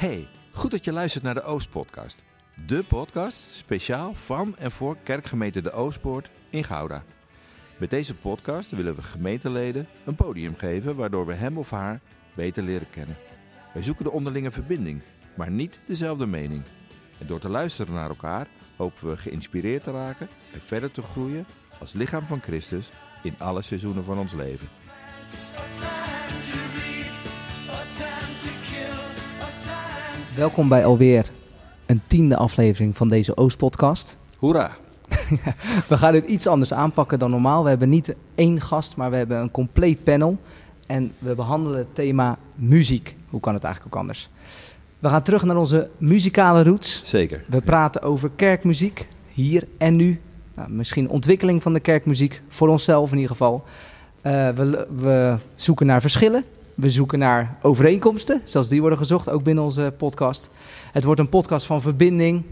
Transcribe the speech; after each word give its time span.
Hey, 0.00 0.28
goed 0.52 0.70
dat 0.70 0.84
je 0.84 0.92
luistert 0.92 1.24
naar 1.24 1.34
de 1.34 1.42
Oostpodcast. 1.42 2.24
De 2.66 2.84
podcast 2.84 3.36
speciaal 3.50 4.14
van 4.14 4.56
en 4.56 4.70
voor 4.70 4.96
kerkgemeente 5.02 5.62
De 5.62 5.72
Oostpoort 5.72 6.30
in 6.50 6.64
Gouda. 6.64 7.04
Met 7.78 7.90
deze 7.90 8.14
podcast 8.14 8.70
willen 8.70 8.94
we 8.94 9.02
gemeenteleden 9.02 9.86
een 10.04 10.14
podium 10.14 10.56
geven 10.56 10.96
waardoor 10.96 11.26
we 11.26 11.32
hem 11.32 11.58
of 11.58 11.70
haar 11.70 12.00
beter 12.34 12.62
leren 12.62 12.90
kennen. 12.90 13.16
Wij 13.74 13.82
zoeken 13.82 14.04
de 14.04 14.10
onderlinge 14.10 14.50
verbinding, 14.50 15.02
maar 15.36 15.50
niet 15.50 15.80
dezelfde 15.86 16.26
mening. 16.26 16.62
En 17.18 17.26
door 17.26 17.40
te 17.40 17.48
luisteren 17.48 17.94
naar 17.94 18.08
elkaar 18.08 18.46
hopen 18.76 19.08
we 19.08 19.16
geïnspireerd 19.16 19.82
te 19.82 19.90
raken 19.90 20.28
en 20.52 20.60
verder 20.60 20.90
te 20.90 21.02
groeien 21.02 21.46
als 21.78 21.92
lichaam 21.92 22.24
van 22.24 22.42
Christus 22.42 22.92
in 23.22 23.34
alle 23.38 23.62
seizoenen 23.62 24.04
van 24.04 24.18
ons 24.18 24.32
leven. 24.32 24.68
Welkom 30.40 30.68
bij 30.68 30.84
alweer 30.84 31.30
een 31.86 32.00
tiende 32.06 32.36
aflevering 32.36 32.96
van 32.96 33.08
deze 33.08 33.36
Oostpodcast. 33.36 34.16
Hoera! 34.38 34.76
We 35.88 35.96
gaan 35.96 36.12
dit 36.12 36.24
iets 36.24 36.46
anders 36.46 36.72
aanpakken 36.72 37.18
dan 37.18 37.30
normaal. 37.30 37.62
We 37.62 37.68
hebben 37.68 37.88
niet 37.88 38.14
één 38.34 38.60
gast, 38.60 38.96
maar 38.96 39.10
we 39.10 39.16
hebben 39.16 39.40
een 39.40 39.50
compleet 39.50 40.04
panel. 40.04 40.38
En 40.86 41.12
we 41.18 41.34
behandelen 41.34 41.78
het 41.78 41.94
thema 41.94 42.38
muziek. 42.54 43.16
Hoe 43.28 43.40
kan 43.40 43.54
het 43.54 43.64
eigenlijk 43.64 43.94
ook 43.94 44.00
anders? 44.00 44.28
We 44.98 45.08
gaan 45.08 45.22
terug 45.22 45.42
naar 45.42 45.56
onze 45.56 45.90
muzikale 45.98 46.62
roots. 46.62 47.00
Zeker. 47.04 47.44
We 47.48 47.60
praten 47.60 48.02
over 48.02 48.30
kerkmuziek, 48.36 49.08
hier 49.28 49.66
en 49.78 49.96
nu. 49.96 50.20
Nou, 50.54 50.70
misschien 50.70 51.08
ontwikkeling 51.08 51.62
van 51.62 51.72
de 51.72 51.80
kerkmuziek, 51.80 52.42
voor 52.48 52.68
onszelf 52.68 53.10
in 53.10 53.16
ieder 53.16 53.30
geval. 53.30 53.64
Uh, 54.22 54.48
we, 54.48 54.86
we 54.96 55.36
zoeken 55.54 55.86
naar 55.86 56.00
verschillen. 56.00 56.44
We 56.80 56.90
zoeken 56.90 57.18
naar 57.18 57.56
overeenkomsten, 57.62 58.42
zelfs 58.44 58.68
die 58.68 58.80
worden 58.80 58.98
gezocht, 58.98 59.30
ook 59.30 59.42
binnen 59.42 59.64
onze 59.64 59.94
podcast. 59.96 60.50
Het 60.92 61.04
wordt 61.04 61.20
een 61.20 61.28
podcast 61.28 61.66
van 61.66 61.80
verbinding, 61.80 62.42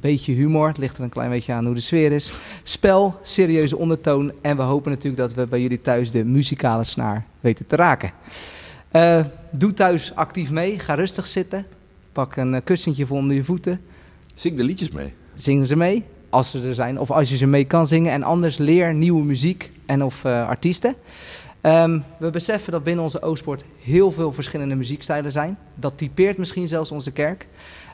beetje 0.00 0.32
humor, 0.32 0.68
het 0.68 0.78
ligt 0.78 0.96
er 0.96 1.04
een 1.04 1.08
klein 1.08 1.30
beetje 1.30 1.52
aan 1.52 1.64
hoe 1.64 1.74
de 1.74 1.80
sfeer 1.80 2.12
is. 2.12 2.32
Spel, 2.62 3.18
serieuze 3.22 3.76
ondertoon 3.76 4.32
en 4.42 4.56
we 4.56 4.62
hopen 4.62 4.90
natuurlijk 4.90 5.22
dat 5.22 5.34
we 5.34 5.46
bij 5.46 5.60
jullie 5.60 5.80
thuis 5.80 6.10
de 6.10 6.24
muzikale 6.24 6.84
snaar 6.84 7.24
weten 7.40 7.66
te 7.66 7.76
raken. 7.76 8.10
Uh, 8.92 9.24
doe 9.50 9.72
thuis 9.72 10.14
actief 10.14 10.50
mee, 10.50 10.78
ga 10.78 10.94
rustig 10.94 11.26
zitten, 11.26 11.66
pak 12.12 12.36
een 12.36 12.64
kussentje 12.64 13.06
voor 13.06 13.16
onder 13.16 13.36
je 13.36 13.44
voeten. 13.44 13.80
Zing 14.34 14.56
de 14.56 14.64
liedjes 14.64 14.90
mee. 14.90 15.12
Zingen 15.34 15.66
ze 15.66 15.76
mee, 15.76 16.04
als 16.30 16.50
ze 16.50 16.62
er 16.62 16.74
zijn, 16.74 16.98
of 17.00 17.10
als 17.10 17.30
je 17.30 17.36
ze 17.36 17.46
mee 17.46 17.64
kan 17.64 17.86
zingen. 17.86 18.12
En 18.12 18.22
anders 18.22 18.58
leer 18.58 18.94
nieuwe 18.94 19.24
muziek 19.24 19.72
en 19.86 20.04
of 20.04 20.24
uh, 20.24 20.48
artiesten. 20.48 20.94
Um, 21.66 22.04
we 22.16 22.30
beseffen 22.30 22.72
dat 22.72 22.84
binnen 22.84 23.04
onze 23.04 23.22
Oostpoort 23.22 23.64
heel 23.82 24.12
veel 24.12 24.32
verschillende 24.32 24.74
muziekstijlen 24.74 25.32
zijn. 25.32 25.58
Dat 25.74 25.98
typeert 25.98 26.38
misschien 26.38 26.68
zelfs 26.68 26.90
onze 26.90 27.10
kerk. 27.10 27.48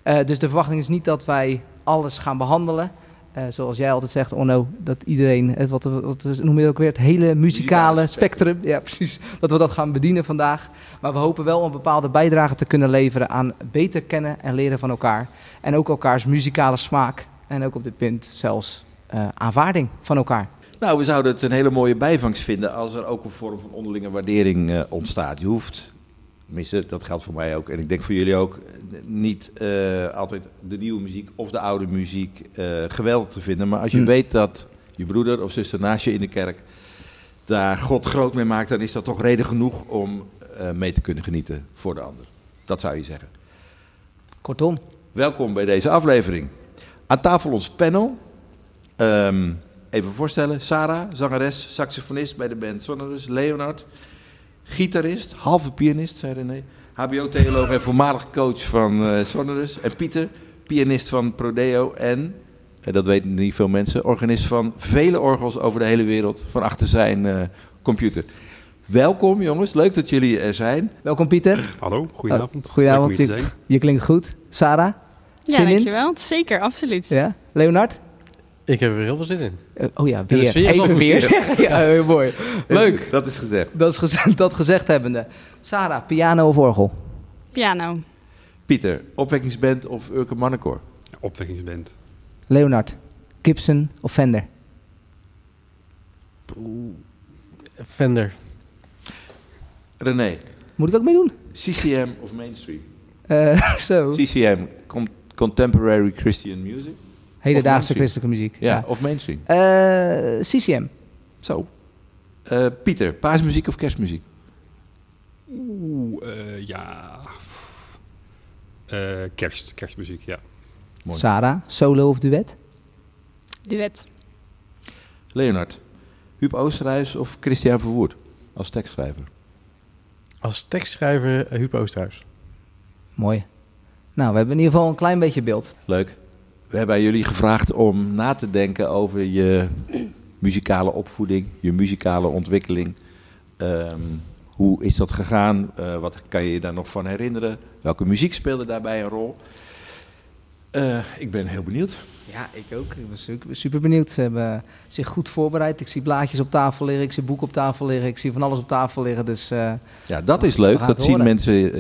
Uh, 0.05 0.19
dus 0.25 0.39
de 0.39 0.47
verwachting 0.47 0.81
is 0.81 0.89
niet 0.89 1.05
dat 1.05 1.25
wij 1.25 1.63
alles 1.85 2.19
gaan 2.19 2.39
behandelen. 2.39 2.93
Uh, 3.37 3.43
zoals 3.49 3.77
jij 3.77 3.93
altijd 3.93 4.11
zegt, 4.11 4.33
Onno, 4.33 4.67
dat 4.79 5.03
iedereen, 5.03 5.55
het, 5.55 5.69
wat, 5.69 5.83
wat 5.83 6.41
noem 6.43 6.59
je 6.59 6.69
ook 6.69 6.79
weer, 6.79 6.89
het 6.89 6.97
hele 6.97 7.35
muzikale 7.35 8.07
spectrum. 8.07 8.59
Ja, 8.63 8.81
precies. 8.91 9.21
Dat 9.41 9.51
we 9.51 9.59
dat 9.59 9.73
gaan 9.73 9.93
bedienen 9.93 10.25
vandaag. 10.25 10.69
Maar 11.01 11.13
we 11.13 11.19
hopen 11.19 11.45
wel 11.45 11.65
een 11.65 11.71
bepaalde 11.71 12.09
bijdrage 12.09 12.55
te 12.55 12.65
kunnen 12.65 12.91
leveren 12.91 13.29
aan 13.29 13.53
beter 13.71 14.03
kennen 14.03 14.41
en 14.41 14.55
leren 14.55 14.79
van 14.79 14.91
elkaar. 14.91 15.29
En 15.61 15.77
ook 15.77 15.89
elkaars 15.89 16.27
muzikale 16.27 16.77
smaak. 16.77 17.27
En 17.47 17.65
ook 17.65 17.75
op 17.75 17.83
dit 17.83 17.97
punt 17.97 18.25
zelfs 18.25 18.85
uh, 19.15 19.29
aanvaarding 19.35 19.89
van 20.01 20.17
elkaar. 20.17 20.49
Nou, 20.81 20.99
we 20.99 21.05
zouden 21.05 21.33
het 21.33 21.43
een 21.43 21.53
hele 21.53 21.71
mooie 21.71 21.97
bijvangst 21.97 22.43
vinden 22.43 22.75
als 22.75 22.95
er 22.95 23.05
ook 23.05 23.25
een 23.25 23.31
vorm 23.31 23.61
van 23.61 23.71
onderlinge 23.71 24.11
waardering 24.11 24.71
uh, 24.71 24.81
ontstaat. 24.89 25.41
Je 25.41 25.47
hoeft, 25.47 25.93
tenminste, 26.47 26.87
dat 26.87 27.05
geldt 27.05 27.25
voor 27.25 27.35
mij 27.35 27.57
ook 27.57 27.69
en 27.69 27.79
ik 27.79 27.89
denk 27.89 28.03
voor 28.03 28.15
jullie 28.15 28.37
ook, 28.37 28.59
niet 29.05 29.51
uh, 29.63 30.09
altijd 30.09 30.49
de 30.69 30.79
nieuwe 30.79 31.01
muziek 31.01 31.31
of 31.35 31.51
de 31.51 31.59
oude 31.59 31.87
muziek 31.87 32.43
uh, 32.55 32.67
geweldig 32.89 33.29
te 33.29 33.41
vinden. 33.41 33.69
Maar 33.69 33.81
als 33.81 33.93
je 33.93 33.99
hm. 33.99 34.05
weet 34.05 34.31
dat 34.31 34.69
je 34.97 35.05
broeder 35.05 35.43
of 35.43 35.53
zuster 35.53 35.81
naast 35.81 36.05
je 36.05 36.13
in 36.13 36.21
de 36.21 36.29
kerk 36.29 36.63
daar 37.45 37.77
God 37.77 38.07
groot 38.07 38.35
mee 38.35 38.45
maakt, 38.45 38.69
dan 38.69 38.81
is 38.81 38.93
dat 38.93 39.05
toch 39.05 39.23
reden 39.23 39.45
genoeg 39.45 39.85
om 39.85 40.29
mee 40.75 40.93
te 40.93 41.01
kunnen 41.01 41.25
genieten 41.25 41.67
voor 41.73 41.95
de 41.95 42.01
ander. 42.01 42.27
Dat 42.65 42.81
zou 42.81 42.97
je 42.97 43.05
zeggen. 43.05 43.29
Kortom. 44.41 44.79
Welkom 45.13 45.55
bij 45.55 45.65
deze 45.65 45.91
aflevering. 45.91 46.49
Aan 47.07 47.21
tafel 47.21 47.51
ons 47.51 47.71
panel. 47.71 48.19
Um, 48.97 49.61
even 49.91 50.13
voorstellen. 50.13 50.61
Sarah, 50.61 51.09
zangeres, 51.13 51.75
saxofonist 51.75 52.37
bij 52.37 52.49
de 52.49 52.57
band 52.57 52.83
Sonorus. 52.83 53.27
Leonard, 53.27 53.87
gitarist, 54.63 55.33
halve 55.33 55.71
pianist, 55.71 56.17
zei 56.17 56.33
René. 56.33 56.63
HBO-theoloog 56.93 57.71
en 57.71 57.81
voormalig 57.81 58.31
coach 58.31 58.63
van 58.65 59.03
uh, 59.03 59.25
Sonorus. 59.25 59.81
En 59.81 59.97
Pieter, 59.97 60.29
pianist 60.67 61.09
van 61.09 61.35
Prodeo 61.35 61.93
en, 61.93 62.35
en, 62.81 62.93
dat 62.93 63.05
weten 63.05 63.35
niet 63.35 63.55
veel 63.55 63.69
mensen, 63.69 64.05
organist 64.05 64.45
van 64.45 64.75
vele 64.77 65.21
orgels 65.21 65.59
over 65.59 65.81
de 65.81 65.87
hele 65.87 66.05
wereld 66.05 66.47
van 66.51 66.63
achter 66.63 66.87
zijn 66.87 67.25
uh, 67.25 67.41
computer. 67.83 68.25
Welkom 68.87 69.43
jongens, 69.43 69.73
leuk 69.73 69.95
dat 69.95 70.09
jullie 70.09 70.41
er 70.41 70.55
zijn. 70.55 70.91
Welkom 71.03 71.29
Pieter. 71.29 71.75
Hallo, 71.79 72.07
goedenavond. 72.13 72.67
Uh, 72.67 72.73
goedenavond, 72.73 73.17
je, 73.17 73.45
je, 73.67 73.79
klinkt 73.79 74.05
goed. 74.05 74.35
Sarah? 74.49 74.93
Ja, 75.43 75.55
zin 75.55 75.69
dankjewel. 75.69 76.09
In? 76.09 76.17
Zeker, 76.19 76.61
absoluut. 76.61 77.09
Ja. 77.09 77.35
Leonard? 77.53 78.01
Ik 78.65 78.81
heb 78.81 78.91
er 78.93 79.03
heel 79.03 79.17
veel 79.17 79.25
zin 79.25 79.39
in. 79.39 79.59
Uh, 79.81 79.87
oh 79.95 80.09
ja, 80.09 80.25
weer. 80.27 80.57
Even 80.57 80.97
weer 80.97 81.23
zeggen. 81.23 81.63
Ja, 81.69 81.79
heel 81.79 82.05
mooi. 82.05 82.33
Leuk. 82.69 83.09
Dat 83.11 83.27
is 83.27 83.39
gezegd. 83.39 83.69
Dat, 83.73 83.93
is 83.93 83.99
gezegd, 83.99 84.37
dat 84.45 84.55
gezegd 84.55 84.89
hebbende. 84.89 85.27
Sarah, 85.61 86.07
piano 86.07 86.49
of 86.49 86.59
orgel? 86.59 86.93
Piano. 87.53 87.99
Pieter, 88.67 89.03
opwekkingsband 89.15 89.87
of 89.87 90.11
Urke 90.11 90.35
Mannenkoor? 90.35 90.81
Opwekkingsband. 91.21 91.93
Leonard, 92.47 92.97
Gibson 93.43 93.91
of 94.01 94.13
Fender? 94.13 94.47
Fender. 97.87 98.33
René. 99.97 100.37
Moet 100.75 100.89
ik 100.89 100.95
ook 100.95 101.03
meedoen? 101.03 101.33
CCM 101.53 102.09
of 102.21 102.33
mainstream? 102.33 102.81
Uh, 103.29 103.77
zo. 103.89 104.13
CCM, 104.13 104.69
Contemporary 105.35 106.13
Christian 106.17 106.63
Music? 106.63 106.95
Hedendaagse 107.41 107.95
christelijke 107.95 108.29
muziek. 108.29 108.57
Ja, 108.61 108.77
ja. 108.77 108.85
of 108.87 109.01
mainstream? 109.01 109.41
Uh, 109.49 110.43
CCM. 110.43 110.87
Zo. 111.41 111.67
Uh, 112.53 112.67
Pieter, 112.83 113.13
paasmuziek 113.13 113.69
of 113.69 113.77
kerstmuziek? 113.77 114.23
Oeh, 115.49 116.23
uh, 116.23 116.67
ja. 116.67 117.21
kerst, 119.35 119.75
kerstmuziek, 119.75 120.23
ja. 120.23 120.39
Mooi. 121.05 121.19
Sarah, 121.19 121.61
solo 121.67 122.09
of 122.09 122.19
duet? 122.19 122.57
Duet. 123.63 124.07
Leonard, 125.33 125.81
Huub 126.39 126.55
Oosterhuis 126.55 127.17
of 127.17 127.37
Christian 127.41 127.81
Verwoerd 127.81 128.17
als 128.53 128.71
tekstschrijver? 128.71 129.25
Als 130.39 130.63
tekstschrijver 130.69 131.47
Huub 131.51 131.75
Oosterhuis. 131.75 132.25
Mooi. 133.15 133.45
Nou, 134.15 134.31
we 134.31 134.37
hebben 134.37 134.55
in 134.55 134.63
ieder 134.63 134.73
geval 134.73 134.89
een 134.89 134.95
klein 134.95 135.19
beetje 135.19 135.43
beeld. 135.43 135.75
Leuk. 135.85 136.17
We 136.71 136.77
hebben 136.77 136.97
aan 136.97 137.03
jullie 137.03 137.25
gevraagd 137.25 137.73
om 137.73 138.15
na 138.15 138.35
te 138.35 138.51
denken 138.51 138.91
over 138.91 139.21
je 139.21 139.67
muzikale 140.39 140.93
opvoeding, 140.93 141.47
je 141.61 141.73
muzikale 141.73 142.27
ontwikkeling. 142.27 142.95
Um, 143.57 144.23
hoe 144.47 144.85
is 144.85 144.97
dat 144.97 145.13
gegaan? 145.13 145.71
Uh, 145.81 145.97
wat 145.97 146.23
kan 146.29 146.45
je 146.45 146.53
je 146.53 146.61
daar 146.61 146.73
nog 146.73 146.91
van 146.91 147.07
herinneren? 147.07 147.59
Welke 147.81 148.07
muziek 148.07 148.35
speelde 148.35 148.65
daarbij 148.65 149.03
een 149.03 149.09
rol? 149.09 149.37
Uh, 150.73 150.99
ik 151.19 151.31
ben 151.31 151.47
heel 151.47 151.63
benieuwd. 151.63 151.97
Ja, 152.33 152.49
ik 152.53 152.77
ook. 152.77 152.95
Ik 152.95 153.07
was 153.11 153.31
super 153.51 153.81
benieuwd. 153.81 154.11
Ze 154.11 154.21
hebben 154.21 154.65
zich 154.87 155.07
goed 155.07 155.29
voorbereid. 155.29 155.81
Ik 155.81 155.89
zie 155.89 156.03
blaadjes 156.03 156.41
op 156.41 156.51
tafel 156.51 156.87
liggen, 156.87 157.05
ik 157.05 157.13
zie 157.13 157.23
boeken 157.23 157.47
op 157.47 157.53
tafel 157.53 157.87
liggen, 157.87 158.09
ik 158.09 158.19
zie 158.19 158.33
van 158.33 158.43
alles 158.43 158.59
op 158.59 158.69
tafel 158.69 159.03
liggen. 159.03 159.25
Dus, 159.25 159.53
uh, 159.53 159.73
ja, 160.07 160.23
dat 160.23 160.43
is 160.43 160.57
leuk. 160.57 160.79
Dat 160.79 161.03
zien 161.03 161.23
mensen 161.23 161.73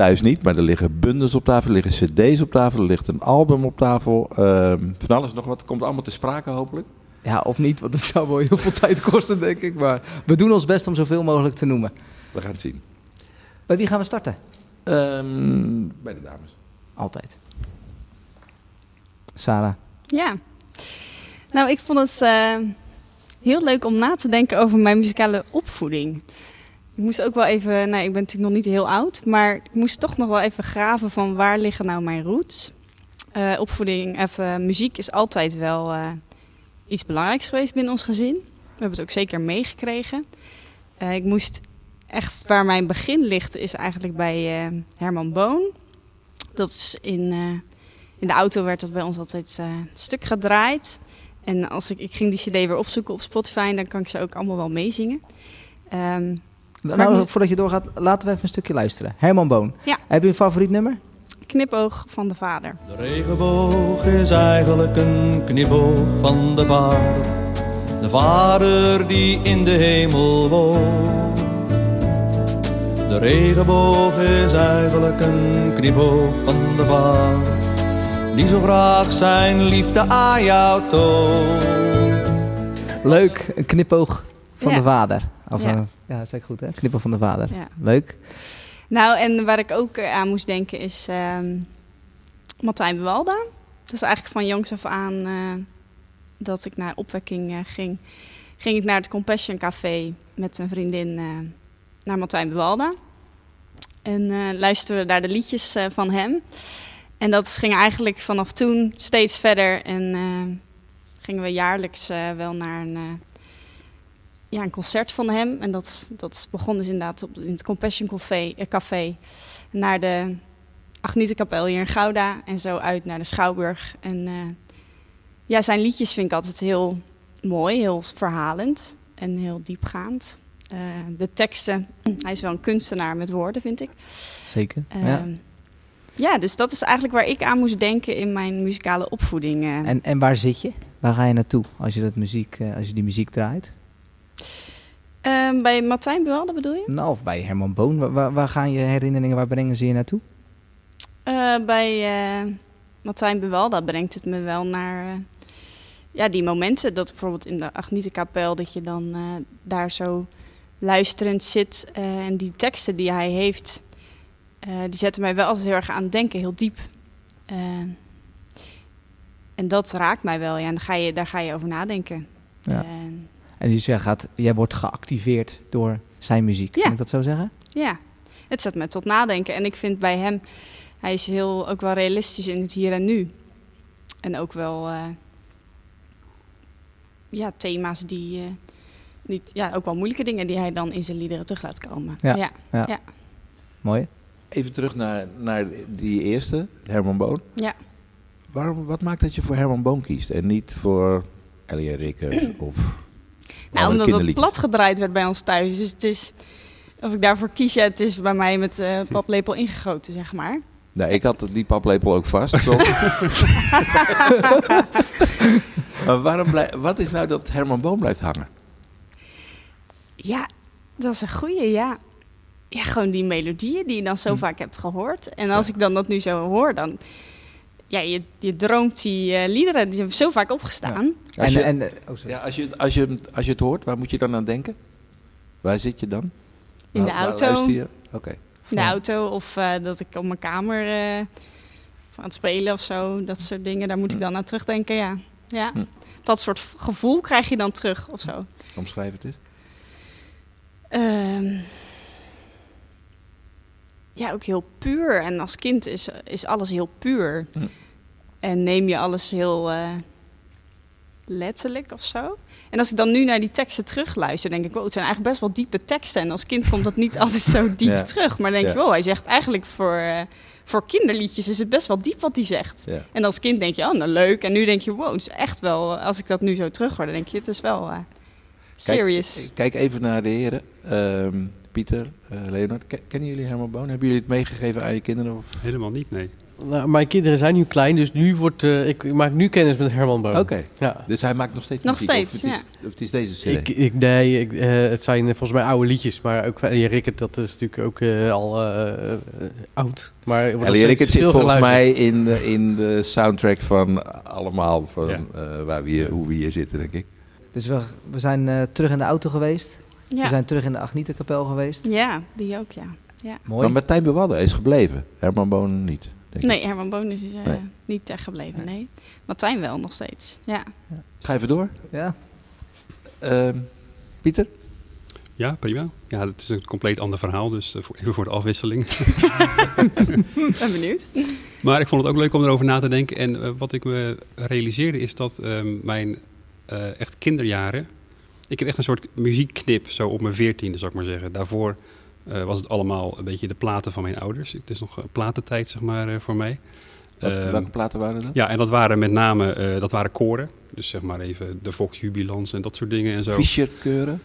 thuis 0.00 0.20
niet, 0.20 0.42
maar 0.42 0.56
er 0.56 0.62
liggen 0.62 1.00
bundels 1.00 1.34
op 1.34 1.44
tafel, 1.44 1.74
er 1.74 1.82
liggen 1.82 2.06
cd's 2.06 2.40
op 2.40 2.50
tafel, 2.50 2.80
er 2.80 2.86
ligt 2.86 3.08
een 3.08 3.20
album 3.20 3.64
op 3.64 3.76
tafel. 3.76 4.30
Um, 4.38 4.94
van 4.98 5.16
alles 5.16 5.32
nog 5.32 5.44
wat. 5.44 5.64
Komt 5.64 5.82
allemaal 5.82 6.02
te 6.02 6.10
sprake 6.10 6.50
hopelijk. 6.50 6.86
Ja, 7.22 7.40
of 7.40 7.58
niet, 7.58 7.80
want 7.80 7.92
dat 7.92 8.00
zou 8.00 8.28
wel 8.28 8.38
heel 8.38 8.56
veel 8.56 8.70
tijd 8.70 9.00
kosten, 9.00 9.40
denk 9.40 9.60
ik. 9.60 9.74
Maar 9.74 10.00
we 10.26 10.36
doen 10.36 10.52
ons 10.52 10.64
best 10.64 10.86
om 10.86 10.94
zoveel 10.94 11.22
mogelijk 11.22 11.54
te 11.54 11.66
noemen. 11.66 11.92
We 12.32 12.40
gaan 12.40 12.50
het 12.50 12.60
zien. 12.60 12.80
Bij 13.66 13.76
wie 13.76 13.86
gaan 13.86 13.98
we 13.98 14.04
starten? 14.04 14.36
Um, 14.84 15.92
bij 16.02 16.14
de 16.14 16.22
dames. 16.22 16.56
Altijd. 16.94 17.38
Sarah. 19.34 19.72
Ja. 20.06 20.36
Nou, 21.50 21.70
ik 21.70 21.78
vond 21.78 21.98
het 21.98 22.20
uh, 22.22 22.68
heel 23.42 23.64
leuk 23.64 23.84
om 23.84 23.94
na 23.94 24.14
te 24.14 24.28
denken 24.28 24.58
over 24.58 24.78
mijn 24.78 24.98
muzikale 24.98 25.44
opvoeding. 25.50 26.22
Ik 27.00 27.06
moest 27.06 27.22
ook 27.22 27.34
wel 27.34 27.44
even, 27.44 27.88
nou, 27.88 28.04
ik 28.04 28.12
ben 28.12 28.22
natuurlijk 28.22 28.52
nog 28.52 28.52
niet 28.52 28.64
heel 28.64 28.88
oud, 28.88 29.24
maar 29.24 29.54
ik 29.54 29.72
moest 29.72 30.00
toch 30.00 30.16
nog 30.16 30.28
wel 30.28 30.40
even 30.40 30.64
graven 30.64 31.10
van 31.10 31.34
waar 31.34 31.58
liggen 31.58 31.86
nou 31.86 32.02
mijn 32.02 32.22
roots. 32.22 32.72
Uh, 33.36 33.56
opvoeding, 33.58 34.20
even 34.20 34.66
muziek 34.66 34.98
is 34.98 35.12
altijd 35.12 35.56
wel 35.56 35.92
uh, 35.92 36.10
iets 36.86 37.06
belangrijks 37.06 37.48
geweest 37.48 37.74
binnen 37.74 37.92
ons 37.92 38.02
gezin. 38.02 38.34
We 38.34 38.70
hebben 38.70 38.90
het 38.90 39.00
ook 39.00 39.10
zeker 39.10 39.40
meegekregen. 39.40 40.24
Uh, 41.02 41.14
ik 41.14 41.24
moest 41.24 41.60
echt 42.06 42.46
waar 42.46 42.64
mijn 42.64 42.86
begin 42.86 43.20
ligt 43.20 43.56
is 43.56 43.74
eigenlijk 43.74 44.16
bij 44.16 44.66
eh, 44.66 44.72
Herman 44.96 45.32
Boon. 45.32 45.72
Dat 46.54 46.68
is 46.68 46.96
in, 47.00 47.32
eh, 47.32 47.78
in 48.18 48.26
de 48.26 48.32
auto 48.32 48.62
werd 48.64 48.80
dat 48.80 48.92
bij 48.92 49.02
ons 49.02 49.18
altijd 49.18 49.56
eh, 49.60 49.66
stuk 49.92 50.24
gedraaid. 50.24 51.00
En 51.44 51.68
als 51.68 51.90
ik, 51.90 51.98
ik 51.98 52.14
ging 52.14 52.30
die 52.30 52.38
cd 52.38 52.66
weer 52.66 52.76
opzoeken 52.76 53.14
op 53.14 53.20
Spotify, 53.20 53.74
dan 53.74 53.86
kan 53.86 54.00
ik 54.00 54.08
ze 54.08 54.18
ook 54.18 54.34
allemaal 54.34 54.56
wel 54.56 54.70
meezingen. 54.70 55.22
Ehm, 55.88 56.36
Nou, 56.82 57.18
niet- 57.18 57.30
voordat 57.30 57.50
je 57.50 57.56
doorgaat, 57.56 57.86
laten 57.94 58.26
we 58.26 58.30
even 58.32 58.42
een 58.44 58.48
stukje 58.48 58.74
luisteren. 58.74 59.14
Herman 59.16 59.48
Boon. 59.48 59.74
Ja. 59.82 59.96
Heb 60.06 60.22
je 60.22 60.28
een 60.28 60.34
favoriet 60.34 60.70
nummer? 60.70 60.98
knipoog 61.46 62.04
van 62.08 62.28
de 62.28 62.34
vader. 62.34 62.76
De 62.86 62.96
regenboog 63.02 64.04
is 64.04 64.30
eigenlijk 64.30 64.96
een 64.96 65.42
knipoog 65.44 65.98
van 66.20 66.56
de 66.56 66.66
Vader. 66.66 67.24
De 68.00 68.08
Vader 68.10 69.06
die 69.06 69.40
in 69.42 69.64
de 69.64 69.70
hemel 69.70 70.48
woont. 70.48 71.38
De 73.08 73.18
regenboog 73.18 74.20
is 74.20 74.52
eigenlijk 74.52 75.20
een 75.20 75.72
knipoog 75.76 76.34
van 76.44 76.56
de 76.76 76.84
Vader. 76.86 77.58
Die 78.36 78.46
zo 78.48 78.60
graag 78.60 79.12
zijn 79.12 79.62
liefde 79.62 80.08
aan 80.08 80.44
jou 80.44 80.82
toont. 80.90 81.64
Leuk, 83.04 83.52
een 83.56 83.66
knipoog 83.66 84.24
van 84.56 84.70
Ja. 84.72 84.76
de 84.78 84.82
vader. 84.82 85.22
Of, 85.48 85.62
Ja. 85.62 85.84
Ja. 86.18 86.24
zeg 86.24 86.40
ik 86.40 86.46
goed 86.46 86.60
hè? 86.60 86.70
Knipoog 86.72 87.00
van 87.00 87.10
de 87.10 87.18
vader. 87.18 87.48
Ja. 87.54 87.68
Leuk. 87.80 88.16
Nou, 88.88 89.18
en 89.18 89.44
waar 89.44 89.58
ik 89.58 89.70
ook 89.70 89.96
eh, 89.96 90.12
aan 90.12 90.28
moest 90.28 90.46
denken 90.46 90.78
is 90.78 91.06
ehm 91.08 91.58
Martijn 92.60 92.96
Bewalda. 92.96 93.36
Dat 93.84 93.92
is 93.92 94.02
eigenlijk 94.02 94.32
van 94.32 94.46
jongs 94.46 94.72
af 94.72 94.84
aan 94.84 95.26
eh, 95.26 95.64
dat 96.36 96.64
ik 96.64 96.76
naar 96.76 96.92
opwekking 96.96 97.52
eh, 97.52 97.58
ging. 97.64 97.98
Ging 98.56 98.76
ik 98.76 98.84
naar 98.84 98.96
het 98.96 99.08
Compassion 99.08 99.58
Café 99.58 100.12
met 100.34 100.58
een 100.58 100.68
vriendin 100.68 101.18
eh, 101.18 101.24
naar 102.04 102.18
Martijn 102.18 102.48
Bewalda. 102.48 102.92
En 104.02 104.30
eh 104.30 104.58
luisterden 104.58 105.06
daar 105.06 105.22
de 105.22 105.28
liedjes 105.28 105.74
eh, 105.74 105.86
van 105.90 106.10
hem. 106.10 106.40
En 107.20 107.30
dat 107.30 107.48
ging 107.48 107.74
eigenlijk 107.74 108.18
vanaf 108.18 108.52
toen 108.52 108.94
steeds 108.96 109.38
verder. 109.38 109.82
En 109.84 110.14
eh, 110.14 110.56
gingen 111.20 111.42
we 111.42 111.52
jaarlijks 111.52 112.08
eh, 112.08 112.32
wel 112.32 112.52
naar 112.52 112.82
een, 112.82 112.96
eh, 112.96 113.02
ja, 114.50 114.62
een 114.62 114.70
concert 114.70 115.12
van 115.12 115.28
hem. 115.30 115.56
En 115.60 115.70
dat, 115.70 116.08
dat 116.10 116.48
begon 116.50 116.76
dus 116.76 116.86
inderdaad 116.86 117.22
op, 117.22 117.38
in 117.38 117.50
het 117.52 117.62
Compassion 117.62 118.08
Café, 118.08 118.52
eh, 118.56 118.66
Café 118.68 119.16
naar 119.70 120.00
de 120.00 120.36
Agnietenkapel 121.00 121.66
hier 121.66 121.80
in 121.80 121.86
Gouda. 121.86 122.40
En 122.44 122.60
zo 122.60 122.76
uit 122.76 123.04
naar 123.04 123.18
de 123.18 123.24
Schouwburg. 123.24 123.96
En 124.00 124.26
eh, 124.26 124.34
ja, 125.46 125.62
zijn 125.62 125.80
liedjes 125.80 126.12
vind 126.12 126.26
ik 126.26 126.32
altijd 126.32 126.58
heel 126.58 126.98
mooi, 127.42 127.78
heel 127.78 128.02
verhalend 128.02 128.96
en 129.14 129.36
heel 129.36 129.60
diepgaand. 129.64 130.40
Eh, 130.70 130.78
de 131.18 131.28
teksten, 131.32 131.86
hij 132.24 132.32
is 132.32 132.40
wel 132.40 132.50
een 132.50 132.60
kunstenaar 132.60 133.16
met 133.16 133.30
woorden, 133.30 133.62
vind 133.62 133.80
ik. 133.80 133.90
Zeker. 134.44 134.84
Ehm, 134.88 135.06
ja. 135.06 135.26
ja, 136.14 136.38
dus 136.38 136.56
dat 136.56 136.72
is 136.72 136.82
eigenlijk 136.82 137.14
waar 137.14 137.26
ik 137.26 137.42
aan 137.42 137.58
moest 137.58 137.78
denken 137.80 138.16
in 138.16 138.32
mijn 138.32 138.62
muzikale 138.62 139.08
opvoeding. 139.08 139.62
eh. 139.62 139.88
En, 139.88 140.02
en 140.02 140.18
waar 140.18 140.36
zit 140.36 140.60
je? 140.60 140.72
Waar 140.98 141.14
ga 141.14 141.24
je 141.24 141.32
naartoe 141.32 141.64
als 141.76 141.94
je, 141.94 142.00
dat 142.00 142.14
muziek, 142.16 142.56
eh, 142.58 142.76
als 142.76 142.86
je 142.86 142.94
die 142.94 143.04
muziek 143.04 143.30
draait? 143.30 143.72
Ehm, 145.20 145.62
bij 145.62 145.82
Martijn 145.82 146.22
Buwalde 146.22 146.52
bedoel 146.52 146.74
je? 146.74 146.84
Nou, 146.86 147.10
of 147.10 147.22
bij 147.22 147.42
Herman 147.42 147.74
Boon. 147.74 147.98
Waar, 147.98 148.12
waar, 148.12 148.32
waar 148.32 148.48
gaan 148.48 148.72
je 148.72 148.78
herinneringen, 148.78 149.36
waar 149.36 149.46
brengen 149.46 149.76
ze 149.76 149.86
je 149.86 149.92
naartoe? 149.92 150.20
Eh, 151.22 151.54
bij 151.66 152.06
eh 152.42 152.52
Martijn 153.02 153.40
Bewalda 153.40 153.80
brengt 153.80 154.14
het 154.14 154.24
me 154.24 154.40
wel 154.40 154.66
naar 154.66 155.06
eh, 155.06 155.20
ja, 156.10 156.28
die 156.28 156.42
momenten. 156.42 156.94
Dat 156.94 157.10
bijvoorbeeld 157.10 157.46
in 157.46 157.58
de 157.58 157.72
Agnietenkapel, 157.72 158.54
dat 158.54 158.72
je 158.72 158.80
dan 158.80 159.16
daar 159.62 159.90
zo 159.90 160.26
luisterend 160.78 161.42
zit. 161.42 161.90
en 161.92 162.36
die 162.36 162.52
teksten 162.56 162.96
die 162.96 163.12
hij 163.12 163.30
heeft, 163.30 163.84
die 164.88 164.98
zetten 164.98 165.22
mij 165.22 165.34
wel 165.34 165.46
altijd 165.46 165.66
heel 165.66 165.74
erg 165.74 165.90
aan 165.90 166.02
het 166.02 166.12
denken, 166.12 166.38
heel 166.38 166.54
diep. 166.54 166.78
En 169.54 169.68
dat 169.68 169.92
raakt 169.92 170.22
mij 170.22 170.38
wel, 170.38 170.56
ja. 170.56 170.66
En 170.66 170.74
daar 170.74 170.84
ga 170.84 170.94
je, 170.94 171.12
daar 171.12 171.26
ga 171.26 171.38
je 171.38 171.54
over 171.54 171.68
nadenken. 171.68 172.26
Ja. 172.62 172.84
En 173.60 173.70
dus 173.70 173.86
jij, 173.86 173.98
gaat, 173.98 174.28
jij 174.34 174.54
wordt 174.54 174.74
geactiveerd 174.74 175.60
door 175.68 176.00
zijn 176.18 176.44
muziek. 176.44 176.76
Ja. 176.76 176.82
Kan 176.82 176.92
ik 176.92 176.98
dat 176.98 177.08
zo 177.08 177.22
zeggen? 177.22 177.50
Ja, 177.68 177.98
het 178.48 178.62
zet 178.62 178.74
me 178.74 178.88
tot 178.88 179.04
nadenken. 179.04 179.54
En 179.54 179.64
ik 179.64 179.74
vind 179.74 179.98
bij 179.98 180.18
hem, 180.18 180.40
hij 180.98 181.12
is 181.12 181.26
heel, 181.26 181.68
ook 181.68 181.80
wel 181.80 181.92
realistisch 181.92 182.48
in 182.48 182.60
het 182.60 182.72
hier 182.72 182.92
en 182.92 183.04
nu. 183.04 183.30
En 184.20 184.36
ook 184.36 184.52
wel, 184.52 184.88
eh, 184.88 185.04
ja, 187.28 187.52
thema's 187.56 188.00
die, 188.00 188.40
eh, 188.40 188.46
niet, 189.22 189.50
ja, 189.52 189.72
ook 189.74 189.84
wel 189.84 189.94
moeilijke 189.94 190.24
dingen 190.24 190.46
die 190.46 190.58
hij 190.58 190.72
dan 190.72 190.92
in 190.92 191.04
zijn 191.04 191.18
liederen 191.18 191.46
terug 191.46 191.62
laat 191.62 191.78
komen. 191.78 192.18
Ja. 192.20 192.50
ja. 192.70 193.00
Mooi. 193.80 194.06
Even 194.48 194.72
terug 194.72 194.94
naar, 194.94 195.26
naar 195.38 195.66
die 195.88 196.22
eerste, 196.22 196.68
Herman 196.82 197.16
Boon. 197.16 197.40
Ja. 197.54 197.74
Waarom, 198.50 198.84
wat 198.84 199.02
maakt 199.02 199.20
dat 199.20 199.34
je 199.34 199.42
voor 199.42 199.56
Herman 199.56 199.82
Boon 199.82 200.00
kiest 200.00 200.30
en 200.30 200.46
niet 200.46 200.74
voor 200.74 201.24
Ellie 201.66 201.96
Rickers 201.96 202.46
of 202.58 203.08
Nou, 203.70 203.90
omdat 203.90 204.08
het 204.08 204.34
plat 204.34 204.58
gedraaid 204.58 204.98
werd 204.98 205.12
bij 205.12 205.24
ons 205.24 205.40
thuis. 205.40 205.76
Dus 205.76 205.90
het 205.90 206.04
is, 206.04 206.32
of 207.00 207.12
ik 207.12 207.22
daarvoor 207.22 207.48
kies, 207.48 207.74
ja, 207.74 207.82
het 207.82 208.00
is 208.00 208.20
bij 208.20 208.34
mij 208.34 208.58
met 208.58 208.78
eh 208.78 209.00
paplepel 209.12 209.54
ingegoten, 209.54 210.12
zeg 210.12 210.32
maar. 210.32 210.60
Nee, 210.92 211.10
ik 211.10 211.22
had 211.22 211.46
die 211.52 211.64
paplepel 211.64 212.14
ook 212.14 212.26
vast. 212.26 212.52
maar 216.06 216.22
waarom 216.22 216.50
blij, 216.50 216.72
wat 216.76 216.98
is 216.98 217.10
nou 217.10 217.26
dat 217.26 217.48
Herman 217.50 217.80
Boon 217.80 217.98
blijft 217.98 218.20
hangen? 218.20 218.48
Ja, 220.16 220.48
dat 220.96 221.12
is 221.14 221.20
een 221.20 221.32
goeie, 221.32 221.70
ja. 221.70 221.98
Ja, 222.68 222.82
gewoon 222.82 223.10
die 223.10 223.24
melodieën 223.24 223.86
die 223.86 223.96
je 223.96 224.02
dan 224.02 224.16
zo 224.16 224.34
vaak 224.34 224.58
hebt 224.58 224.78
gehoord. 224.78 225.34
En 225.34 225.50
als 225.50 225.68
ik 225.68 225.78
dan 225.78 225.94
dat 225.94 226.08
nu 226.08 226.20
zo 226.20 226.48
hoor, 226.48 226.74
dan... 226.74 226.98
Ja, 227.90 228.00
je, 228.00 228.22
je 228.38 228.56
droomt 228.56 229.02
die 229.02 229.34
eh, 229.36 229.48
liederen, 229.48 229.88
die 229.88 229.98
hebben 229.98 230.16
zo 230.16 230.30
vaak 230.30 230.50
opgestaan. 230.52 231.12
Als 231.36 231.46
En, 231.46 231.52
je, 231.52 231.60
en, 231.62 231.80
eh, 231.82 231.88
oh, 232.08 232.16
sorry. 232.16 232.30
ja, 232.30 232.38
als, 232.38 232.56
je, 232.56 232.68
als, 232.78 232.94
je, 232.94 233.18
als 233.34 233.44
je 233.44 233.50
het 233.50 233.60
hoort, 233.60 233.84
waar 233.84 233.98
moet 233.98 234.10
je 234.10 234.18
dan 234.18 234.34
aan 234.34 234.44
denken? 234.44 234.76
Waar 235.60 235.78
zit 235.78 236.00
je 236.00 236.08
dan? 236.08 236.30
In 236.92 237.04
de 237.04 237.10
Waar- 237.10 237.24
auto. 237.24 237.70
je? 237.70 237.86
Oké. 238.12 238.30
In 238.68 238.76
de 238.76 238.82
auto 238.82 239.26
of 239.26 239.56
eh, 239.56 239.72
dat 239.82 240.00
ik 240.00 240.06
op 240.14 240.24
mijn 240.24 240.38
kamer 240.38 240.86
eh, 240.86 241.16
aan 242.16 242.24
het 242.24 242.32
spelen 242.34 242.72
of 242.72 242.80
zo. 242.80 243.24
Dat 243.24 243.40
soort 243.40 243.64
dingen, 243.64 243.88
daar 243.88 243.98
moet 243.98 244.12
ik 244.12 244.20
dan 244.20 244.36
aan 244.36 244.44
terugdenken, 244.44 244.94
ja. 244.96 245.18
ja. 245.48 245.70
Hm. 245.72 245.84
Wat 246.24 246.40
soort 246.40 246.60
v- 246.60 246.72
gevoel 246.76 247.20
krijg 247.20 247.48
je 247.48 247.56
dan 247.56 247.70
terug 247.70 248.08
of 248.08 248.20
zo? 248.20 248.40
Omschrijf 248.76 249.12
het 249.12 249.24
eens. 249.24 249.36
Ehm, 250.88 251.54
ja, 254.12 254.32
ook 254.32 254.42
heel 254.44 254.64
puur. 254.78 255.22
En 255.22 255.40
als 255.40 255.56
kind 255.56 255.86
is, 255.86 256.08
is 256.24 256.46
alles 256.46 256.70
heel 256.70 256.88
puur. 256.98 257.46
Hm. 257.52 257.66
En 258.40 258.62
neem 258.62 258.88
je 258.88 258.98
alles 258.98 259.30
heel 259.30 259.70
eh, 259.70 259.88
letterlijk 261.26 261.92
of 261.92 262.02
zo. 262.02 262.36
En 262.70 262.78
als 262.78 262.90
ik 262.90 262.96
dan 262.96 263.10
nu 263.10 263.24
naar 263.24 263.40
die 263.40 263.50
teksten 263.50 263.84
terugluister, 263.84 264.50
denk 264.50 264.64
ik, 264.64 264.72
wow, 264.72 264.84
het 264.84 264.92
zijn 264.92 265.04
eigenlijk 265.04 265.34
best 265.34 265.46
wel 265.46 265.52
diepe 265.64 265.84
teksten. 265.84 266.22
En 266.22 266.30
als 266.30 266.46
kind 266.46 266.68
komt 266.68 266.84
dat 266.84 266.96
niet 266.96 267.18
altijd 267.22 267.42
zo 267.42 267.74
diep 267.76 267.88
Ja. 267.88 268.02
terug. 268.02 268.38
Maar 268.38 268.50
dan 268.50 268.62
denk 268.62 268.74
je, 268.74 268.80
wow, 268.80 268.90
hij 268.90 269.02
zegt 269.02 269.24
eigenlijk 269.24 269.64
voor, 269.64 269.94
eh, 269.96 270.20
voor 270.64 270.86
kinderliedjes 270.86 271.48
is 271.48 271.58
het 271.58 271.68
best 271.68 271.86
wel 271.86 271.98
diep 271.98 272.20
wat 272.20 272.36
hij 272.36 272.44
zegt. 272.44 272.82
Ja. 272.86 273.04
En 273.12 273.24
als 273.24 273.38
kind 273.40 273.60
denk 273.60 273.74
je, 273.74 273.82
oh, 273.82 273.92
nou 273.94 274.10
leuk. 274.10 274.44
En 274.44 274.52
nu 274.52 274.64
denk 274.64 274.80
je, 274.80 274.92
wow, 274.92 275.12
het 275.12 275.20
is 275.20 275.28
echt 275.28 275.60
wel, 275.60 275.96
als 275.98 276.18
ik 276.18 276.26
dat 276.26 276.40
nu 276.40 276.54
zo 276.56 276.70
terug 276.70 276.96
hoor, 276.96 277.04
dan 277.06 277.14
denk 277.14 277.28
je, 277.28 277.38
het 277.38 277.48
is 277.48 277.60
wel 277.60 277.90
eh, 277.90 277.98
serious. 278.76 279.34
Kijk, 279.54 279.54
kijk 279.54 279.74
even 279.74 280.00
naar 280.00 280.22
de 280.22 280.28
heren. 280.28 280.60
Ehm, 280.88 281.44
Pieter, 281.72 282.10
Leonard, 282.48 282.86
Ken- 282.86 283.06
kennen 283.08 283.28
jullie 283.28 283.44
Herman 283.46 283.70
Boon? 283.70 283.88
Hebben 283.88 284.06
jullie 284.08 284.22
het 284.22 284.30
meegegeven 284.30 284.82
aan 284.82 284.94
je 284.94 285.00
kinderen? 285.00 285.36
Of? 285.36 285.46
Helemaal 285.60 285.90
niet, 285.90 286.10
nee. 286.10 286.30
Nou, 286.64 286.88
mijn 286.88 287.06
kinderen 287.06 287.38
zijn 287.38 287.54
nu 287.54 287.64
klein, 287.64 287.96
dus 287.96 288.12
nu 288.12 288.36
wordt, 288.36 288.62
eh, 288.62 288.88
ik, 288.88 289.02
ik 289.02 289.12
maak 289.12 289.32
nu 289.32 289.48
kennis 289.48 289.76
met 289.76 289.92
Herman 289.92 290.22
Boon. 290.22 290.38
Oké, 290.38 290.64
Ja. 290.78 291.04
dus 291.06 291.20
hij 291.20 291.34
maakt 291.34 291.54
nog 291.54 291.62
steeds 291.62 291.84
Nog 291.84 291.92
muziek, 292.00 292.10
steeds, 292.10 292.34
of 292.44 292.50
het 292.50 292.52
is, 292.80 292.86
Of 292.86 292.90
het 292.90 293.00
is 293.00 293.10
deze 293.10 293.34
CD? 293.34 293.68
Ik, 293.68 293.76
ik, 293.76 293.94
nee, 293.94 294.40
ik, 294.40 294.52
eh, 294.52 294.68
het 294.70 295.02
zijn 295.02 295.20
eh, 295.20 295.26
volgens 295.34 295.52
mij 295.52 295.62
oude 295.62 295.86
liedjes, 295.86 296.20
maar 296.20 296.46
ook 296.46 296.58
van 296.58 296.68
Ellie 296.68 296.86
Rickert, 296.86 297.18
dat 297.18 297.36
is 297.36 297.56
natuurlijk 297.58 297.78
ook 297.82 298.00
eh, 298.00 298.32
al 298.32 298.62
eh, 298.62 298.88
eh, 299.12 299.18
oud. 299.74 300.12
Maar 300.24 300.48
Ellie 300.48 300.86
Rickert 300.86 301.10
zit 301.10 301.22
volgens 301.24 301.58
mij 301.60 301.90
in 301.90 302.24
de, 302.24 302.52
in 302.52 302.76
de 302.76 303.02
soundtrack 303.02 303.58
van 303.60 304.02
allemaal, 304.24 304.88
van, 304.92 305.08
Ja. 305.08 305.18
eh, 305.34 305.62
waar 305.62 305.82
we 305.82 305.90
hier, 305.90 306.10
hoe 306.10 306.26
we 306.26 306.34
hier 306.34 306.52
zitten, 306.52 306.78
denk 306.78 306.92
ik. 306.92 307.06
Dus 307.52 307.66
we, 307.66 307.80
we 308.10 308.18
zijn 308.18 308.48
eh, 308.48 308.62
terug 308.72 308.90
in 308.90 308.98
de 308.98 309.04
auto 309.04 309.30
geweest. 309.30 309.80
ja. 310.08 310.22
We 310.22 310.28
zijn 310.28 310.44
terug 310.44 310.64
in 310.64 310.72
de 310.72 310.78
Agnietenkapel 310.78 311.44
geweest. 311.44 311.86
ja, 311.86 312.22
die 312.34 312.58
ook, 312.58 312.72
ja. 312.72 312.82
ja. 313.22 313.38
Mooi. 313.44 313.60
Maar 313.62 313.70
Martijn 313.70 314.02
Bewadden 314.02 314.40
is 314.40 314.52
gebleven, 314.52 315.04
Herman 315.18 315.48
Boon 315.48 315.84
niet. 315.84 316.08
Nee, 316.32 316.66
Herman 316.66 316.90
Boon 316.90 317.10
is 317.10 317.22
eh, 317.22 317.44
Nee. 317.44 317.60
niet 317.84 318.10
echt 318.10 318.22
gebleven, 318.22 318.64
nee. 318.64 318.88
Martijn 319.24 319.60
wel 319.60 319.78
nog 319.78 319.92
steeds, 319.92 320.38
ja. 320.44 320.62
Ga 321.18 321.34
even 321.34 321.48
door. 321.48 321.68
Ja. 321.90 322.16
Ehm, 323.18 323.58
Pieter? 324.20 324.46
Ja, 325.34 325.56
prima. 325.58 325.88
Ja, 326.08 326.26
het 326.26 326.40
is 326.40 326.48
een 326.48 326.64
compleet 326.64 327.00
ander 327.00 327.18
verhaal, 327.18 327.48
dus 327.48 327.74
eh, 327.74 327.82
voor, 327.82 327.96
even 327.96 328.14
voor 328.14 328.24
de 328.24 328.30
afwisseling. 328.30 328.86
ben 330.58 330.72
benieuwd. 330.72 331.12
Maar 331.60 331.80
ik 331.80 331.88
vond 331.88 332.02
het 332.02 332.12
ook 332.12 332.18
leuk 332.18 332.34
om 332.34 332.44
erover 332.44 332.64
na 332.64 332.78
te 332.78 332.88
denken. 332.88 333.16
En 333.16 333.42
eh, 333.42 333.50
wat 333.58 333.72
ik 333.72 333.84
me 333.84 334.16
realiseerde 334.34 334.98
is 334.98 335.14
dat 335.14 335.38
ehm, 335.38 335.76
mijn 335.82 336.18
eh, 336.66 337.00
echt 337.00 337.18
kinderjaren... 337.18 337.88
Ik 338.48 338.58
heb 338.58 338.68
echt 338.68 338.78
een 338.78 338.84
soort 338.84 339.06
muziekknip, 339.14 339.88
zo 339.90 340.08
op 340.08 340.20
mijn 340.20 340.34
veertiende, 340.34 340.78
zou 340.78 340.90
ik 340.90 340.96
maar 340.96 341.06
zeggen. 341.06 341.32
Daarvoor 341.32 341.76
was 342.44 342.58
het 342.58 342.68
allemaal 342.68 343.18
een 343.18 343.24
beetje 343.24 343.48
de 343.48 343.54
platen 343.54 343.92
van 343.92 344.02
mijn 344.02 344.18
ouders. 344.18 344.52
Het 344.52 344.70
is 344.70 344.80
nog 344.80 344.98
eh, 344.98 345.04
platentijd, 345.12 345.68
zeg 345.68 345.82
maar, 345.82 346.08
eh, 346.08 346.14
voor 346.18 346.36
mij. 346.36 346.58
Wat- 347.18 347.30
Ehm, 347.30 347.50
welke 347.50 347.70
platen 347.70 347.98
waren 348.00 348.22
dat? 348.22 348.30
ja, 348.34 348.48
en 348.48 348.58
dat 348.58 348.68
waren 348.68 348.98
met 348.98 349.10
name 349.10 349.52
eh, 349.52 349.80
dat 349.80 349.90
waren 349.92 350.10
koren. 350.12 350.50
Dus 350.74 350.88
zeg 350.88 351.00
maar 351.02 351.20
even 351.20 351.58
de 351.62 351.72
Vox 351.72 352.00
Jubilans 352.00 352.52
en 352.52 352.62
dat 352.62 352.76
soort 352.76 352.90
dingen 352.90 353.14
en 353.16 353.24
zo. 353.24 353.32
Fischerkeuren? 353.34 354.20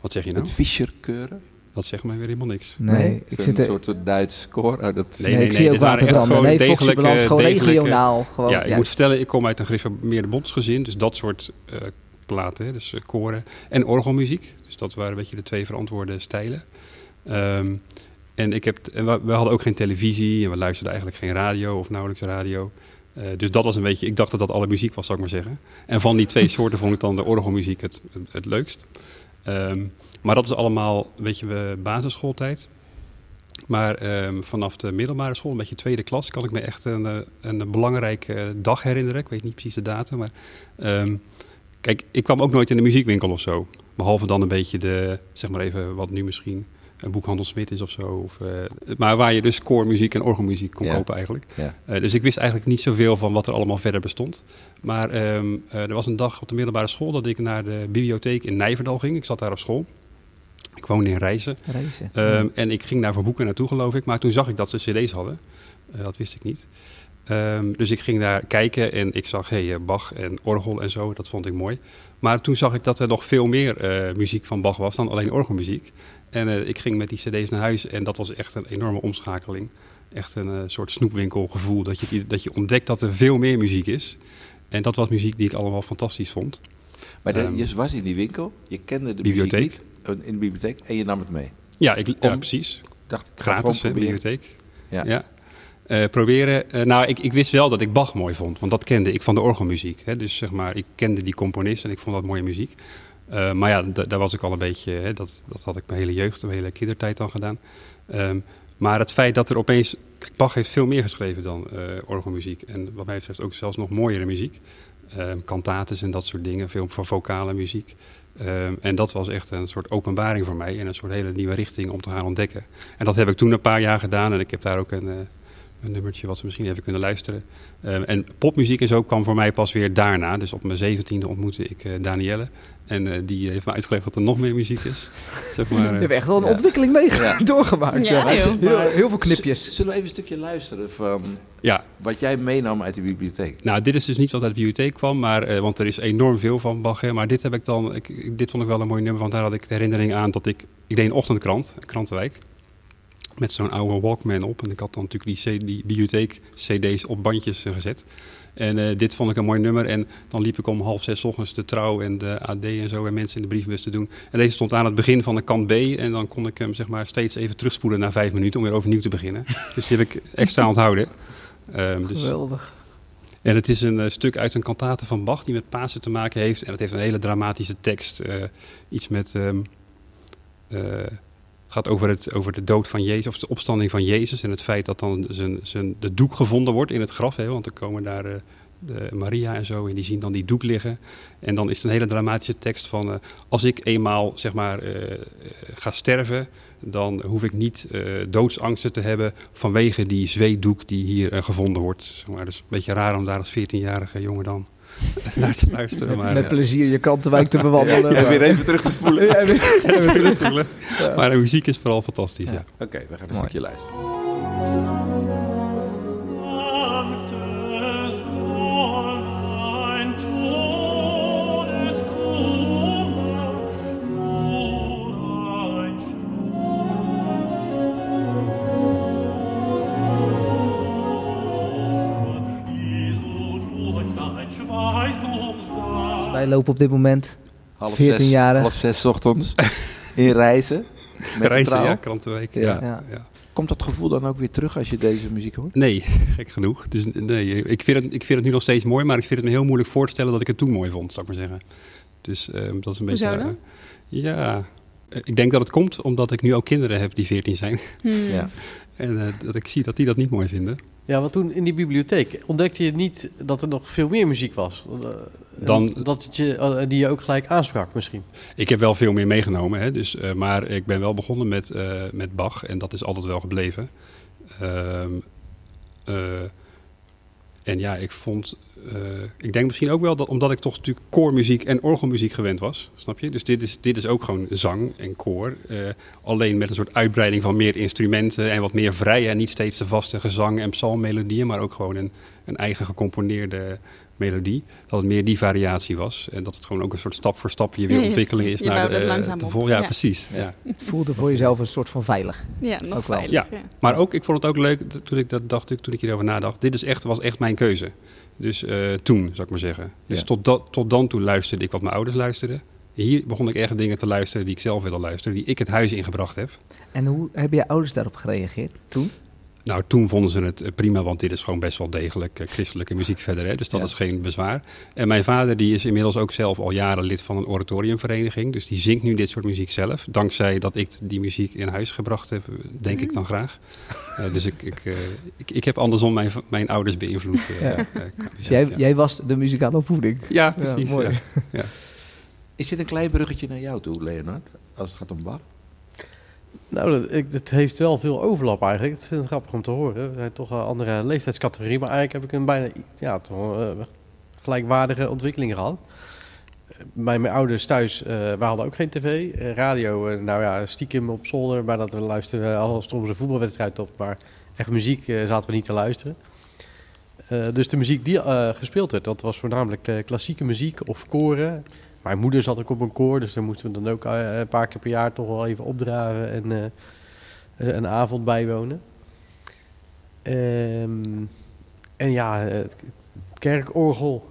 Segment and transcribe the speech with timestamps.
[0.00, 0.42] Wat zeg je nou?
[0.44, 1.40] Het Fischerkeuren?
[1.74, 2.76] Dat zegt mij weer helemaal niks.
[2.78, 3.64] Nee, ik Zo'n zit er...
[3.64, 4.72] soort Duits koor.
[4.76, 4.94] Oh, dat...
[4.94, 6.26] Nee, Nee, nee, ik zie nee, ook waterbranden.
[6.36, 8.26] gewoon Nee, Foxybalans, gewoon degelijke- regionaal.
[8.34, 10.82] Gewoon, ja, ik moet vertellen, ik kom uit een gereformeerde bondsgezin.
[10.82, 11.78] Dus dat soort eh,
[12.26, 14.54] platen, hè, dus eh, koren en orgelmuziek.
[14.66, 16.64] Dus dat waren een beetje de twee verantwoorde stijlen.
[17.28, 17.76] Ehm,
[18.34, 21.34] en ik heb, en we, we hadden ook geen televisie en we luisterden eigenlijk geen
[21.34, 22.70] radio of nauwelijks radio.
[23.12, 25.24] Eh, dus dat was een beetje, ik dacht dat dat alle muziek was, zou ik
[25.24, 25.60] maar zeggen.
[25.86, 28.86] En van die twee soorten vond ik dan de orgelmuziek het, het, het leukst.
[29.42, 29.86] Ehm,
[30.20, 32.68] maar dat is allemaal, weet je, basisschooltijd.
[33.66, 37.06] Maar ehm, vanaf de middelbare school, een beetje tweede klas, kan ik me echt een,
[37.06, 39.20] eh, een belangrijke dag herinneren.
[39.20, 40.30] Ik weet niet precies de datum, maar
[41.80, 43.66] kijk, ik kwam ook nooit in de muziekwinkel of zo.
[43.94, 46.66] Behalve dan een beetje de, zeg maar even, wat nu misschien
[47.00, 48.02] een boekhandel Smit is of zo.
[48.02, 48.48] Of, eh,
[48.96, 50.94] maar waar je dus koormuziek en orgelmuziek kon Ja.
[50.94, 51.44] kopen eigenlijk.
[51.56, 51.74] Ja.
[51.84, 54.44] Eh, dus ik wist eigenlijk niet zoveel van wat er allemaal verder bestond.
[54.80, 57.86] Maar ehm, eh, er was een dag op de middelbare school dat ik naar de
[57.90, 59.16] bibliotheek in Nijverdal ging.
[59.16, 59.84] Ik zat daar op school.
[60.74, 61.56] Ik woonde in Rijssen.
[61.64, 62.10] Reizen.
[62.12, 64.04] Ehm, En ik ging daar voor boeken naartoe, geloof ik.
[64.04, 65.38] Maar toen zag ik dat ze cd's hadden.
[66.02, 66.66] Dat wist ik niet.
[67.24, 71.12] Ehm, dus ik ging daar kijken en ik zag hey, Bach en orgel en zo.
[71.12, 71.78] Dat vond ik mooi.
[72.18, 73.76] Maar toen zag ik dat er nog veel meer
[74.16, 75.92] muziek van Bach was dan alleen orgelmuziek.
[76.30, 79.00] En eh, ik ging met die cd's naar huis en dat was echt een enorme
[79.00, 79.68] omschakeling.
[80.12, 81.82] Echt een eh, soort snoepwinkelgevoel.
[81.82, 84.16] Dat je, dat je ontdekt dat er veel meer muziek is.
[84.68, 86.60] En dat was muziek die ik allemaal fantastisch vond.
[87.22, 89.60] Maar de- Ehm, je was in die winkel, je kende de bibliotheek.
[89.60, 91.50] muziek niet, eh, in de bibliotheek en je nam het mee.
[91.78, 92.80] Ja, ik, ja precies.
[93.06, 94.56] Dacht, Gratis, hè, bibliotheek.
[94.88, 95.04] Ja.
[95.06, 95.24] Ja.
[96.10, 96.88] Proberen.
[96.88, 99.34] nou, ik, ik wist wel dat ik Bach mooi vond, want dat kende ik van
[99.34, 100.02] de orgelmuziek.
[100.04, 100.16] Hè.
[100.16, 102.74] Dus zeg maar, ik kende die componist en ik vond dat mooie muziek.
[103.28, 105.82] Eh, maar ja, da- daar was ik al een beetje, hè, dat, dat had ik
[105.86, 107.58] mijn hele jeugd, mijn hele kindertijd al gedaan.
[108.06, 108.38] Ehm,
[108.76, 109.96] maar het feit dat er opeens,
[110.36, 112.62] Bach heeft veel meer geschreven dan eh, orgelmuziek.
[112.62, 114.60] En wat mij betreft ook zelfs nog mooiere muziek.
[115.44, 117.94] Cantates en dat soort dingen, veel van vocale muziek.
[118.38, 121.54] Ehm, en dat was echt een soort openbaring voor mij en een soort hele nieuwe
[121.54, 122.64] richting om te gaan ontdekken.
[122.98, 125.08] En dat heb ik toen een paar jaar gedaan en ik heb daar ook een,
[125.08, 125.14] eh,
[125.82, 127.42] een nummertje wat we misschien even kunnen luisteren.
[127.82, 130.36] Ehm, en popmuziek en zo kwam voor mij pas weer daarna.
[130.36, 132.48] Dus op mijn zeventiende ontmoette ik eh, Danielle.
[132.86, 135.10] En eh, die heeft me uitgelegd dat er nog meer muziek is.
[135.56, 136.50] zeg maar, Je eh, hebt echt wel een Ja.
[136.50, 137.38] ontwikkeling mee Ja.
[137.44, 138.06] doorgemaakt.
[138.08, 138.60] Ja, Ja, joh.
[138.60, 139.64] Heel, heel veel knipjes.
[139.64, 141.22] Z- Zullen we even een stukje luisteren van
[141.60, 143.62] ja, wat jij meenam uit de bibliotheek?
[143.64, 145.98] Nou, dit is dus niet wat uit de bibliotheek kwam, maar, eh, want er is
[145.98, 147.00] enorm veel van Bach.
[147.00, 149.32] Hè, maar dit heb ik dan, ik, dit vond ik wel een mooi nummer, want
[149.32, 152.38] daar had ik de herinnering aan dat ik, ik deed een ochtendkrant, krantenwijk,
[153.40, 154.62] met zo'n oude Walkman op.
[154.62, 158.04] En ik had dan natuurlijk die, C- die bibliotheek CD's op bandjes eh, gezet.
[158.54, 159.86] En eh, dit vond ik een mooi nummer.
[159.86, 162.88] En dan liep ik om half zes 's ochtends de trouw en de AD en
[162.88, 164.10] zo en mensen in de brievenbus te doen.
[164.30, 165.70] En deze stond aan het begin van de kant B.
[165.70, 168.74] En dan kon ik hem zeg maar steeds even terugspoelen na vijf minuten om weer
[168.74, 169.44] overnieuw te beginnen.
[169.74, 171.08] Dus die heb ik extra onthouden.
[171.72, 172.74] Ehm, dus Geweldig.
[173.42, 176.10] en het is een eh, stuk uit een kantate van Bach die met Pasen te
[176.10, 176.62] maken heeft.
[176.62, 178.20] En het heeft een hele dramatische tekst.
[178.20, 178.34] eh,
[178.88, 179.34] iets met.
[179.34, 179.56] ehm,
[180.68, 180.80] eh,
[181.68, 184.42] het gaat over, het, over de dood van Jezus, of de opstanding van Jezus.
[184.42, 187.36] En het feit dat dan zijn, zijn, de doek gevonden wordt in het graf.
[187.36, 188.34] Hè, want er komen daar eh,
[188.78, 189.86] de Maria en zo.
[189.86, 190.98] En die zien dan die doek liggen.
[191.38, 193.12] En dan is het een hele dramatische tekst van.
[193.12, 195.18] eh, als ik eenmaal zeg maar eh,
[195.74, 196.48] ga sterven.
[196.80, 197.88] Dan hoef ik niet
[198.28, 202.04] doodsangsten te hebben vanwege die zweetdoek die hier gevonden wordt.
[202.04, 202.44] Zeg maar.
[202.44, 204.66] Dus een beetje raar om daar als 14-jarige jongen dan
[205.34, 206.16] naar te luisteren.
[206.16, 206.48] Maar, Met ja.
[206.48, 208.12] plezier je kantenwijk te bewandelen.
[208.14, 209.26] Ja, maar- weer even terug te spoelen.
[209.26, 210.66] Ja, weer- weer terug.
[211.16, 212.46] maar de muziek is vooral fantastisch.
[212.46, 212.52] Ja.
[212.52, 212.64] Ja.
[212.78, 213.38] Oké, we gaan een Mooi.
[213.38, 214.97] stukje luisteren.
[236.48, 237.36] Lopen op dit moment
[237.76, 238.60] Half 14 zes, jaren.
[238.60, 239.54] half zes 's ochtends
[240.14, 240.84] in reizen.
[241.18, 241.84] Met de Reizen, trouw.
[241.84, 242.54] ja, Krantenwijk.
[242.54, 242.60] Ja.
[242.60, 242.78] Ja.
[242.80, 243.02] Ja.
[243.10, 243.26] Ja.
[243.52, 245.74] Komt dat gevoel dan ook weer terug als je deze muziek hoort?
[245.74, 246.00] Nee,
[246.36, 246.88] gek genoeg.
[246.88, 249.40] Dus, nee, ik, vind het, ik vind het nu nog steeds mooi, maar ik vind
[249.40, 251.36] het me heel moeilijk voor te stellen dat ik het toen mooi vond, zou ik
[251.36, 251.66] maar zeggen.
[252.20, 253.44] Dus ehm, dat is een Hoezo beetje.
[253.48, 253.52] eh,
[254.08, 254.64] ja,
[255.08, 257.78] Eh, ik denk dat het komt omdat ik nu ook kinderen heb die 14 zijn.
[258.00, 258.12] Hmm.
[258.12, 258.48] Ja.
[258.96, 260.78] En eh, dat ik zie dat die dat niet mooi vinden.
[261.04, 264.54] Ja, want toen in die bibliotheek ontdekte je niet dat er nog veel meer muziek
[264.54, 264.84] was.
[265.60, 268.22] Dan- Dat het je, eh, die je ook gelijk aansprak misschien.
[268.56, 271.70] Ik heb wel veel meer meegenomen, hè, dus, eh, maar ik ben wel begonnen met,
[271.70, 273.90] eh, met Bach en dat is altijd wel gebleven.
[274.60, 275.10] Ehm,
[276.04, 276.14] eh,
[277.62, 278.56] en ja, ik vond
[279.36, 282.90] ik denk misschien ook wel dat omdat ik toch natuurlijk koormuziek en orgelmuziek gewend was,
[282.94, 283.30] snap je?
[283.30, 285.56] Dus dit is, dit is ook gewoon zang en koor.
[286.22, 289.78] alleen met een soort uitbreiding van meer instrumenten en wat meer vrije en niet steeds
[289.78, 292.10] de vaste gezang en psalmmelodieën, maar ook gewoon een,
[292.44, 293.78] een eigen gecomponeerde
[294.18, 294.62] melodie.
[294.86, 297.50] Dat het meer die variatie was en dat het gewoon ook een soort stap voor
[297.50, 299.50] stapje weer ontwikkeling is Je naar de, het eh, langzaam de op.
[299.50, 299.84] vol- Ja, Ja.
[299.84, 300.28] precies.
[300.34, 300.54] Ja.
[300.62, 302.44] Het voelde voor jezelf een soort van veilig.
[302.60, 303.18] Ja, nog Ook wel.
[303.18, 303.30] veilig.
[303.30, 303.46] Ja.
[303.50, 303.58] Ja.
[303.80, 306.24] Maar ook, ik vond het ook leuk toen ik dat dacht, ik- toen ik hierover
[306.24, 306.60] nadacht.
[306.60, 307.90] Dit is echt, was echt mijn keuze.
[308.36, 309.92] Dus eh, toen, zou ik maar zeggen.
[310.06, 310.24] Dus Ja.
[310.24, 312.62] tot, dat, tot dan toe luisterde ik wat mijn ouders luisterden.
[312.92, 315.68] Hier begon ik echt dingen te luisteren die ik zelf wilde luisteren, die ik het
[315.68, 316.50] huis ingebracht heb.
[316.92, 319.10] En hoe hebben je ouders daarop gereageerd toen?
[319.68, 322.94] Nou, toen vonden ze het prima, want dit is gewoon best wel degelijk eh, christelijke
[322.94, 323.46] muziek verder.
[323.46, 323.54] Hè?
[323.54, 323.86] Dus dat Ja.
[323.86, 324.62] is geen bezwaar.
[324.94, 328.52] En mijn vader die is inmiddels ook zelf al jaren lid van een oratoriumvereniging.
[328.52, 330.06] Dus die zingt nu dit soort muziek zelf.
[330.10, 332.42] Dankzij dat ik die muziek in huis gebracht heb,
[332.80, 333.58] denk ik dan graag.
[334.16, 334.92] Eh, dus ik, ik, eh,
[335.36, 337.48] ik, ik heb andersom mijn, mijn ouders beïnvloed.
[337.60, 337.72] Ja.
[337.84, 338.02] qua
[338.36, 338.76] muziek, Jij, ja.
[338.76, 340.18] jij was de muzikale opvoeding.
[340.28, 340.90] Ja, precies.
[340.90, 341.08] mooi.
[341.50, 341.64] ja.
[342.56, 344.46] Is dit een klein bruggetje naar jou toe, Leonard?
[344.74, 345.40] Als het gaat om Bach?
[346.68, 349.00] Nou, dat, ik, het heeft wel veel overlap eigenlijk.
[349.00, 350.10] Het is grappig om te horen.
[350.10, 351.78] We zijn toch een andere leeftijdscategorie.
[351.78, 353.70] Maar eigenlijk heb ik een bijna ja, eh,
[354.42, 355.78] gelijkwaardige ontwikkeling gehad.
[356.68, 359.34] Eh, Bij mijn ouders thuis, eh wij hadden ook geen tv.
[359.34, 361.64] Eh, radio, nou ja, stiekem op zolder.
[361.64, 363.90] Maar dat we luisterden als er een voetbalwedstrijd op.
[363.96, 364.18] Maar
[364.56, 366.16] echt muziek zaten we niet te luisteren.
[367.52, 368.20] Dus de muziek die
[368.54, 371.64] gespeeld werd, dat was voornamelijk klassieke muziek of koren.
[372.02, 374.48] Mijn moeder zat ook op een koor, dus daar moesten we dan ook eh, een
[374.48, 378.80] paar keer per jaar toch wel even opdraven en eh, een avond bijwonen.
[380.22, 381.24] Ehm,
[381.96, 382.76] en ja, het,
[383.38, 384.28] kerkorgel.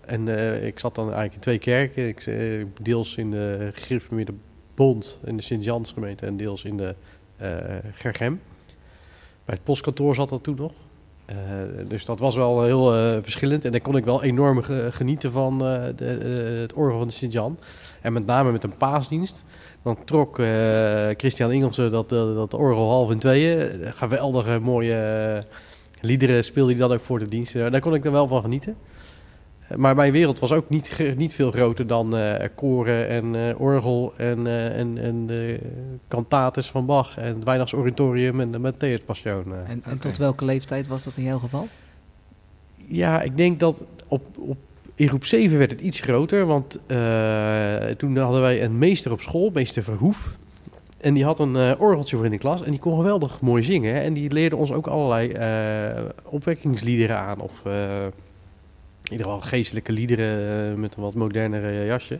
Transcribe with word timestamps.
En 0.00 0.28
eh, 0.28 0.66
ik 0.66 0.78
zat 0.78 0.94
dan 0.94 1.04
eigenlijk 1.04 1.34
in 1.34 1.40
twee 1.40 1.58
kerken. 1.58 2.08
Ik, 2.08 2.26
eh, 2.26 2.64
deels 2.82 3.16
in 3.16 3.30
de 3.30 3.70
Gereformeerde 3.72 4.34
Bond 4.74 5.18
in 5.24 5.36
de 5.36 5.42
Sint-Jansgemeente 5.42 6.26
en 6.26 6.36
deels 6.36 6.64
in 6.64 6.76
de 6.76 6.94
eh 7.36 7.76
Gergem. 7.92 8.40
Bij 9.44 9.54
het 9.54 9.64
postkantoor 9.64 10.14
zat 10.14 10.28
dat 10.28 10.42
toen 10.42 10.56
nog. 10.56 10.72
Eh, 11.26 11.34
dus 11.88 12.04
dat 12.04 12.18
was 12.20 12.36
wel 12.36 12.62
heel 12.64 12.94
eh, 12.94 13.16
verschillend. 13.22 13.64
En 13.64 13.70
daar 13.72 13.80
kon 13.80 13.96
ik 13.96 14.04
wel 14.04 14.22
enorm 14.22 14.62
ge- 14.62 14.88
genieten 14.90 15.32
van 15.32 15.52
eh, 15.66 15.82
de, 15.96 16.04
het 16.60 16.72
orgel 16.72 16.98
van 16.98 17.06
de 17.08 17.12
Sint-Jan. 17.14 17.58
En 18.00 18.12
met 18.12 18.26
name 18.26 18.52
met 18.52 18.64
een 18.64 18.76
paasdienst. 18.76 19.44
Dan 19.82 20.04
trok 20.04 20.40
Christian 21.16 21.52
Ingelsen 21.52 21.90
dat, 21.90 22.08
dat, 22.08 22.54
orgel 22.54 22.88
half 22.88 23.10
in 23.10 23.18
tweeën. 23.18 23.68
Geweldige 23.94 24.58
mooie 24.58 25.42
liederen 26.00 26.44
speelde 26.44 26.70
hij 26.70 26.80
dan 26.80 26.92
ook 26.92 27.00
voor 27.00 27.18
de 27.18 27.28
diensten. 27.28 27.72
Daar 27.72 27.80
kon 27.80 27.94
ik 27.94 28.04
er 28.04 28.12
wel 28.12 28.28
van 28.28 28.40
genieten. 28.42 28.76
Maar 29.74 29.94
mijn 29.94 30.12
wereld 30.12 30.38
was 30.38 30.52
ook 30.52 30.68
niet, 30.68 30.90
niet 31.16 31.34
veel 31.34 31.50
groter 31.50 31.86
dan 31.86 32.16
eh, 32.16 32.48
koren 32.54 33.08
en 33.08 33.48
eh, 33.48 33.60
orgel 33.60 34.12
en, 34.16 34.46
eh, 34.46 34.78
en, 34.78 34.98
en 34.98 35.26
de 35.26 35.58
cantates 36.08 36.70
van 36.70 36.86
Bach 36.86 37.18
en 37.18 37.34
het 37.34 37.44
Weihnachts 37.44 37.74
Oratorium 37.74 38.40
en 38.40 38.52
de 38.52 38.72
Matthäus 38.72 39.04
Passion. 39.04 39.54
En, 39.66 39.82
en 39.84 39.98
tot 39.98 40.16
welke 40.16 40.44
leeftijd 40.44 40.86
was 40.86 41.04
dat 41.04 41.16
in 41.16 41.22
jouw 41.22 41.38
geval? 41.38 41.68
Ja, 42.88 43.22
ik 43.22 43.36
denk 43.36 43.60
dat 43.60 43.82
op, 44.08 44.26
op, 44.38 44.56
in 44.94 45.08
groep 45.08 45.24
7 45.24 45.58
werd 45.58 45.70
het 45.70 45.80
iets 45.80 46.00
groter. 46.00 46.46
Want 46.46 46.78
toen 47.98 48.16
hadden 48.16 48.40
wij 48.40 48.62
een 48.62 48.78
meester 48.78 49.12
op 49.12 49.20
school, 49.20 49.50
meester 49.54 49.82
Verhoef. 49.82 50.36
En 50.98 51.14
die 51.14 51.24
had 51.24 51.38
een 51.38 51.78
orgeltje 51.78 52.16
voor 52.16 52.24
in 52.24 52.30
de 52.30 52.38
klas. 52.38 52.62
En 52.62 52.70
die 52.70 52.80
kon 52.80 52.96
geweldig 52.96 53.40
mooi 53.40 53.62
zingen. 53.62 53.94
hè. 53.94 54.00
En 54.00 54.12
die 54.12 54.32
leerde 54.32 54.56
ons 54.56 54.72
ook 54.72 54.86
allerlei 54.86 55.30
eh, 55.30 56.02
opwekkingsliederen 56.24 57.18
aan. 57.18 57.40
Of 57.40 57.52
in 59.06 59.12
ieder 59.12 59.26
geval 59.26 59.40
geestelijke 59.40 59.92
liederen 59.92 60.70
eh, 60.70 60.76
met 60.76 60.94
een 60.94 61.02
wat 61.02 61.14
modernere 61.14 61.84
jasje. 61.84 62.18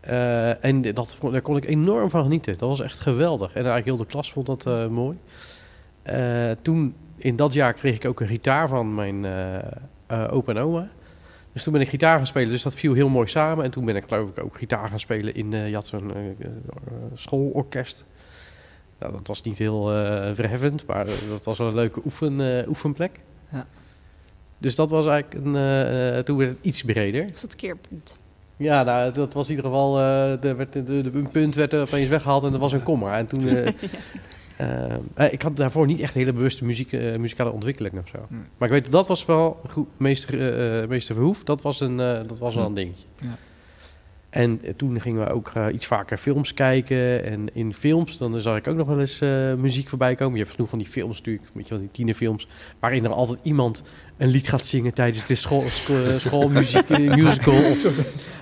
Eh, 0.00 0.64
en 0.64 0.82
dat, 0.82 1.18
daar 1.30 1.40
kon 1.42 1.56
ik 1.56 1.64
enorm 1.64 2.10
van 2.10 2.22
genieten. 2.22 2.58
Dat 2.58 2.68
was 2.68 2.80
echt 2.80 3.00
geweldig. 3.00 3.48
En 3.48 3.54
eigenlijk 3.54 3.84
heel 3.84 3.96
de 3.96 4.06
klas 4.06 4.32
vond 4.32 4.46
dat 4.46 4.66
eh, 4.66 4.86
mooi. 4.86 5.18
Eh, 6.02 6.50
toen, 6.62 6.94
in 7.16 7.36
dat 7.36 7.52
jaar, 7.52 7.74
kreeg 7.74 7.94
ik 7.94 8.04
ook 8.04 8.20
een 8.20 8.28
gitaar 8.28 8.68
van 8.68 8.94
mijn 8.94 9.24
eh 9.24 9.58
eh, 10.12 10.32
opa 10.32 10.52
en 10.52 10.58
oma. 10.58 10.88
Dus 11.52 11.62
toen 11.62 11.72
ben 11.72 11.82
ik 11.82 11.88
gitaar 11.88 12.16
gaan 12.16 12.26
spelen. 12.26 12.50
Dus 12.50 12.62
dat 12.62 12.74
viel 12.74 12.94
heel 12.94 13.08
mooi 13.08 13.28
samen. 13.28 13.64
En 13.64 13.70
toen 13.70 13.84
ben 13.84 13.96
ik 13.96 14.04
geloof 14.08 14.28
ik 14.28 14.44
ook 14.44 14.58
gitaar 14.58 14.88
gaan 14.88 15.00
spelen 15.00 15.34
in... 15.34 15.52
eh 15.52 15.68
je 15.68 15.74
had 15.74 15.86
zo'n 15.86 16.14
eh, 16.14 16.28
eh, 16.28 16.50
schoolorkest. 17.14 18.04
Nou, 18.98 19.12
dat 19.12 19.26
was 19.26 19.42
niet 19.42 19.58
heel 19.58 19.92
eh, 19.94 20.34
verheffend, 20.34 20.86
maar 20.86 21.06
eh, 21.06 21.14
dat 21.28 21.44
was 21.44 21.58
wel 21.58 21.68
een 21.68 21.74
leuke 21.74 22.00
oefen, 22.04 22.60
eh, 22.60 22.68
oefenplek. 22.68 23.20
Ja. 23.52 23.66
Dus 24.62 24.74
dat 24.74 24.90
was 24.90 25.06
eigenlijk 25.06 25.46
een... 25.46 25.56
eh, 25.56 26.18
eh, 26.18 26.24
toen 26.24 26.36
werd 26.36 26.50
het 26.50 26.58
iets 26.60 26.82
breder. 26.82 27.26
Dat 27.26 27.36
is 27.36 27.42
het 27.42 27.56
keerpunt. 27.56 28.18
Ja, 28.56 28.82
nou, 28.82 29.12
dat 29.12 29.32
was 29.32 29.48
in 29.48 29.54
ieder 29.54 29.70
geval. 29.70 29.98
eh 29.98 30.44
er 30.44 30.56
werd, 30.56 30.72
de, 30.72 30.84
de, 30.84 31.10
een 31.12 31.30
punt 31.30 31.54
werd 31.54 31.72
er 31.72 31.80
opeens 31.80 32.08
weggehaald 32.08 32.44
en 32.44 32.52
er 32.52 32.58
was 32.58 32.72
een 32.72 32.82
komma. 32.82 33.16
En 33.18 33.26
toen. 33.26 33.48
eh, 33.48 33.66
eh, 34.56 34.92
eh, 35.14 35.32
ik 35.32 35.42
had 35.42 35.56
daarvoor 35.56 35.86
niet 35.86 36.00
echt 36.00 36.14
hele 36.14 36.32
bewuste 36.32 36.64
muziek, 36.64 36.92
muzikale 37.18 37.50
ontwikkeling 37.50 37.98
of 37.98 38.08
zo. 38.08 38.18
Hmm. 38.28 38.46
Maar 38.58 38.68
ik 38.68 38.74
weet, 38.82 38.92
dat 38.92 39.08
was 39.08 39.24
wel 39.24 39.60
goed. 39.68 39.88
Meester, 39.96 40.88
Meester 40.88 41.14
Verhoef, 41.14 41.44
dat 41.44 41.62
was, 41.62 41.80
een, 41.80 42.00
eh, 42.00 42.20
dat 42.26 42.38
was 42.38 42.54
wel 42.54 42.66
een 42.66 42.74
dingetje. 42.74 43.06
Ja. 43.20 43.36
En 44.32 44.60
toen 44.76 45.00
gingen 45.00 45.24
we 45.24 45.32
ook 45.32 45.50
eh, 45.54 45.66
iets 45.72 45.86
vaker 45.86 46.16
films 46.16 46.54
kijken. 46.54 47.24
En 47.24 47.46
in 47.52 47.74
films, 47.74 48.18
dan 48.18 48.40
zag 48.40 48.56
ik 48.56 48.66
ook 48.66 48.76
nog 48.76 48.86
wel 48.86 49.00
eens 49.00 49.20
eh, 49.20 49.54
muziek 49.54 49.88
voorbij 49.88 50.14
komen. 50.14 50.34
Je 50.34 50.42
hebt 50.42 50.54
genoeg 50.54 50.68
van 50.68 50.78
die 50.78 50.88
films 50.88 51.18
natuurlijk, 51.18 51.46
weet 51.52 51.64
je 51.64 51.70
wel, 51.70 51.78
die 51.78 51.90
tienerfilms. 51.92 52.48
Waarin 52.78 53.04
er 53.04 53.10
altijd 53.10 53.38
iemand 53.42 53.82
een 54.16 54.28
lied 54.28 54.48
gaat 54.48 54.66
zingen 54.66 54.94
tijdens 54.94 55.26
de 55.26 55.34
school, 55.34 55.62
eh, 55.62 56.18
schoolmuziek, 56.18 56.88
musical. 57.22 57.54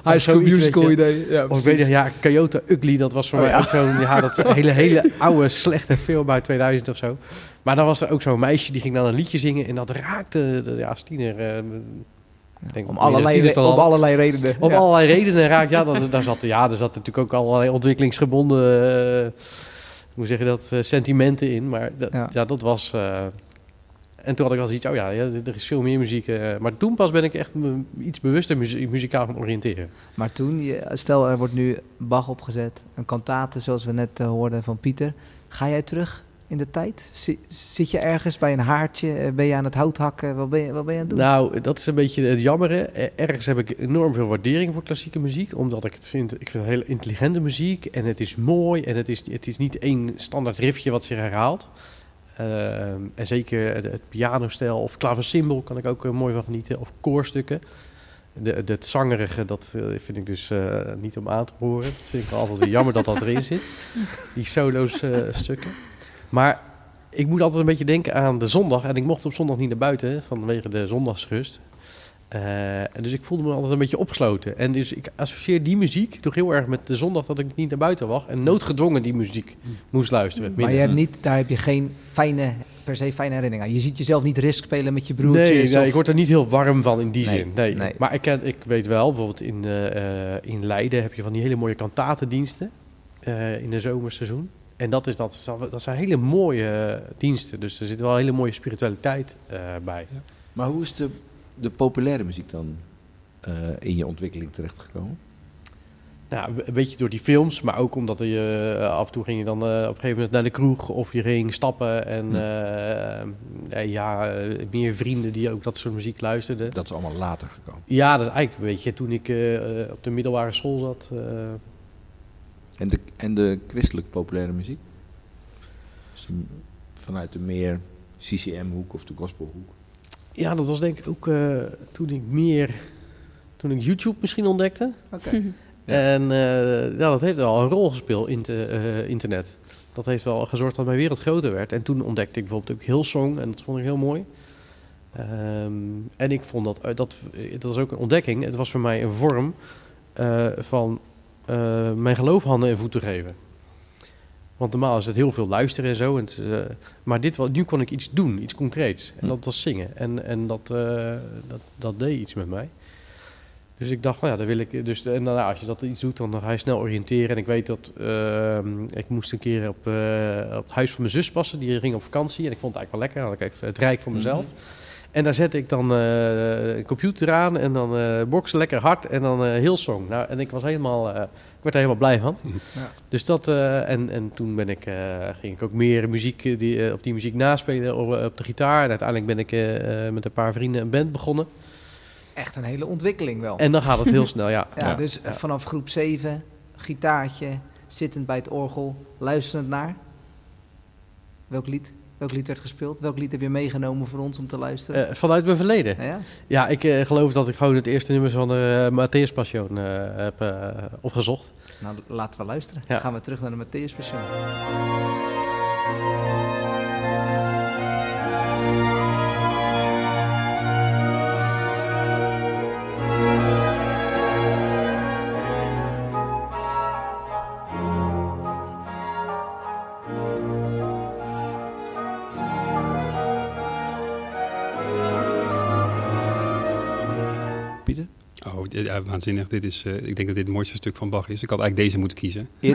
High 0.05 0.19
School 0.19 0.41
Musical 0.41 0.91
idee. 0.91 1.27
Ja, 1.31 1.47
of 1.47 1.59
ik 1.59 1.65
weet 1.65 1.79
nog, 1.79 1.89
ja, 1.89 2.11
Coyote 2.21 2.63
Ugly, 2.67 2.97
dat 2.97 3.13
was 3.13 3.29
voor 3.29 3.39
Oh, 3.39 3.45
mij 3.45 3.57
ook 3.57 3.69
zo'n 3.69 4.01
ja, 4.01 4.21
dat 4.21 4.37
hele, 4.55 4.71
hele 4.71 5.11
oude, 5.19 5.49
slechte 5.49 5.97
film 5.97 6.31
uit 6.31 6.45
2000 6.45 6.89
of 6.89 6.97
zo. 6.97 7.17
Maar 7.63 7.77
dan 7.77 7.87
was 7.87 8.01
er 8.01 8.11
ook 8.11 8.23
zo'n 8.23 8.41
meisje 8.41 8.73
die 8.73 8.81
ging 8.81 8.95
dan 8.95 9.07
een 9.07 9.15
liedje 9.15 9.39
zingen 9.39 9.67
en 9.67 9.75
dat 9.75 9.91
raakte, 9.91 10.63
de, 10.65 10.75
ja, 10.79 10.89
als 10.89 11.03
tiener... 11.03 11.63
denk, 12.73 12.89
Om 12.89 12.97
allerlei, 12.97 13.41
re- 13.41 13.61
allerlei 13.61 14.17
redenen. 14.17 14.57
om 14.61 14.71
Ja. 14.71 14.77
allerlei 14.77 15.07
redenen 15.13 15.47
raakt. 15.49 15.71
Ja, 15.71 15.85
dat, 15.85 16.11
daar 16.11 16.23
zat, 16.23 16.43
ja, 16.43 16.71
er 16.71 16.77
zat 16.77 16.95
natuurlijk 16.95 17.19
ook 17.19 17.33
allerlei 17.43 17.71
ontwikkelingsgebonden, 17.71 18.83
eh, 19.25 19.31
hoe 20.15 20.27
zeg 20.27 20.39
je 20.39 20.45
dat, 20.45 20.69
eh, 20.71 20.83
sentimenten 20.83 21.51
in. 21.53 21.69
Maar 21.69 21.91
dat, 21.99 22.13
Ja. 22.13 22.29
ja. 22.33 22.45
dat 22.45 22.61
was... 22.61 22.93
eh, 22.95 23.25
en 24.17 24.35
toen 24.35 24.45
had 24.45 24.53
ik 24.55 24.59
wel 24.59 24.67
zoiets, 24.67 24.87
oh 24.87 24.95
ja, 24.95 25.09
ja, 25.09 25.23
er 25.45 25.55
is 25.55 25.65
veel 25.67 25.83
meer 25.83 25.99
muziek. 25.99 26.27
maar 26.59 26.77
toen 26.77 26.95
pas 26.95 27.11
ben 27.11 27.25
ik 27.25 27.35
echt 27.35 27.51
iets 28.01 28.21
bewuster 28.21 28.57
muzie- 28.57 28.89
muzikaal 28.89 29.27
gaan 29.27 29.39
oriënteren. 29.39 29.91
Maar 30.15 30.33
toen, 30.33 30.75
stel 30.93 31.29
er 31.29 31.39
wordt 31.39 31.55
nu 31.55 31.79
Bach 31.97 32.29
opgezet, 32.29 32.85
een 32.95 33.05
kantate 33.05 33.61
zoals 33.61 33.85
we 33.85 33.93
net 33.93 34.19
hoorden 34.19 34.63
van 34.63 34.79
Pieter. 34.79 35.13
Ga 35.49 35.69
jij 35.69 35.83
terug 35.83 36.25
in 36.51 36.59
de 36.59 36.71
tijd? 36.71 37.11
Zi- 37.13 37.39
zit 37.49 37.91
je 37.91 37.99
ergens 37.99 38.39
bij 38.39 38.53
een 38.53 38.59
haartje? 38.59 39.13
Eh, 39.13 39.33
Ben 39.33 39.45
je 39.45 39.55
aan 39.55 39.65
het 39.65 39.75
hout 39.75 39.97
hakken? 39.97 40.37
Wat 40.37 40.51
ben 40.51 40.61
je, 40.61 40.73
wat 40.73 40.85
ben 40.85 40.95
je 40.95 41.01
aan 41.01 41.07
het 41.07 41.17
doen? 41.17 41.25
Nou, 41.25 41.61
dat 41.61 41.79
is 41.79 41.87
een 41.87 41.95
beetje 41.95 42.23
het 42.23 42.41
jammere. 42.41 42.81
Eh, 42.83 43.09
Ergens 43.17 43.47
heb 43.47 43.59
ik 43.59 43.79
enorm 43.79 44.15
veel 44.15 44.27
waardering 44.27 44.73
voor 44.73 44.83
klassieke 44.83 45.19
muziek. 45.19 45.57
Omdat 45.59 45.85
ik 45.85 45.95
het 45.95 46.07
vind, 46.09 46.33
ik 46.41 46.51
vind 46.51 46.65
het 46.65 46.73
hele 46.73 46.85
intelligente 46.87 47.41
muziek. 47.41 47.87
En 47.87 48.05
het 48.05 48.21
is 48.21 48.37
mooi. 48.37 48.83
En 48.83 48.97
het 48.97 49.09
is, 49.09 49.23
het 49.31 49.47
is 49.47 49.57
niet 49.57 49.79
één 49.79 50.13
standaard 50.17 50.59
riffje 50.59 50.91
wat 50.91 51.05
zich 51.05 51.19
herhaalt. 51.19 51.69
Ehm, 52.37 53.01
en 53.15 53.27
zeker 53.27 53.75
het, 53.75 53.85
het 53.85 54.03
pianostijl 54.09 54.79
of 54.83 54.97
klaversymbol 54.97 55.63
kan 55.63 55.77
ik 55.79 55.87
ook 55.87 56.05
eh, 56.05 56.11
mooi 56.11 56.35
van 56.35 56.45
genieten. 56.45 56.81
Of 56.81 56.93
koorstukken. 57.01 57.61
De, 58.33 58.63
het 58.65 58.87
zangerige, 58.87 59.45
dat 59.45 59.65
vind 59.97 60.17
ik 60.17 60.27
dus 60.27 60.51
niet 61.01 61.17
om 61.17 61.29
aan 61.29 61.45
te 61.45 61.53
horen. 61.59 61.85
Dat 61.99 62.09
vind 62.09 62.25
ik 62.25 62.31
altijd 62.33 62.71
jammer 62.71 62.93
dat 62.93 63.05
dat 63.05 63.21
erin 63.21 63.43
zit. 63.43 63.61
Die 64.35 64.45
solo's 64.45 65.03
stukken. 65.31 65.71
Maar 66.31 66.61
ik 67.11 67.27
moet 67.27 67.41
altijd 67.43 67.61
een 67.61 67.67
beetje 67.67 67.85
denken 67.85 68.15
aan 68.15 68.39
de 68.39 68.47
zondag. 68.47 68.85
En 68.85 68.95
ik 68.95 69.05
mocht 69.05 69.25
op 69.27 69.33
zondag 69.33 69.57
niet 69.57 69.69
naar 69.69 69.79
buiten 69.79 70.23
vanwege 70.23 70.69
de 70.69 70.87
zondagsrust. 70.87 71.61
En 72.29 73.03
dus 73.03 73.13
ik 73.13 73.25
voelde 73.25 73.45
me 73.45 73.53
altijd 73.53 73.73
een 73.73 73.79
beetje 73.79 73.99
opgesloten. 73.99 74.59
En 74.59 74.73
dus 74.73 74.93
ik 74.93 75.09
associeer 75.17 75.63
die 75.63 75.77
muziek 75.77 76.15
toch 76.21 76.35
heel 76.35 76.55
erg 76.55 76.67
met 76.67 76.87
de 76.87 76.97
zondag 76.97 77.27
dat 77.27 77.39
ik 77.39 77.47
niet 77.55 77.69
naar 77.71 77.79
buiten 77.79 78.09
was. 78.09 78.25
En 78.29 78.43
noodgedwongen 78.43 79.03
die 79.03 79.15
muziek 79.15 79.57
moest 79.91 80.11
luisteren. 80.11 80.53
Maar 80.57 80.73
je 80.73 80.79
hebt 80.79 80.93
niet, 80.93 81.19
daar 81.21 81.37
heb 81.37 81.49
je 81.49 81.57
geen 81.57 81.91
fijne, 82.13 82.53
per 82.85 82.97
se 82.97 83.13
fijne 83.13 83.35
herinnering 83.35 83.69
aan. 83.69 83.75
Je 83.75 83.81
ziet 83.81 83.99
jezelf 83.99 84.23
niet 84.23 84.39
risk 84.39 84.65
spelen 84.65 84.93
met 84.93 85.07
je 85.07 85.15
broertjes. 85.15 85.49
Nee, 85.49 85.67
nee 85.69 85.81
of- 85.81 85.87
ik 85.87 85.93
word 85.95 86.09
er 86.09 86.15
niet 86.15 86.29
heel 86.29 86.49
warm 86.49 86.83
van 86.83 87.01
in 87.01 87.11
die 87.11 87.27
Nee, 87.27 87.37
zin. 87.39 87.51
Nee. 87.55 87.75
nee. 87.75 87.93
Maar 87.99 88.15
ik, 88.15 88.27
ik 88.27 88.57
weet 88.67 88.87
wel, 88.87 89.07
bijvoorbeeld 89.09 89.41
in, 89.41 89.65
eh, 89.65 90.35
eh, 90.35 90.39
in 90.43 90.67
Leiden 90.67 91.03
heb 91.03 91.15
je 91.15 91.23
van 91.23 91.33
die 91.33 91.43
hele 91.43 91.57
mooie 91.57 91.75
kantatendiensten 91.75 92.71
eh, 93.21 93.63
in 93.63 93.73
het 93.73 93.83
zomerseizoen. 93.83 94.51
En 94.81 94.91
dat, 94.91 95.07
is, 95.07 95.17
dat, 95.17 95.45
dat 95.71 95.83
zijn 95.83 95.97
hele 95.97 96.17
mooie 96.17 97.03
diensten. 97.19 97.61
Dus 97.61 97.81
er 97.81 97.87
zit 97.87 98.01
wel 98.01 98.17
hele 98.17 98.33
mooie 98.33 98.53
spiritualiteit 98.53 99.37
eh, 99.47 99.59
bij. 99.85 100.07
Maar 100.53 100.69
hoe 100.69 100.83
is 100.83 100.95
de, 100.95 101.11
de 101.55 101.71
populaire 101.71 102.25
muziek 102.25 102.51
dan 102.51 102.77
eh, 103.41 103.53
in 103.79 103.97
je 103.97 104.07
ontwikkeling 104.07 104.53
terechtgekomen? 104.53 105.19
Nou, 106.29 106.53
een 106.65 106.75
beetje 106.75 106.97
door 106.97 107.09
die 107.09 107.21
films, 107.21 107.61
maar 107.61 107.77
ook 107.77 107.95
omdat 107.95 108.19
je 108.19 108.77
eh, 108.81 108.87
af 108.87 109.07
en 109.07 109.13
toe 109.13 109.25
ging 109.25 109.39
je 109.39 109.45
dan 109.45 109.63
eh, 109.63 109.69
op 109.69 109.89
een 109.89 109.95
gegeven 109.95 110.15
moment 110.15 110.31
naar 110.31 110.43
de 110.43 110.51
kroeg 110.51 110.89
of 110.89 111.13
je 111.13 111.23
ging 111.23 111.55
stappen. 111.55 112.07
En 112.07 112.27
Hm. 113.71 113.89
ja, 113.89 114.35
meer 114.71 114.95
vrienden 114.95 115.33
die 115.33 115.51
ook 115.51 115.63
dat 115.63 115.77
soort 115.77 115.95
muziek 115.95 116.21
luisterden. 116.21 116.71
Dat 116.71 116.85
is 116.85 116.93
allemaal 116.93 117.15
later 117.15 117.49
gekomen. 117.49 117.83
Ja, 117.85 118.17
dat 118.17 118.27
is 118.27 118.33
eigenlijk 118.33 118.63
een 118.63 118.75
beetje 118.75 118.93
toen 118.93 119.13
ik 119.13 119.29
op 119.91 120.03
de 120.03 120.11
middelbare 120.11 120.53
school 120.53 120.79
zat. 120.79 121.11
En 122.81 122.89
de, 122.89 122.99
en 123.17 123.35
de 123.35 123.59
christelijk 123.67 124.11
populaire 124.11 124.53
muziek? 124.53 124.79
Dus 126.13 126.27
de- 126.27 126.35
vanuit 126.95 127.33
de 127.33 127.39
meer 127.39 127.81
CCM-hoek 128.19 128.95
of 128.95 129.05
de 129.05 129.15
gospelhoek? 129.17 129.69
Ja, 130.33 130.55
dat 130.55 130.67
was 130.67 130.81
denk 130.81 130.99
ik 130.99 131.09
ook 131.09 131.29
eh, 131.29 131.57
toen 131.93 132.09
ik 132.09 132.23
meer, 132.27 132.75
toen 133.57 133.71
ik 133.71 133.83
YouTube 133.83 134.17
misschien 134.21 134.47
ontdekte. 134.47 134.93
Oké. 135.11 135.43
En 135.85 136.23
eh, 136.23 136.99
ja, 136.99 137.11
dat 137.11 137.21
heeft 137.21 137.37
wel 137.37 137.61
een 137.61 137.69
rol 137.69 137.91
gespeeld 137.91 138.29
in 138.29 138.39
het 138.39 138.49
eh, 138.49 139.09
internet. 139.09 139.57
Dat 139.93 140.05
heeft 140.05 140.25
wel 140.25 140.47
gezorgd 140.47 140.77
dat 140.77 140.85
mijn 140.85 140.97
wereld 140.99 141.19
groter 141.19 141.53
werd. 141.53 141.73
En 141.73 141.83
toen 141.83 142.03
ontdekte 142.03 142.39
ik 142.39 142.45
bijvoorbeeld 142.45 142.79
ook 142.79 142.87
Hillsong 142.87 143.39
en 143.39 143.51
dat 143.51 143.63
vond 143.63 143.79
ik 143.79 143.85
heel 143.85 143.97
mooi. 143.97 144.25
Ehm, 145.13 145.73
en 146.17 146.31
ik 146.31 146.43
vond 146.43 146.65
dat, 146.65 146.97
dat, 146.97 147.17
dat 147.53 147.63
was 147.63 147.77
ook 147.77 147.91
een 147.91 147.99
ontdekking. 147.99 148.45
Het 148.45 148.57
was 148.57 148.71
voor 148.71 148.81
mij 148.81 149.03
een 149.03 149.13
vorm 149.13 149.55
eh, 150.13 150.47
van 150.59 151.01
eh, 151.51 151.93
mijn 151.93 152.17
geloof 152.17 152.45
handen 152.45 152.69
en 152.69 152.77
voeten 152.77 153.01
geven. 153.01 153.37
Want 154.57 154.73
normaal 154.73 154.99
is 154.99 155.07
het 155.07 155.17
heel 155.17 155.33
veel 155.33 155.49
luisteren 155.49 155.91
en 155.91 155.97
zo. 155.97 156.17
En 156.19 156.25
het, 156.25 156.39
eh, 156.39 156.75
maar 157.03 157.21
dit, 157.21 157.53
nu 157.53 157.65
kon 157.65 157.81
ik 157.81 157.91
iets 157.91 158.11
doen, 158.11 158.43
iets 158.43 158.55
concreets. 158.55 159.13
En 159.17 159.21
Hm. 159.21 159.29
dat 159.29 159.45
was 159.45 159.61
zingen. 159.61 159.97
En, 159.97 160.25
en 160.25 160.47
dat, 160.47 160.71
eh, 160.71 161.15
dat, 161.47 161.61
dat 161.77 161.99
deed 161.99 162.21
iets 162.21 162.35
met 162.35 162.49
mij. 162.49 162.69
Dus 163.79 163.91
ik 163.91 164.03
dacht, 164.03 164.21
nou 164.21 164.33
ja, 164.33 164.39
dan 164.39 164.47
wil 164.47 164.59
ik. 164.59 164.85
Dus 164.85 165.05
en 165.07 165.25
dan, 165.25 165.35
nou, 165.35 165.51
als 165.51 165.61
je 165.61 165.67
dat 165.67 165.83
iets 165.83 166.01
doet, 166.01 166.17
dan 166.17 166.41
ga 166.41 166.51
je 166.51 166.59
snel 166.59 166.79
oriënteren. 166.79 167.29
En 167.29 167.37
ik 167.37 167.47
weet 167.47 167.67
dat 167.67 167.91
ehm, 167.99 168.85
ik 168.85 169.09
moest 169.09 169.33
een 169.33 169.39
keer 169.39 169.69
op, 169.69 169.77
op 170.57 170.63
het 170.63 170.73
huis 170.73 170.91
van 170.91 171.01
mijn 171.01 171.15
zus 171.15 171.31
passen. 171.31 171.59
Die 171.59 171.81
ging 171.81 171.95
op 171.95 172.03
vakantie. 172.03 172.47
En 172.47 172.53
ik 172.53 172.59
vond 172.59 172.75
het 172.75 172.83
eigenlijk 172.83 172.91
wel 172.93 173.01
lekker. 173.01 173.21
Dan 173.21 173.31
had 173.31 173.41
ik 173.41 173.53
even 173.53 173.67
het 173.69 173.79
rijk 173.79 174.01
voor 174.01 174.13
mezelf. 174.13 174.45
En 175.11 175.25
daar 175.25 175.35
zette 175.35 175.57
ik 175.57 175.69
dan 175.69 175.93
eh, 175.93 176.77
een 176.77 176.87
computer 176.87 177.33
aan 177.33 177.59
en 177.59 177.73
dan 177.73 177.97
eh 177.97 178.23
boksen 178.23 178.59
lekker 178.59 178.81
hard 178.81 179.07
en 179.07 179.23
dan 179.23 179.45
eh 179.45 179.51
heel 179.53 179.77
song. 179.77 180.09
Nou, 180.09 180.29
en 180.29 180.41
ik 180.41 180.51
was 180.51 180.63
helemaal, 180.63 181.09
eh, 181.15 181.23
ik 181.23 181.63
werd 181.63 181.75
er 181.75 181.81
helemaal 181.81 181.97
blij 181.97 182.19
van. 182.21 182.37
Ja. 182.75 182.91
Dus 183.09 183.25
dat, 183.25 183.49
eh, 183.49 183.89
en, 183.89 184.11
en 184.11 184.31
toen 184.35 184.55
ben 184.55 184.69
ik, 184.69 184.87
eh, 184.87 184.95
ging 185.41 185.55
ik 185.55 185.63
ook 185.63 185.73
meer 185.73 186.09
muziek, 186.09 186.45
eh, 186.45 186.59
die, 186.59 186.87
eh, 186.87 186.93
of 186.93 187.01
die 187.01 187.13
muziek 187.13 187.35
naspelen 187.35 187.97
op, 187.97 188.25
op 188.25 188.37
de 188.37 188.45
gitaar. 188.45 188.83
En 188.83 188.89
uiteindelijk 188.89 189.27
ben 189.27 189.39
ik 189.39 189.53
eh, 189.53 190.07
eh, 190.07 190.13
met 190.13 190.25
een 190.25 190.33
paar 190.33 190.53
vrienden 190.53 190.81
een 190.81 190.91
band 190.91 191.13
begonnen. 191.13 191.47
Echt 192.35 192.57
een 192.57 192.65
hele 192.65 192.87
ontwikkeling 192.87 193.41
wel. 193.41 193.59
En 193.59 193.73
dan 193.73 193.83
gaat 193.83 193.99
het 193.99 194.11
heel 194.11 194.27
snel, 194.35 194.49
ja. 194.49 194.67
ja, 194.77 194.89
Ja. 194.89 194.95
Dus 194.95 195.23
eh, 195.23 195.33
vanaf 195.33 195.65
groep 195.65 195.89
7, 195.89 196.45
gitaartje, 196.77 197.49
zittend 197.87 198.27
bij 198.27 198.37
het 198.37 198.49
orgel, 198.49 198.97
luisterend 199.19 199.69
naar. 199.69 199.97
Welk 201.47 201.67
lied? 201.67 201.93
Welk 202.21 202.33
lied 202.33 202.47
werd 202.47 202.59
gespeeld? 202.59 203.01
Welk 203.01 203.19
lied 203.19 203.33
heb 203.33 203.41
je 203.41 203.49
meegenomen 203.49 204.07
voor 204.07 204.19
ons 204.19 204.39
om 204.39 204.47
te 204.47 204.57
luisteren? 204.59 205.09
Eh, 205.09 205.15
vanuit 205.15 205.45
mijn 205.45 205.57
verleden. 205.57 205.97
ja? 206.05 206.21
Ja, 206.47 206.69
ik 206.69 206.85
eh, 206.85 207.07
geloof 207.07 207.33
dat 207.33 207.49
ik 207.49 207.57
gewoon 207.57 207.75
het 207.75 207.87
eerste 207.87 208.13
nummer 208.13 208.31
van 208.31 208.49
de 208.49 208.89
uh, 208.93 209.07
Matthäus 209.07 209.35
Passion 209.35 209.79
eh, 209.79 209.85
heb 210.17 210.41
eh, 210.41 210.69
opgezocht. 211.01 211.53
Nou, 211.79 211.97
laten 212.07 212.41
we 212.41 212.47
luisteren. 212.47 212.83
Ja. 212.87 212.93
Dan 212.93 213.01
gaan 213.01 213.13
we 213.13 213.21
terug 213.21 213.41
naar 213.41 213.51
de 213.51 213.65
Matthäus 213.65 213.97
Passion. 213.97 214.21
Waanzinnig. 239.11 239.49
Dit 239.49 239.65
is, 239.65 239.85
eh, 239.85 239.95
ik 239.95 240.17
denk 240.17 240.17
dat 240.17 240.27
dit 240.27 240.37
het 240.37 240.49
mooiste 240.49 240.75
stuk 240.75 240.97
van 240.97 241.11
Bach 241.11 241.29
is. 241.29 241.43
Ik 241.43 241.51
had 241.51 241.61
eigenlijk 241.61 241.89
deze 241.89 241.99
moeten 241.99 242.19
kiezen. 242.19 242.49
Is 242.61 242.75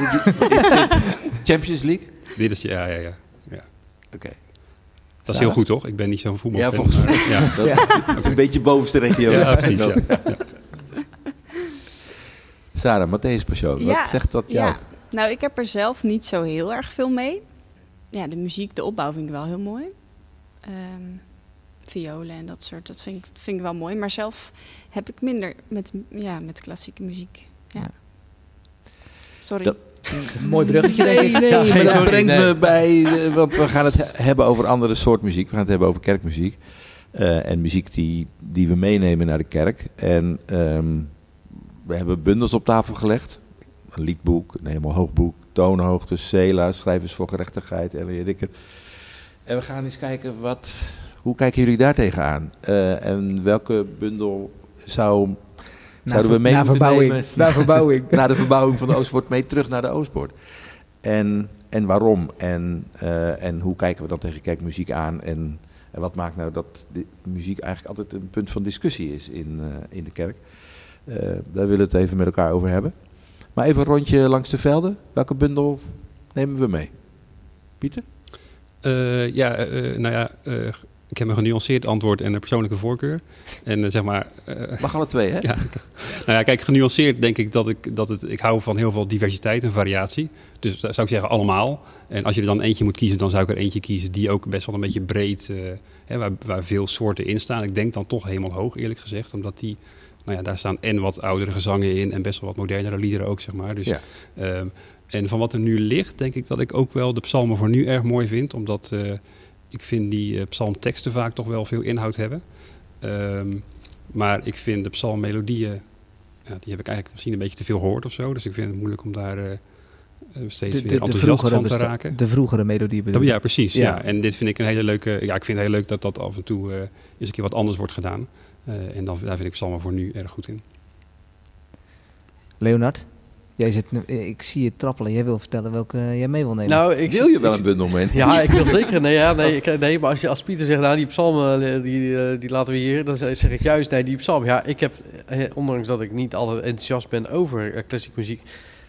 dit 0.61 0.97
Champions 1.43 1.83
League? 1.83 2.07
Dit 2.37 2.51
is, 2.51 2.61
ja, 2.61 2.85
ja, 2.85 2.99
ja. 2.99 3.17
ja. 3.49 3.63
Oké. 4.15 4.29
Dat 5.23 5.35
is 5.35 5.41
heel 5.41 5.51
goed, 5.51 5.65
toch? 5.65 5.87
Ik 5.87 5.95
ben 5.95 6.09
niet 6.09 6.19
zo'n 6.19 6.37
voetbalfan. 6.37 6.71
Ja, 6.71 6.75
volgens 6.75 6.97
maar- 6.97 7.29
ja. 7.29 7.55
Dat, 7.55 7.87
dat 8.07 8.17
is 8.17 8.23
een 8.23 8.35
beetje 8.35 8.61
bovenste 8.61 8.99
regio. 8.99 9.31
Ja, 9.31 9.55
precies, 9.55 9.83
ja. 9.85 9.95
Sarah, 12.75 13.09
Matthäus 13.13 13.59
Ja, 13.59 13.77
wat 13.77 14.07
zegt 14.09 14.31
dat 14.31 14.43
jou? 14.47 14.67
Ja, 14.67 14.79
nou 15.11 15.31
ik 15.31 15.41
heb 15.41 15.57
er 15.57 15.65
zelf 15.65 16.03
niet 16.03 16.25
zo 16.25 16.41
heel 16.41 16.73
erg 16.73 16.91
veel 16.91 17.09
mee. 17.09 17.41
Ja, 18.09 18.27
de 18.27 18.35
muziek, 18.35 18.75
de 18.75 18.83
opbouw 18.83 19.13
vind 19.13 19.25
ik 19.25 19.31
wel 19.31 19.45
heel 19.45 19.59
mooi. 19.59 19.83
Ehm, 20.61 20.73
violen 21.91 22.35
en 22.35 22.45
dat 22.45 22.63
soort, 22.63 22.87
dat 22.87 23.01
vind 23.01 23.17
ik, 23.17 23.31
vind 23.33 23.57
ik 23.57 23.63
wel 23.63 23.73
mooi. 23.75 23.95
Maar 23.95 24.09
zelf 24.09 24.51
heb 24.89 25.09
ik 25.09 25.21
minder 25.21 25.53
met, 25.67 25.91
ja, 26.09 26.39
met 26.39 26.61
klassieke 26.61 27.03
muziek. 27.03 27.45
Ja. 27.67 27.89
Sorry. 29.39 29.63
Dat- 29.63 29.77
Mooi 30.49 30.65
bruggetje, 30.65 31.03
denk 31.03 31.19
ik. 31.19 31.31
Nee, 31.31 31.49
Ja, 31.49 31.63
maar 31.73 31.83
dat 31.83 31.91
sorry, 31.91 32.05
brengt 32.09 32.27
nee. 32.27 32.39
me 32.39 32.55
bij, 32.55 33.03
eh, 33.05 33.33
want 33.33 33.55
we 33.55 33.67
gaan 33.67 33.85
het 33.85 33.93
he- 33.95 34.23
hebben 34.23 34.45
over 34.45 34.65
andere 34.67 34.95
soort 34.95 35.21
muziek. 35.21 35.45
We 35.45 35.49
gaan 35.51 35.59
het 35.59 35.69
hebben 35.69 35.87
over 35.87 36.01
kerkmuziek. 36.01 36.57
Eh, 37.11 37.45
en 37.49 37.61
muziek 37.61 37.93
die, 37.93 38.27
die 38.39 38.67
we 38.67 38.75
meenemen 38.75 39.27
naar 39.27 39.37
de 39.37 39.43
kerk. 39.43 39.87
En 39.95 40.39
ehm, 40.45 40.99
we 41.85 41.95
hebben 41.95 42.23
bundels 42.23 42.53
op 42.53 42.65
tafel 42.65 42.93
gelegd. 42.93 43.39
Een 43.89 44.03
liedboek, 44.03 44.53
een 44.59 44.67
helemaal 44.67 44.93
hoogboek, 44.93 45.35
toonhoogte, 45.51 46.15
Cela, 46.15 46.71
Schrijvers 46.71 47.13
voor 47.13 47.29
Gerechtigheid, 47.29 47.93
Ellie 47.93 48.23
Rikker. 48.23 48.49
En 49.43 49.55
we 49.57 49.61
gaan 49.61 49.83
eens 49.83 49.97
kijken, 49.97 50.39
wat, 50.39 50.97
hoe 51.25 51.35
kijken 51.35 51.61
jullie 51.61 51.77
daar 51.77 51.93
tegenaan? 51.93 52.51
Eh, 52.59 53.05
en 53.05 53.43
welke 53.43 53.85
bundel 53.99 54.51
zou, 54.83 55.29
zouden 56.03 56.31
we 56.31 56.39
mee 56.39 56.53
na 56.53 56.57
moeten 56.57 56.75
verbouwing. 56.77 57.11
nemen? 57.11 57.27
Na 57.35 57.51
verbouwing. 57.51 58.09
na 58.11 58.27
de 58.27 58.35
verbouwing 58.35 58.77
van 58.77 58.87
de 58.87 58.95
Oostpoort 58.95 59.29
mee 59.29 59.45
terug 59.45 59.69
naar 59.69 59.81
de 59.81 59.87
Oostpoort. 59.87 60.33
En, 61.01 61.49
en 61.69 61.85
waarom? 61.85 62.31
En, 62.37 62.87
eh, 62.91 63.43
en 63.43 63.59
hoe 63.59 63.75
kijken 63.75 64.03
we 64.03 64.09
dan 64.09 64.17
tegen 64.17 64.41
kerkmuziek 64.41 64.91
aan? 64.91 65.21
En, 65.21 65.59
en 65.91 66.01
wat 66.01 66.15
maakt 66.15 66.35
nou 66.35 66.51
dat 66.51 66.85
de 66.91 67.05
muziek 67.23 67.59
eigenlijk 67.59 67.97
altijd 67.97 68.21
een 68.21 68.29
punt 68.29 68.49
van 68.49 68.63
discussie 68.63 69.13
is 69.13 69.29
in, 69.29 69.59
eh, 69.61 69.97
in 69.97 70.03
de 70.03 70.11
kerk? 70.11 70.37
Eh, 71.05 71.15
daar 71.51 71.67
willen 71.67 71.77
we 71.77 71.83
het 71.83 71.93
even 71.93 72.17
met 72.17 72.25
elkaar 72.25 72.51
over 72.51 72.69
hebben. 72.69 72.93
Maar 73.53 73.65
even 73.65 73.81
een 73.81 73.87
rondje 73.87 74.19
langs 74.19 74.49
de 74.49 74.57
velden. 74.57 74.97
Welke 75.13 75.35
bundel 75.35 75.79
nemen 76.33 76.59
we 76.59 76.67
mee? 76.67 76.89
Pieter? 77.77 78.03
Eh, 78.81 79.33
ja, 79.33 79.55
nou 79.97 80.09
ja, 80.09 80.31
eh, 80.43 80.73
ik 81.15 81.21
heb 81.21 81.29
een 81.29 81.35
genuanceerd 81.35 81.85
antwoord 81.85 82.21
en 82.21 82.33
een 82.33 82.39
persoonlijke 82.39 82.77
voorkeur. 82.77 83.19
En 83.63 83.83
eh, 83.83 83.89
zeg 83.89 84.03
maar, 84.03 84.27
eh, 84.43 84.79
Mag 84.81 84.95
alle 84.95 85.07
twee, 85.07 85.29
hè? 85.31 85.41
ja, 85.49 85.55
nou 86.25 86.37
ja, 86.37 86.43
kijk, 86.43 86.61
genuanceerd 86.61 87.21
denk 87.21 87.37
ik 87.37 87.51
dat 87.51 87.67
ik 87.67 87.95
dat 87.95 88.09
het. 88.09 88.31
Ik 88.31 88.39
hou 88.39 88.61
van 88.61 88.77
heel 88.77 88.91
veel 88.91 89.07
diversiteit 89.07 89.63
en 89.63 89.71
variatie. 89.71 90.29
Dus 90.59 90.79
zou 90.79 91.01
ik 91.01 91.07
zeggen 91.07 91.29
allemaal. 91.29 91.83
En 92.07 92.23
als 92.23 92.35
je 92.35 92.41
er 92.41 92.47
dan 92.47 92.61
eentje 92.61 92.83
moet 92.83 92.97
kiezen, 92.97 93.17
dan 93.17 93.29
zou 93.29 93.43
ik 93.43 93.49
er 93.49 93.57
eentje 93.57 93.79
kiezen 93.79 94.11
die 94.11 94.29
ook 94.29 94.45
best 94.47 94.65
wel 94.65 94.75
een 94.75 94.81
beetje 94.81 95.01
breed, 95.01 95.49
eh, 95.49 95.57
hè, 96.05 96.17
waar, 96.17 96.31
waar 96.45 96.63
veel 96.63 96.87
soorten 96.87 97.25
in 97.25 97.39
staan. 97.39 97.63
Ik 97.63 97.75
denk 97.75 97.93
dan 97.93 98.07
toch 98.07 98.25
helemaal 98.25 98.51
hoog, 98.53 98.75
eerlijk 98.75 98.99
gezegd, 98.99 99.33
omdat 99.33 99.59
die. 99.59 99.77
Nou 100.25 100.37
ja, 100.37 100.43
daar 100.43 100.57
staan 100.57 100.77
en 100.81 100.99
wat 100.99 101.21
oudere 101.21 101.51
gezangen 101.51 101.95
in 101.95 102.11
en 102.11 102.21
best 102.21 102.39
wel 102.39 102.49
wat 102.49 102.57
modernere 102.57 102.97
liederen 102.97 103.27
ook, 103.27 103.39
zeg 103.39 103.53
maar. 103.55 103.75
Dus, 103.75 103.85
Ja. 103.85 103.99
ehm, 104.35 104.67
en 105.07 105.27
van 105.27 105.39
wat 105.39 105.53
er 105.53 105.59
nu 105.59 105.79
ligt, 105.79 106.17
denk 106.17 106.35
ik 106.35 106.47
dat 106.47 106.59
ik 106.59 106.73
ook 106.73 106.93
wel 106.93 107.13
de 107.13 107.19
psalmen 107.19 107.57
voor 107.57 107.69
nu 107.69 107.85
erg 107.85 108.03
mooi 108.03 108.27
vind. 108.27 108.53
Omdat 108.53 108.89
eh, 108.93 109.11
ik 109.75 109.83
vind 109.83 110.11
die 110.11 110.39
eh, 110.39 110.45
psalmteksten 110.49 111.11
vaak 111.11 111.33
toch 111.33 111.45
wel 111.47 111.65
veel 111.65 111.81
inhoud 111.81 112.15
hebben. 112.15 112.41
Ehm, 112.99 113.57
maar 114.07 114.47
ik 114.47 114.57
vind 114.57 114.83
de 114.83 114.89
psalmmelodieën, 114.89 115.71
ja, 116.43 116.57
die 116.59 116.71
heb 116.71 116.79
ik 116.79 116.87
eigenlijk 116.87 117.09
misschien 117.11 117.33
een 117.33 117.39
beetje 117.39 117.57
te 117.57 117.63
veel 117.63 117.79
gehoord 117.79 118.05
of 118.05 118.11
zo. 118.11 118.33
Dus 118.33 118.45
ik 118.45 118.53
vind 118.53 118.67
het 118.67 118.77
moeilijk 118.77 119.03
om 119.03 119.11
daar 119.11 119.37
eh, 119.37 119.51
eh, 119.51 119.57
steeds 120.33 120.59
De, 120.75 120.81
weer 120.81 120.81
de, 120.81 120.87
de, 120.87 120.93
enthousiast 120.93 121.39
vroegere, 121.39 121.55
van 121.67 121.77
te 121.77 121.83
raken. 121.83 122.17
de 122.17 122.27
vroegere 122.27 122.63
melodie 122.63 122.99
bedoel 123.03 123.13
Dat- 123.13 123.27
je? 123.27 123.33
ja, 123.33 123.39
precies. 123.39 123.73
Ja. 123.73 123.81
Ja. 123.83 124.03
En 124.03 124.21
dit 124.21 124.35
vind 124.35 124.49
ik 124.49 124.59
een 124.59 124.65
hele 124.65 124.83
leuke. 124.83 125.09
Ja, 125.21 125.35
ik 125.35 125.45
vind 125.45 125.57
het 125.57 125.67
heel 125.67 125.75
leuk 125.75 125.87
dat 125.87 126.01
dat 126.01 126.19
af 126.19 126.35
en 126.35 126.43
toe 126.43 126.73
eh, 126.73 126.79
eens 126.79 126.89
een 127.19 127.31
keer 127.31 127.43
wat 127.43 127.53
anders 127.53 127.77
wordt 127.77 127.93
gedaan. 127.93 128.27
En 128.93 129.05
dan, 129.05 129.17
daar 129.21 129.35
vind 129.35 129.45
ik 129.47 129.51
Psalmen 129.51 129.81
voor 129.81 129.93
nu 129.93 130.11
erg 130.11 130.31
goed 130.31 130.47
in. 130.47 130.61
Leonard, 132.57 133.05
jij 133.55 133.71
zit, 133.71 133.91
nu- 133.91 134.03
ik 134.15 134.41
zie 134.41 134.63
je 134.63 134.71
trappelen. 134.75 135.11
Jij 135.11 135.23
wil 135.25 135.39
vertellen 135.39 135.71
welke 135.71 135.97
jij 135.97 136.27
mee 136.27 136.43
wil 136.45 136.53
nemen. 136.53 136.71
Nou, 136.71 136.93
ik 136.95 137.11
Wil 137.11 137.27
je 137.27 137.39
wel 137.39 137.51
ik- 137.51 137.57
een 137.57 137.63
bundel 137.63 137.87
mee? 137.87 138.07
Ja, 138.13 138.41
ik 138.41 138.49
wil 138.49 138.65
zeker. 138.79 139.01
Nee, 139.01 139.13
ja, 139.13 139.33
nee, 139.33 139.55
ik, 139.55 139.79
nee, 139.79 139.99
maar 139.99 140.09
als, 140.09 140.21
je, 140.21 140.27
als 140.29 140.43
Pieter 140.43 140.65
zegt, 140.65 140.81
nou 140.81 140.95
die 140.95 141.05
psalmen, 141.05 141.73
eh, 141.75 141.81
die, 141.83 142.17
eh, 142.17 142.39
die 142.39 142.49
laten 142.49 142.73
we 142.73 142.79
hier, 142.79 143.05
dan 143.05 143.17
zeg 143.17 143.49
ik 143.49 143.61
juist, 143.61 143.91
nee, 143.91 144.03
die 144.03 144.17
psalmen. 144.17 144.47
Ja, 144.47 144.63
ik 144.65 144.79
heb, 144.79 144.93
eh, 145.25 145.39
ondanks 145.53 145.87
dat 145.87 146.01
ik 146.01 146.11
niet 146.11 146.35
altijd 146.35 146.63
enthousiast 146.63 147.09
ben 147.09 147.29
over 147.29 147.73
eh, 147.73 147.83
klassieke 147.87 148.19
muziek, 148.19 148.41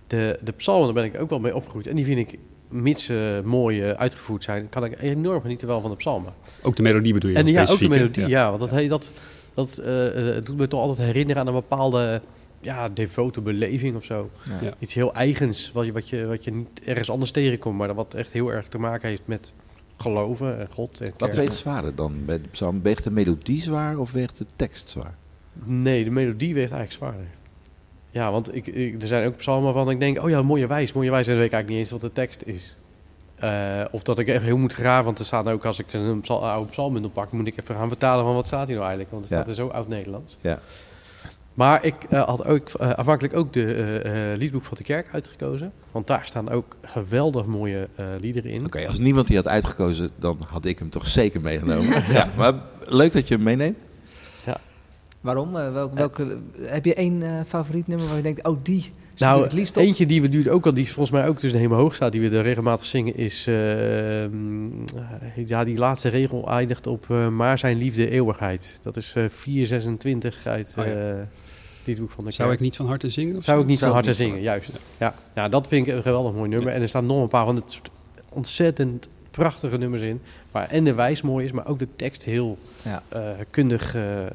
de, 0.07 0.39
de 0.43 0.53
psalmen, 0.53 0.85
daar 0.95 1.03
ben 1.05 1.13
ik 1.15 1.21
ook 1.21 1.31
wel 1.31 1.39
mee 1.41 1.55
opgegroeid. 1.57 1.87
En 1.87 1.97
die 1.97 2.05
vind 2.05 2.19
ik, 2.19 2.39
mits 2.69 3.05
ze 3.05 3.41
mooi 3.45 3.83
eh, 3.83 3.91
uitgevoerd 3.91 4.45
zijn, 4.45 4.69
kan 4.69 4.85
ik 4.85 5.03
enorm 5.03 5.41
genieten 5.41 5.69
wel 5.69 5.81
van 5.81 5.91
de 5.91 5.97
psalmen. 5.97 6.33
Ook 6.63 6.77
de 6.77 6.83
melodie 6.83 7.13
bedoel 7.13 7.31
je? 7.31 7.37
En 7.37 7.47
ja, 7.47 7.65
ook 7.71 7.79
de 7.79 7.89
melodie, 7.89 8.27
ja. 8.27 8.49
want 8.49 8.61
dat, 8.61 8.71
hey, 8.71 8.89
dat, 8.89 9.13
dat 9.55 9.77
eh, 9.77 10.37
eh, 10.37 10.45
doet 10.45 10.57
me 10.57 10.69
toch 10.69 10.81
altijd 10.81 11.07
herinneren 11.07 11.41
aan 11.43 11.49
een 11.49 11.55
bepaalde 11.55 12.21
ja, 12.61 12.89
devote 12.89 13.41
beleving 13.41 13.97
of 13.97 14.05
zo. 14.05 14.31
Ja. 14.61 14.73
Iets 14.79 14.95
heel 14.95 15.15
eigens, 15.15 15.73
wat 15.73 15.85
je, 15.87 15.93
wat, 15.93 16.09
je, 16.09 16.27
wat 16.27 16.45
je 16.45 16.51
niet 16.53 16.81
ergens 16.85 17.11
anders 17.11 17.31
tegenkomt, 17.31 17.79
maar 17.79 17.95
wat 17.95 18.15
echt 18.15 18.33
heel 18.33 18.53
erg 18.53 18.69
te 18.69 18.79
maken 18.79 19.09
heeft 19.09 19.23
met 19.25 19.53
geloven 19.97 20.59
en 20.59 20.69
God 20.71 21.01
en 21.01 21.13
Wat 21.19 21.35
weegt 21.35 21.55
zwaarder 21.55 21.95
dan 21.95 22.25
bij 22.25 22.39
de 22.39 22.49
psalm? 22.49 22.83
Weegt 22.83 23.05
de 23.05 23.11
melodie 23.11 23.63
zwaar 23.63 23.99
of 23.99 24.13
weegt 24.13 24.39
de 24.39 24.47
tekst 24.57 24.89
zwaar? 24.89 25.15
Nee, 25.65 26.05
de 26.05 26.11
melodie 26.11 26.55
weegt 26.55 26.73
eigenlijk 26.73 26.93
zwaarder. 26.93 27.27
Ja, 28.11 28.31
want 28.31 28.55
ik, 28.55 28.67
ik, 28.67 29.03
er 29.03 29.09
zijn 29.09 29.27
ook 29.27 29.37
psalmen 29.37 29.65
waarvan 29.65 29.91
ik 29.91 30.01
denk, 30.01 30.23
oh 30.23 30.29
ja, 30.31 30.43
mooie 30.43 30.67
wijs, 30.67 30.93
mooie 30.93 31.11
wijs. 31.11 31.27
En 31.27 31.33
dan 31.33 31.39
weet 31.43 31.47
ik 31.47 31.53
eigenlijk 31.55 31.69
niet 31.69 31.93
eens 31.93 32.01
wat 32.03 32.11
de 32.15 32.21
tekst 32.21 32.43
is. 32.47 32.77
Eh, 33.37 33.85
of 33.91 34.03
dat 34.03 34.19
ik 34.19 34.29
echt 34.29 34.43
heel 34.43 34.57
moet 34.57 34.73
graven, 34.73 35.05
want 35.05 35.19
er 35.19 35.25
staat 35.25 35.49
ook 35.49 35.65
als 35.65 35.79
ik 35.79 35.93
een 35.93 36.21
psal, 36.21 36.49
oude 36.49 36.71
psalmbundel 36.71 37.11
pak, 37.11 37.33
moet 37.33 37.47
ik 37.47 37.59
even 37.61 37.75
gaan 37.75 37.89
vertalen 37.89 38.25
van 38.25 38.35
wat 38.35 38.47
staat 38.47 38.67
hier 38.67 38.77
nou 38.77 38.89
eigenlijk. 38.89 39.11
Want 39.11 39.23
het 39.25 39.33
Ja. 39.33 39.39
staat 39.39 39.49
er 39.49 39.55
zo 39.63 39.69
oud-Nederlands. 39.69 40.37
Ja. 40.41 40.61
Maar 41.57 41.85
ik 41.85 41.95
eh, 42.11 42.25
had 42.25 42.45
ook 42.45 42.69
eh, 42.69 42.91
aanvankelijk 42.91 43.35
ook 43.37 43.53
de 43.53 43.65
eh, 43.75 44.33
eh, 44.33 44.39
liedboek 44.39 44.65
van 44.65 44.77
de 44.77 44.85
kerk 44.85 45.09
uitgekozen. 45.13 45.73
Want 45.93 46.07
daar 46.07 46.23
staan 46.27 46.51
ook 46.51 46.77
geweldig 46.83 47.47
mooie 47.47 47.89
eh, 47.95 48.07
liederen 48.21 48.51
in. 48.51 48.65
Oké, 48.67 48.87
als 48.87 48.99
niemand 48.99 49.27
die 49.27 49.37
had 49.37 49.49
uitgekozen, 49.49 50.11
dan 50.19 50.39
had 50.49 50.65
ik 50.65 50.79
hem 50.79 50.91
toch 50.91 51.09
zeker 51.09 51.41
meegenomen. 51.41 52.03
ja, 52.13 52.31
maar 52.37 52.55
leuk 52.85 53.13
dat 53.13 53.29
je 53.29 53.35
hem 53.35 53.43
meeneemt. 53.43 53.77
Waarom? 55.21 55.57
Eh, 55.57 55.73
welk, 55.73 55.95
welke, 55.99 56.39
heb 56.61 56.85
je 56.85 56.95
één 56.95 57.23
eh, 57.23 57.41
favoriet 57.47 57.87
nummer 57.87 58.07
waar 58.07 58.17
je 58.17 58.23
denkt, 58.23 58.47
oh 58.47 58.59
die 58.63 58.93
Nou, 59.17 59.39
ik 59.39 59.45
het 59.45 59.53
liefst 59.53 59.77
op? 59.77 59.83
eentje 59.83 60.07
die 60.07 60.21
we 60.23 60.29
duurt 60.29 60.49
ook 60.49 60.67
al, 60.67 60.75
die 60.75 60.87
volgens 60.87 61.11
mij 61.11 61.29
ook 61.29 61.39
tussen 61.39 61.59
helemaal 61.59 61.81
hoog 61.81 61.95
staat, 61.95 62.13
die 62.13 62.21
we 62.29 62.37
er 62.37 62.43
regelmatig 62.43 62.85
zingen, 62.85 63.17
is... 63.17 63.47
mm, 64.31 64.85
ja, 65.47 65.65
die 65.65 65.79
laatste 65.79 66.09
regel 66.09 66.49
eindigt 66.51 66.87
op 66.87 67.05
eh, 67.11 67.29
maar 67.29 67.59
zijn 67.59 67.79
liefde 67.79 68.11
eeuwigheid. 68.11 68.79
Dat 68.83 68.97
is 68.97 69.13
eh 69.17 69.25
426 69.29 70.47
uit 70.47 70.75
Oh 70.79 70.87
ja. 70.87 71.29
Liedboek 71.87 72.11
van 72.11 72.25
de 72.25 72.31
Zou 72.31 72.49
kerk. 72.49 72.61
ik 72.61 72.67
niet 72.67 72.77
van 72.77 72.87
harte 72.87 73.09
zingen? 73.09 73.37
Of 73.37 73.45
Zou 73.45 73.57
zo? 73.57 73.63
ik 73.63 73.69
niet 73.69 73.79
van 73.79 73.91
harte 73.91 74.15
zingen, 74.15 74.33
van- 74.35 74.43
juist. 74.43 74.81
Ja. 74.99 75.15
ja, 75.35 75.49
dat 75.49 75.69
vind 75.69 75.87
ik 75.87 75.93
een 75.95 76.03
geweldig 76.03 76.33
mooi 76.35 76.49
nummer. 76.49 76.73
En 76.73 76.83
er 76.83 76.89
staan 76.89 77.07
nog 77.07 77.23
een 77.23 77.29
paar 77.29 77.45
van 77.47 77.57
het 77.57 77.71
soort 77.71 77.91
ontzettend 78.29 79.09
prachtige 79.31 79.77
nummers 79.79 80.03
in. 80.03 80.21
Waar 80.51 80.69
en 80.71 80.85
de 80.85 80.95
wijs 80.95 81.23
mooi 81.23 81.45
is, 81.45 81.53
maar 81.53 81.67
ook 81.67 81.79
de 81.79 81.89
tekst 81.97 82.25
heel 82.25 82.59
Ja. 82.83 83.03
eh, 83.09 83.31
kundig 83.51 83.95
eh, 83.95 84.27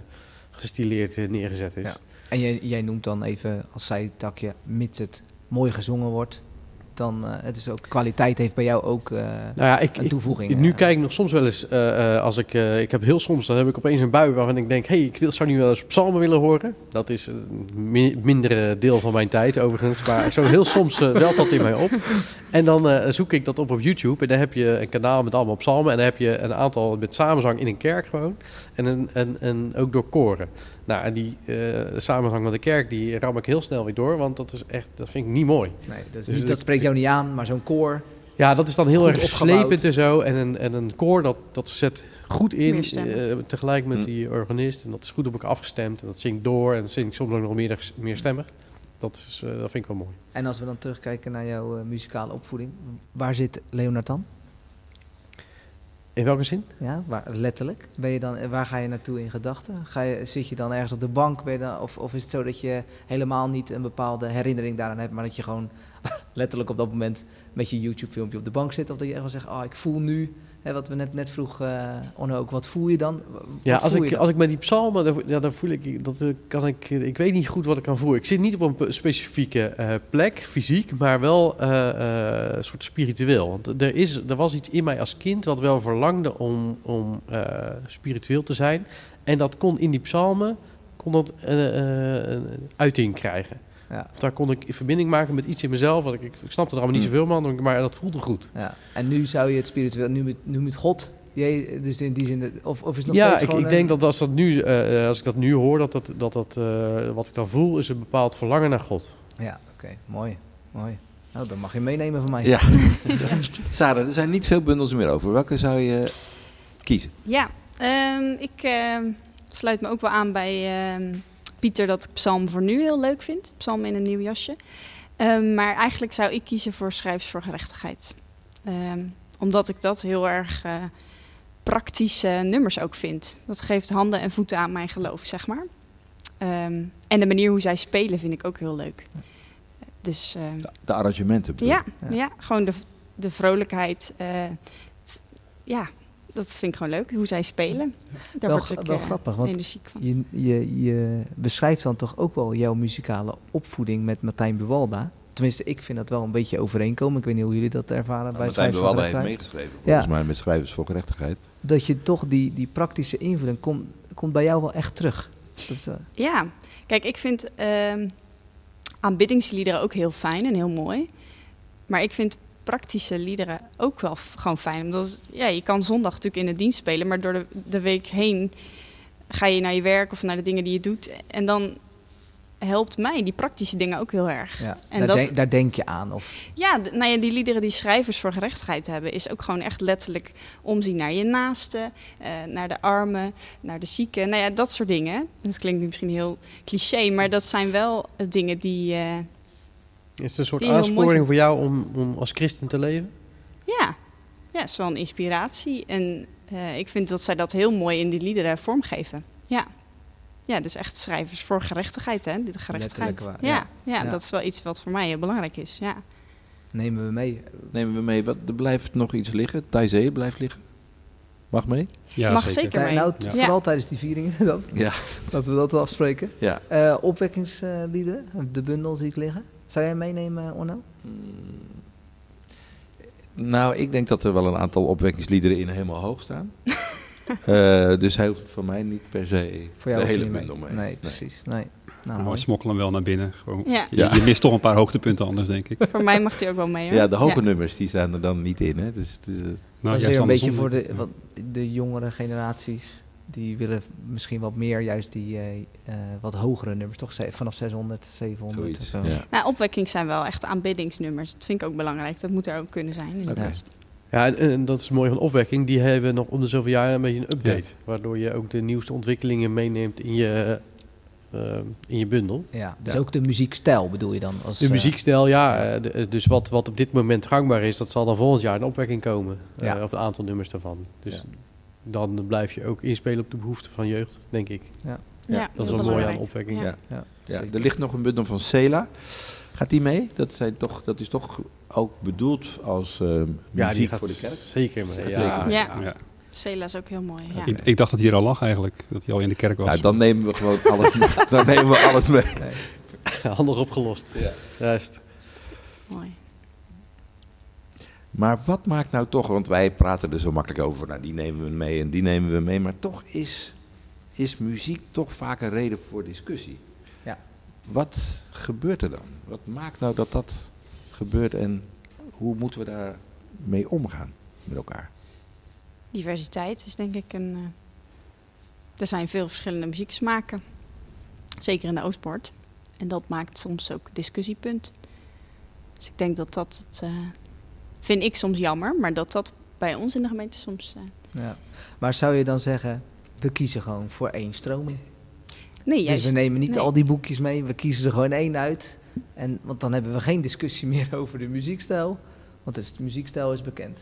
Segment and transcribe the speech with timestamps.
[0.52, 1.84] gestileerd eh, neergezet is.
[1.86, 1.96] Ja.
[2.30, 6.42] En jij, jij noemt dan even als zijtakje, mits het mooi gezongen wordt,
[7.02, 9.18] dan eh, het is ook kwaliteit heeft bij jou ook eh,
[9.56, 10.56] Nou ja, ik, een ik, toevoeging.
[10.56, 10.76] nu eh.
[10.76, 11.70] kijk ik nog soms wel eens,
[12.22, 14.86] als ik, ik heb heel soms, dan heb ik opeens een bui waarvan ik denk,
[14.86, 16.76] hey, ik wil, zou nu wel eens psalmen willen horen.
[16.90, 21.38] Dat is een mi- mindere deel van mijn tijd overigens, maar zo heel soms welt
[21.38, 21.90] dat in mij op.
[22.50, 25.36] En dan zoek ik dat op op YouTube en dan heb je een kanaal met
[25.36, 28.36] allemaal psalmen en dan heb je een aantal met samenzang in een kerk gewoon
[28.76, 30.48] en, een, en, en ook door koren.
[30.92, 34.18] Nou, en die eh, samenzang met de kerk, die ram ik heel snel weer door,
[34.18, 35.72] want dat is echt, dat vind ik niet mooi.
[35.88, 38.02] Nee, dat, is Dus niet, ik- dat spreekt jou niet aan, maar zo'n koor.
[38.36, 39.60] Ja, dat is dan heel erg opgebouwd.
[39.60, 40.20] slepend en zo.
[40.20, 44.04] En een, en een koor dat, dat zet goed in, eh, tegelijk met Hm.
[44.06, 44.84] die organist.
[44.84, 46.02] En dat is goed op elkaar afgestemd.
[46.02, 46.74] En dat zingt door.
[46.74, 48.46] En dat zingt soms ook nog meer, meer stemmig.
[48.98, 50.10] Dat, is, eh, dat vind ik wel mooi.
[50.32, 52.72] En als we dan terugkijken naar jouw muzikale opvoeding,
[53.12, 54.26] waar zit Leonard dan?
[56.14, 56.66] In welke zin?
[56.80, 57.88] Ja, letterlijk.
[57.96, 59.86] Ben je dan, waar ga je naartoe in gedachten?
[60.24, 61.60] Zit je dan ergens op de bank?
[61.60, 65.14] Dan, of, of is het zo dat je helemaal niet een bepaalde herinnering daaraan hebt,
[65.14, 65.72] maar dat je gewoon
[66.34, 68.90] letterlijk op dat moment met je YouTube-filmpje op de bank zit?
[68.90, 71.30] Of dat je echt wel zegt, oh, ik voel nu, hè, wat we net, net
[71.30, 71.84] vroeg, eh
[72.16, 73.22] Onno ook, wat voel je dan?
[73.32, 74.20] Wat Ja, als ik, dan?
[74.20, 77.18] als ik met die psalmen, dan, ja, dan voel ik, dat eh, kan ik, ik
[77.18, 78.18] weet niet goed wat ik kan voelen.
[78.20, 81.90] Ik zit niet op een pe- specifieke eh, plek, fysiek, maar wel eh,
[82.50, 83.50] eh, een soort spiritueel.
[83.50, 87.22] Want er, is, er was iets in mij als kind wat wel verlangde om, om
[87.30, 87.42] eh,
[87.88, 88.88] spiritueel te zijn.
[89.24, 90.58] En dat kon in die psalmen,
[90.96, 91.68] kon dat eh,
[92.24, 93.58] eh, een uiting krijgen.
[93.92, 94.08] Ja.
[94.14, 96.04] Of daar kon ik in verbinding maken met iets in mezelf.
[96.04, 97.18] Wat ik, ik snapte er allemaal niet Hmm.
[97.18, 98.50] zoveel van, maar dat voelde goed.
[98.54, 98.76] Ja.
[98.94, 102.28] En nu zou je het spiritueel, nu met, nu met God, je, dus in die
[102.28, 104.30] zin, of, of is het nog ja, steeds ik, gewoon ik denk dat als, dat
[104.30, 107.34] nu, eh, eh, als ik dat nu hoor, dat, dat, dat, dat eh, wat ik
[107.34, 109.16] dan voel, is een bepaald verlangen naar God.
[109.38, 110.38] Ja, oké, mooi,
[110.72, 110.98] mooi.
[111.32, 112.46] Nou, dan mag je meenemen van mij.
[112.46, 112.60] Ja.
[113.72, 115.32] Sarah, er zijn niet veel bundels meer over.
[115.32, 116.12] Welke zou je
[116.84, 117.12] kiezen?
[117.22, 119.04] Ja, ehm, ik ehm,
[119.50, 121.14] sluit me ook wel aan bij ehm,
[121.62, 123.54] Pieter dat ik Psalm voor nu heel leuk vind.
[123.58, 124.56] Psalm in een nieuw jasje.
[125.16, 128.16] Ehm, maar eigenlijk zou ik kiezen voor Schrijvers voor Gerechtigheid.
[128.64, 129.04] Ehm,
[129.40, 130.76] omdat ik dat heel erg eh,
[131.64, 133.42] praktische nummers ook vind.
[133.46, 135.66] Dat geeft handen en voeten aan mijn geloof, zeg maar.
[136.38, 139.04] Ehm, en de manier hoe zij spelen vind ik ook heel leuk.
[140.02, 141.56] Dus ehm, De arrangementen.
[141.56, 142.30] bedoel ja, ja.
[142.38, 142.74] gewoon de,
[143.16, 144.14] de vrolijkheid.
[144.18, 144.44] eh,
[145.64, 145.90] ja,
[146.34, 147.96] dat vind ik gewoon leuk, hoe zij spelen.
[148.40, 150.02] Daar Wel, word ik wel eh, grappig, want energiek van.
[150.04, 155.12] Je, je, je beschrijft dan toch ook wel jouw muzikale opvoeding met Martijn Buwalda.
[155.34, 157.18] Tenminste, ik vind dat wel een beetje overeenkomen.
[157.20, 159.72] Ik weet niet hoe jullie dat ervaren Nou, bij Martijn Bewalde heeft meegeschreven.
[159.84, 161.38] Volgens mij met Schrijvers voor Gerechtigheid.
[161.62, 165.30] Dat je toch die, die praktische invulling komt, komt bij jou wel echt terug.
[165.54, 166.48] Dat is, eh, Ja,
[166.86, 168.08] kijk, ik vind ehm,
[169.00, 171.10] aanbiddingsliederen ook heel fijn en heel mooi.
[171.86, 172.38] Maar ik vind
[172.72, 174.86] praktische liederen ook wel gewoon fijn.
[174.86, 178.08] Omdat ja, je kan zondag natuurlijk in de dienst spelen, maar door de, de week
[178.08, 178.52] heen
[179.28, 181.10] ga je naar je werk of naar de dingen die je doet.
[181.28, 181.78] En dan
[182.60, 184.60] helpt mij die praktische dingen ook heel erg.
[184.62, 186.14] Ja, En daar, dat- denk, daar denk je aan.
[186.14, 189.82] Of, Ja, nou ja, die liederen die schrijvers voor gerechtigheid hebben, is ook gewoon echt
[189.82, 190.32] letterlijk
[190.62, 194.30] omzien naar je naasten, eh, naar de armen, naar de zieken.
[194.30, 195.28] Nou ja, dat soort dingen.
[195.42, 199.18] Dat klinkt nu misschien heel cliché, maar dat zijn wel eh, dingen die, eh,
[200.16, 203.12] Is het een soort je aansporing voor jou om, om als christen te leven?
[203.66, 203.96] ja,
[204.54, 205.86] ja, is wel een inspiratie.
[205.86, 209.24] En eh, ik vind dat zij dat heel mooi in die liederen vormgeven.
[209.48, 209.66] Ja.
[210.46, 212.44] Ja, dus echt schrijvers voor gerechtigheid, hè?
[212.44, 213.24] De gerechtigheid.
[213.24, 213.68] Waar, ja, ja.
[213.84, 214.10] ja, Ja.
[214.10, 215.78] dat is wel iets wat voor mij heel belangrijk is.
[215.78, 215.96] Ja.
[216.72, 217.42] nemen we mee.
[217.72, 218.24] Nemen we mee.
[218.24, 219.70] Wat, er blijft nog iets liggen.
[219.70, 220.62] Taizee blijft liggen.
[221.50, 221.86] Mag mee?
[222.16, 222.82] Ja, Mag zeker.
[222.82, 222.94] Mee.
[222.94, 223.32] nou, Ja.
[223.32, 224.64] vooral tijdens die vieringen dan.
[224.74, 224.92] Ja.
[225.30, 226.32] Dat we dat afspreken.
[226.38, 226.62] Ja.
[226.68, 229.46] Eh opwekkingsliederen, de bundel zie ik liggen.
[229.72, 230.82] Zou jij meenemen, Orno?
[233.34, 236.52] Nou, ik denk dat er wel een aantal opwekkingsliederen in helemaal hoog staan.
[237.46, 240.72] Eh, dus hij hoeft voor mij niet per se Voor jou de hele bundel mee.
[240.72, 241.42] Nee, precies.
[241.46, 241.54] Nee.
[241.64, 241.68] Nou,
[242.04, 242.38] Nou, mooi.
[242.38, 243.34] smokkel hem wel naar binnen.
[243.34, 243.64] Gewoon.
[243.66, 243.88] Ja.
[243.90, 244.16] Je, Ja.
[244.16, 245.78] je mist toch een paar hoogtepunten anders, denk ik.
[245.92, 246.88] voor mij mag die ook wel mee.
[246.88, 246.98] Hoor.
[246.98, 248.78] Ja, de hoge nummers die staan er dan niet in.
[248.80, 248.92] Hè?
[248.92, 251.08] Dus, dus, Nou, dat is weer een beetje voor de, wat,
[251.52, 253.01] de jongere generaties.
[253.32, 256.98] Die willen misschien wat meer juist die eh, eh, wat hogere nummers.
[256.98, 258.90] Toch vanaf 600, 700 of zoiets.
[258.90, 259.02] zo.
[259.04, 259.26] Ja.
[259.32, 261.32] Nou, opwekking zijn wel echt aanbiddingsnummers.
[261.34, 262.20] Dat vind ik ook belangrijk.
[262.20, 263.16] Dat moet er ook kunnen zijn.
[263.20, 263.64] Inderdaad.
[264.12, 265.68] Ja, en, en dat is mooi van opwekking.
[265.68, 267.70] Die hebben nog om de zoveel jaar een beetje een update.
[267.84, 270.60] Waardoor je ook de nieuwste ontwikkelingen meeneemt in je,
[271.32, 272.46] eh, in je bundel.
[272.50, 273.00] Ja, dus Ja.
[273.00, 274.34] ook de muziekstijl bedoel je dan?
[274.46, 275.80] Als, De muziekstijl, ja.
[275.80, 278.64] de- dus wat, wat op dit moment gangbaar is, dat zal dan volgend jaar in
[278.64, 279.38] opwekking komen.
[279.58, 279.84] Eh, Ja.
[279.84, 280.86] of een aantal nummers daarvan.
[281.00, 281.22] Dus Ja.
[281.84, 284.62] Dan blijf je ook inspelen op de behoeften van jeugd, denk ik.
[284.84, 286.62] Ja, Ja, Dat is heel wel mooi aan opwekking.
[286.62, 286.76] Ja.
[286.88, 287.04] Ja.
[287.26, 288.88] ja, ja, er ligt nog een bundel van Sela.
[289.54, 290.10] Gaat die mee?
[290.14, 294.08] Dat, zijn toch, dat is toch ook bedoeld als eh, muziek Ja, die gaat voor
[294.08, 294.34] de kerk?
[294.34, 294.98] zeker mee.
[294.98, 295.54] Ja, zeker mee.
[295.54, 295.78] Ja.
[295.82, 295.94] Ja.
[296.32, 297.24] Cela is ook heel mooi.
[297.36, 297.46] Ja.
[297.46, 298.86] Ik, ik dacht dat hij hier al lag eigenlijk.
[298.88, 299.76] Dat hij al in de kerk was.
[299.76, 301.10] Ja, dan nemen we gewoon alles mee.
[301.30, 302.24] Dan nemen we alles mee.
[303.36, 304.06] Handig opgelost.
[304.60, 305.00] Juist.
[305.88, 306.16] Mooi.
[308.12, 311.44] Maar wat maakt nou toch, want wij praten er zo makkelijk over, nou die nemen
[311.44, 313.54] we mee en die nemen we mee, maar toch is,
[314.12, 316.60] is muziek toch vaak een reden voor discussie.
[317.04, 317.18] Ja.
[317.64, 319.06] Wat gebeurt er dan?
[319.24, 320.52] Wat maakt nou dat dat
[320.90, 321.64] gebeurt en
[322.12, 322.98] hoe moeten we daar
[323.36, 324.90] mee omgaan met elkaar?
[325.92, 327.34] Diversiteit is denk ik een.
[327.36, 330.44] eh, er zijn veel verschillende muzieksmaken.
[331.40, 332.32] Zeker in de Oostpoort.
[332.78, 334.72] En dat maakt soms ook discussiepunt.
[335.78, 336.66] Dus ik denk dat dat.
[336.68, 336.90] Het, eh,
[337.82, 340.74] vind ik soms jammer, maar dat dat bij ons in de gemeente soms.
[340.78, 341.38] eh, Ja.
[341.80, 342.84] Maar zou je dan zeggen,
[343.20, 344.78] we kiezen gewoon voor één stroming?
[345.66, 346.04] nee, Dus juist.
[346.06, 346.60] we nemen niet nee.
[346.60, 348.78] al die boekjes mee, we kiezen er gewoon één uit.
[349.14, 352.00] En, want dan hebben we geen discussie meer over de muziekstijl.
[352.44, 353.80] Want dus de muziekstijl is bekend.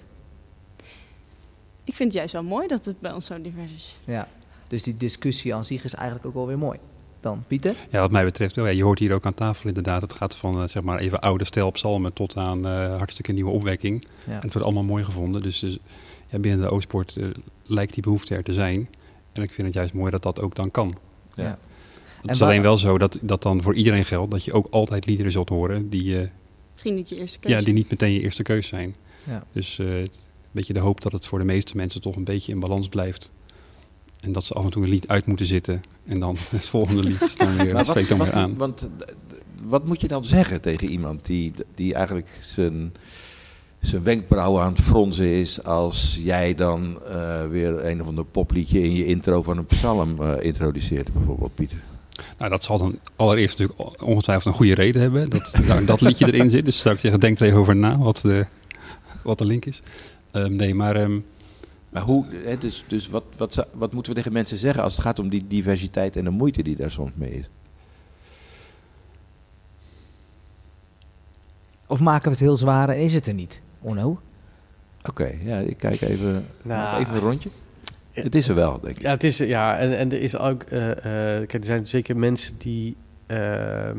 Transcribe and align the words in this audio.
Ik 1.83 1.95
vind 1.95 2.09
het 2.09 2.13
juist 2.17 2.33
wel 2.33 2.43
mooi 2.43 2.67
dat 2.67 2.85
het 2.85 2.99
bij 2.99 3.11
ons 3.11 3.25
zo 3.25 3.41
divers 3.41 3.71
is. 3.73 3.99
Ja. 4.05 4.27
Dus 4.67 4.83
die 4.83 4.97
discussie 4.97 5.55
aan 5.55 5.65
zich 5.65 5.83
is 5.83 5.93
eigenlijk 5.93 6.25
ook 6.27 6.33
wel 6.33 6.47
weer 6.47 6.57
mooi. 6.57 6.79
Dan, 7.21 7.43
Pieter? 7.47 7.75
Ja, 7.89 7.99
wat 7.99 8.11
mij 8.11 8.23
betreft 8.23 8.55
wel. 8.55 8.65
Ja, 8.65 8.71
je 8.71 8.83
hoort 8.83 8.99
hier 8.99 9.13
ook 9.13 9.25
aan 9.25 9.33
tafel 9.33 9.67
inderdaad. 9.67 10.01
Het 10.01 10.13
gaat 10.13 10.35
van 10.35 10.61
eh, 10.61 10.67
zeg 10.67 10.83
maar 10.83 10.99
even 10.99 11.19
oude 11.19 11.43
stijl 11.45 11.71
psalmen 11.71 12.13
tot 12.13 12.37
aan 12.37 12.65
eh, 12.67 12.97
hartstikke 12.97 13.31
nieuwe 13.31 13.51
opwekking. 13.51 14.07
Ja. 14.25 14.33
En 14.33 14.39
het 14.41 14.43
wordt 14.53 14.61
allemaal 14.67 14.83
mooi 14.83 15.03
gevonden. 15.03 15.41
Dus, 15.41 15.59
dus, 15.59 15.77
ja, 16.27 16.39
binnen 16.39 16.61
de 16.61 16.69
Oostpoort 16.71 17.15
eh, 17.15 17.25
lijkt 17.65 17.93
die 17.93 18.03
behoefte 18.03 18.35
er 18.35 18.43
te 18.43 18.53
zijn. 18.53 18.89
En 19.33 19.41
ik 19.43 19.53
vind 19.53 19.67
het 19.67 19.75
juist 19.75 19.93
mooi 19.93 20.11
dat 20.11 20.23
dat 20.23 20.39
ook 20.41 20.55
dan 20.55 20.71
kan. 20.71 20.97
Ja. 21.33 21.43
Ja. 21.43 21.49
Het 21.49 22.27
En 22.27 22.33
is 22.33 22.39
waar- 22.39 22.49
alleen 22.49 22.61
wel 22.61 22.77
zo 22.77 22.97
dat 22.97 23.17
dat 23.21 23.41
dan 23.41 23.61
voor 23.63 23.75
iedereen 23.75 24.05
geldt. 24.05 24.31
Dat 24.31 24.43
je 24.43 24.53
ook 24.53 24.67
altijd 24.69 25.05
liederen 25.05 25.31
zult 25.31 25.49
horen 25.49 25.89
die, 25.89 26.19
eh, 26.21 26.27
Misschien 26.71 26.95
niet 26.95 27.09
je 27.09 27.15
eerste 27.17 27.39
keuze. 27.39 27.57
ja, 27.57 27.63
die 27.63 27.73
niet 27.73 27.89
meteen 27.89 28.11
je 28.13 28.21
eerste 28.21 28.43
keus 28.43 28.67
zijn. 28.67 28.95
Ja. 29.23 29.43
Dus 29.51 29.79
eh, 29.79 29.99
een 29.99 30.09
beetje 30.51 30.73
de 30.73 30.79
hoop 30.79 31.01
dat 31.01 31.11
het 31.11 31.25
voor 31.25 31.39
de 31.39 31.45
meeste 31.45 31.75
mensen 31.75 32.01
toch 32.01 32.15
een 32.15 32.23
beetje 32.23 32.51
in 32.51 32.59
balans 32.59 32.87
blijft. 32.89 33.31
En 34.19 34.31
dat 34.31 34.45
ze 34.45 34.53
af 34.53 34.63
en 34.63 34.69
toe 34.69 34.83
een 34.83 34.89
lied 34.89 35.07
uit 35.07 35.25
moeten 35.25 35.45
zitten. 35.45 35.83
En 36.05 36.19
dan 36.19 36.37
het 36.49 36.69
volgende 36.69 37.01
lied 37.01 37.21
is 37.29 37.35
dan 37.35 37.55
weer, 37.55 37.85
spreekt 37.85 38.09
dan 38.09 38.17
wat, 38.17 38.27
weer 38.27 38.35
aan. 38.35 38.57
Want 38.57 38.89
eh, 38.99 39.13
wat 39.63 39.85
moet 39.85 40.01
je 40.01 40.07
dan 40.07 40.25
zeggen 40.25 40.61
tegen 40.61 40.89
iemand 40.89 41.25
die, 41.25 41.53
die 41.75 41.93
eigenlijk 41.93 42.29
zijn, 42.41 42.93
zijn 43.79 44.03
wenkbrauwen 44.03 44.63
aan 44.63 44.71
het 44.73 44.81
fronsen 44.81 45.25
is 45.25 45.63
als 45.63 46.19
jij 46.23 46.55
dan 46.55 46.99
eh, 47.07 47.45
weer 47.45 47.85
een 47.85 48.01
of 48.01 48.07
ander 48.07 48.25
popliedje 48.25 48.83
in 48.83 48.93
je 48.93 49.05
intro 49.05 49.43
van 49.43 49.57
een 49.57 49.65
psalm 49.65 50.21
eh, 50.21 50.33
introduceert, 50.39 51.13
bijvoorbeeld 51.13 51.55
Pieter? 51.55 51.77
Nou, 52.37 52.51
dat 52.51 52.63
zal 52.63 52.77
dan 52.77 52.99
allereerst 53.15 53.59
natuurlijk 53.59 54.01
ongetwijfeld 54.01 54.45
een 54.45 54.59
goede 54.59 54.73
reden 54.73 55.01
hebben. 55.01 55.29
Dat 55.29 55.59
nou, 55.67 55.85
dat 55.85 56.01
liedje 56.01 56.25
erin 56.25 56.49
zit. 56.49 56.65
Dus 56.65 56.81
zou 56.81 56.95
ik 56.95 57.01
zeggen, 57.01 57.19
denk 57.19 57.39
er 57.39 57.47
even 57.47 57.59
over 57.59 57.75
na 57.75 57.97
wat, 57.97 58.19
de 58.21 58.45
wat 59.23 59.37
de 59.37 59.45
link 59.45 59.65
is. 59.65 59.81
Ehm, 60.31 60.55
nee, 60.55 60.75
maar 60.75 60.95
ehm, 60.95 61.19
Maar 61.89 62.01
hoe, 62.01 62.25
hè, 62.43 62.57
dus, 62.57 62.85
dus 62.87 63.07
wat, 63.07 63.23
wat, 63.37 63.67
wat 63.73 63.93
moeten 63.93 64.11
we 64.11 64.17
tegen 64.17 64.33
mensen 64.33 64.57
zeggen 64.57 64.83
als 64.83 64.93
het 64.93 65.05
gaat 65.05 65.19
om 65.19 65.29
die 65.29 65.47
diversiteit 65.47 66.15
en 66.15 66.23
de 66.23 66.29
moeite 66.29 66.63
die 66.63 66.75
daar 66.75 66.91
soms 66.91 67.11
mee 67.15 67.31
is? 67.31 67.49
Of 71.87 71.99
maken 71.99 72.23
we 72.23 72.29
het 72.29 72.39
heel 72.39 72.57
zwaar 72.57 72.89
en 72.89 72.97
is 72.97 73.13
het 73.13 73.27
er 73.27 73.33
niet? 73.33 73.61
Onno? 73.79 74.19
Oké, 75.09 75.37
ja, 75.43 75.57
ik 75.57 75.77
kijk 75.77 76.01
even, 76.01 76.45
Nou, 76.61 77.01
even 77.01 77.13
een 77.13 77.19
rondje. 77.19 77.49
Het 78.11 78.35
is 78.35 78.47
er 78.47 78.55
wel, 78.55 78.79
denk 78.79 78.95
ik. 78.95 79.01
Ja, 79.01 79.11
het 79.11 79.23
is, 79.23 79.37
ja 79.37 79.77
en, 79.77 79.97
en 79.97 80.11
er 80.11 80.21
is 80.21 80.37
ook, 80.37 80.63
eh, 80.63 80.91
eh, 80.91 80.97
kijk, 81.47 81.53
er 81.53 81.63
zijn 81.63 81.85
zeker 81.85 82.17
mensen 82.17 82.57
die, 82.57 82.95
ehm, 83.27 83.97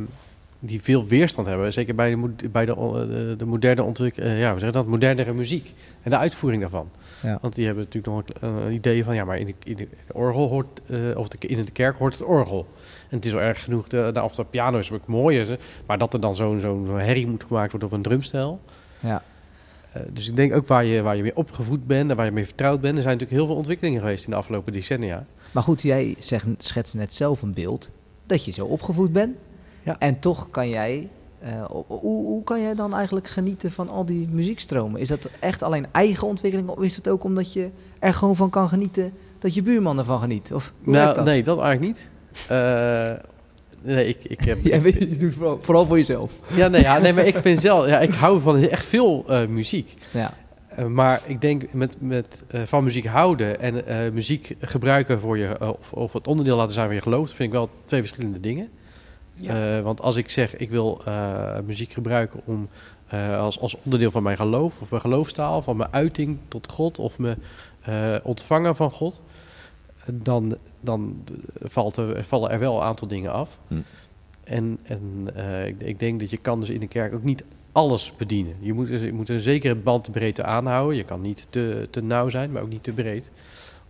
die 0.60 0.82
veel 0.82 1.06
weerstand 1.06 1.46
hebben. 1.46 1.72
Zeker 1.72 1.94
bij 1.94 2.10
de, 2.10 2.48
bij 2.48 2.66
de, 2.66 2.76
o- 2.76 3.06
de, 3.06 3.34
de 3.38 3.44
moderne 3.46 3.82
ontwikkeling, 3.82 4.38
ja, 4.38 4.52
we 4.52 4.58
zeggen 4.58 4.72
dat, 4.78 4.86
modernere 4.86 5.32
muziek 5.32 5.74
en 6.02 6.10
de 6.10 6.18
uitvoering 6.18 6.62
daarvan. 6.62 6.88
Ja. 7.22 7.38
Want 7.40 7.54
die 7.54 7.66
hebben 7.66 7.84
natuurlijk 7.84 8.14
nog 8.14 8.42
een, 8.50 8.54
een 8.66 8.72
idee 8.72 9.04
van, 9.04 9.14
ja, 9.14 9.24
maar 9.24 9.38
in 9.38 9.46
de, 9.46 9.54
in 9.64 9.76
de 9.76 9.88
orgel 10.12 10.48
hoort, 10.48 10.80
eh, 10.86 10.98
of 11.16 11.28
de, 11.28 11.48
in 11.48 11.64
de 11.64 11.70
kerk 11.70 11.96
hoort 11.96 12.12
het 12.18 12.22
orgel. 12.22 12.66
En 13.08 13.16
het 13.16 13.24
is 13.24 13.32
wel 13.32 13.42
erg 13.42 13.62
genoeg, 13.64 13.88
de, 13.88 14.10
de, 14.12 14.22
of 14.22 14.34
de 14.34 14.44
piano 14.44 14.78
is 14.78 14.92
ook 14.92 15.06
mooi, 15.06 15.56
maar 15.86 15.98
dat 15.98 16.12
er 16.14 16.20
dan 16.20 16.36
zo'n 16.36 16.60
zo'n 16.60 16.98
herrie 16.98 17.26
moet 17.26 17.44
gemaakt 17.44 17.70
worden 17.70 17.88
op 17.88 17.94
een 17.94 18.02
drumstel. 18.02 18.60
Ja. 19.00 19.22
Eh, 19.92 20.02
dus 20.12 20.28
ik 20.28 20.36
denk 20.36 20.54
ook 20.54 20.66
waar 20.66 20.84
je, 20.84 21.02
waar 21.02 21.16
je 21.16 21.22
mee 21.22 21.36
opgevoed 21.36 21.86
bent 21.86 22.10
en 22.10 22.16
waar 22.16 22.24
je 22.26 22.32
mee 22.32 22.46
vertrouwd 22.46 22.80
bent. 22.80 22.96
Er 22.96 23.02
zijn 23.02 23.14
natuurlijk 23.14 23.40
heel 23.40 23.46
veel 23.48 23.58
ontwikkelingen 23.58 24.00
geweest 24.00 24.24
in 24.24 24.30
de 24.30 24.36
afgelopen 24.36 24.72
decennia. 24.72 25.26
Maar 25.52 25.62
goed, 25.62 25.82
jij 25.82 26.14
zegt, 26.18 26.46
schetst 26.58 26.94
net 26.94 27.14
zelf 27.14 27.42
een 27.42 27.54
beeld 27.54 27.90
dat 28.26 28.44
je 28.44 28.52
zo 28.52 28.66
opgevoed 28.66 29.12
bent. 29.12 29.36
Ja. 29.82 29.96
En 29.98 30.18
toch 30.18 30.50
kan 30.50 30.68
jij, 30.68 31.08
eh, 31.38 31.64
hoe, 31.64 32.24
hoe 32.24 32.44
kan 32.44 32.60
jij 32.62 32.74
dan 32.74 32.94
eigenlijk 32.94 33.28
genieten 33.28 33.70
van 33.70 33.88
al 33.88 34.04
die 34.04 34.28
muziekstromen? 34.28 35.00
Is 35.00 35.08
dat 35.08 35.28
echt 35.40 35.62
alleen 35.62 35.86
eigen 35.92 36.26
ontwikkeling 36.26 36.68
of 36.68 36.82
is 36.82 36.96
het 36.96 37.08
ook 37.08 37.24
omdat 37.24 37.52
je 37.52 37.68
er 37.98 38.14
gewoon 38.14 38.36
van 38.36 38.50
kan 38.50 38.68
genieten 38.68 39.12
dat 39.38 39.54
je 39.54 39.62
buurman 39.62 39.98
ervan 39.98 40.20
geniet? 40.20 40.52
Of 40.54 40.72
Nou, 40.82 41.14
dat? 41.14 41.24
nee, 41.24 41.42
dat 41.42 41.60
eigenlijk 41.60 41.94
niet. 41.94 42.08
Eh, 42.48 43.12
nee, 43.82 44.06
ik, 44.08 44.24
ik 44.24 44.40
heb... 44.40 44.58
Jij 44.64 44.82
weet- 44.82 44.98
je 44.98 45.16
doet 45.16 45.34
vooral, 45.34 45.58
vooral 45.62 45.86
voor 45.86 45.96
jezelf. 45.96 46.32
Ja, 46.54 46.68
nee, 46.68 46.80
ja, 46.82 46.98
nee, 46.98 47.12
maar 47.12 47.26
ik 47.26 47.40
ben 47.40 47.58
zelf... 47.58 47.86
Ja, 47.86 48.00
ik 48.00 48.10
hou 48.10 48.40
van 48.40 48.56
echt 48.56 48.84
veel 48.86 49.24
eh, 49.28 49.46
muziek. 49.46 49.94
Ja. 50.12 50.32
Maar 50.88 51.20
ik 51.26 51.40
denk 51.40 51.72
met, 51.72 51.96
met 52.00 52.44
van 52.64 52.84
muziek 52.84 53.06
houden 53.06 53.60
en 53.60 54.14
muziek 54.14 54.56
gebruiken 54.60 55.20
voor 55.20 55.38
je... 55.38 55.60
of, 55.78 55.92
of 55.92 56.12
het 56.12 56.26
onderdeel 56.26 56.56
laten 56.56 56.72
zijn 56.72 56.86
van 56.86 56.94
je 56.94 57.02
geloof... 57.02 57.28
vind 57.28 57.48
ik 57.48 57.54
wel 57.54 57.68
twee 57.84 58.00
verschillende 58.00 58.40
dingen. 58.40 58.68
Ja. 59.40 59.76
Eh, 59.76 59.82
want 59.82 60.00
als 60.00 60.16
ik 60.16 60.28
zeg, 60.28 60.56
ik 60.56 60.70
wil 60.70 61.00
eh, 61.04 61.60
muziek 61.64 61.92
gebruiken 61.92 62.40
om... 62.44 62.68
eh, 63.08 63.38
als, 63.38 63.60
als 63.60 63.76
onderdeel 63.82 64.10
van 64.10 64.22
mijn 64.22 64.36
geloof 64.36 64.80
of 64.80 64.90
mijn 64.90 65.02
geloofstaal... 65.02 65.62
van 65.62 65.76
mijn 65.76 65.92
uiting 65.92 66.38
tot 66.48 66.72
God 66.72 66.98
of 66.98 67.18
mijn 67.18 67.38
ontvangen 68.22 68.76
van 68.76 68.90
God... 68.90 69.20
dan, 70.04 70.56
dan 70.80 71.24
valt 71.62 71.96
er, 71.96 72.24
vallen 72.24 72.50
er 72.50 72.58
wel 72.58 72.76
een 72.76 72.82
aantal 72.82 73.08
dingen 73.08 73.32
af. 73.32 73.58
Hm. 73.68 73.74
En, 74.44 74.78
en 74.82 75.28
ik, 75.66 75.80
ik 75.80 75.98
denk 75.98 76.20
dat 76.20 76.30
je 76.30 76.36
kan 76.36 76.60
dus 76.60 76.70
in 76.70 76.80
de 76.80 76.88
kerk 76.88 77.14
ook 77.14 77.22
niet 77.22 77.44
alles 77.72 78.12
bedienen. 78.16 78.54
Je 78.60 78.72
moet, 78.72 78.88
dus- 78.88 79.02
je 79.02 79.12
moet 79.12 79.28
een 79.28 79.40
zekere 79.40 79.74
bandbreedte 79.74 80.44
aanhouden. 80.44 80.96
Je 80.96 81.04
kan 81.04 81.20
niet 81.20 81.46
te, 81.50 81.88
te 81.90 82.02
nauw 82.02 82.28
zijn, 82.28 82.52
maar 82.52 82.62
ook 82.62 82.68
niet 82.68 82.82
te 82.82 82.92
breed. 82.92 83.30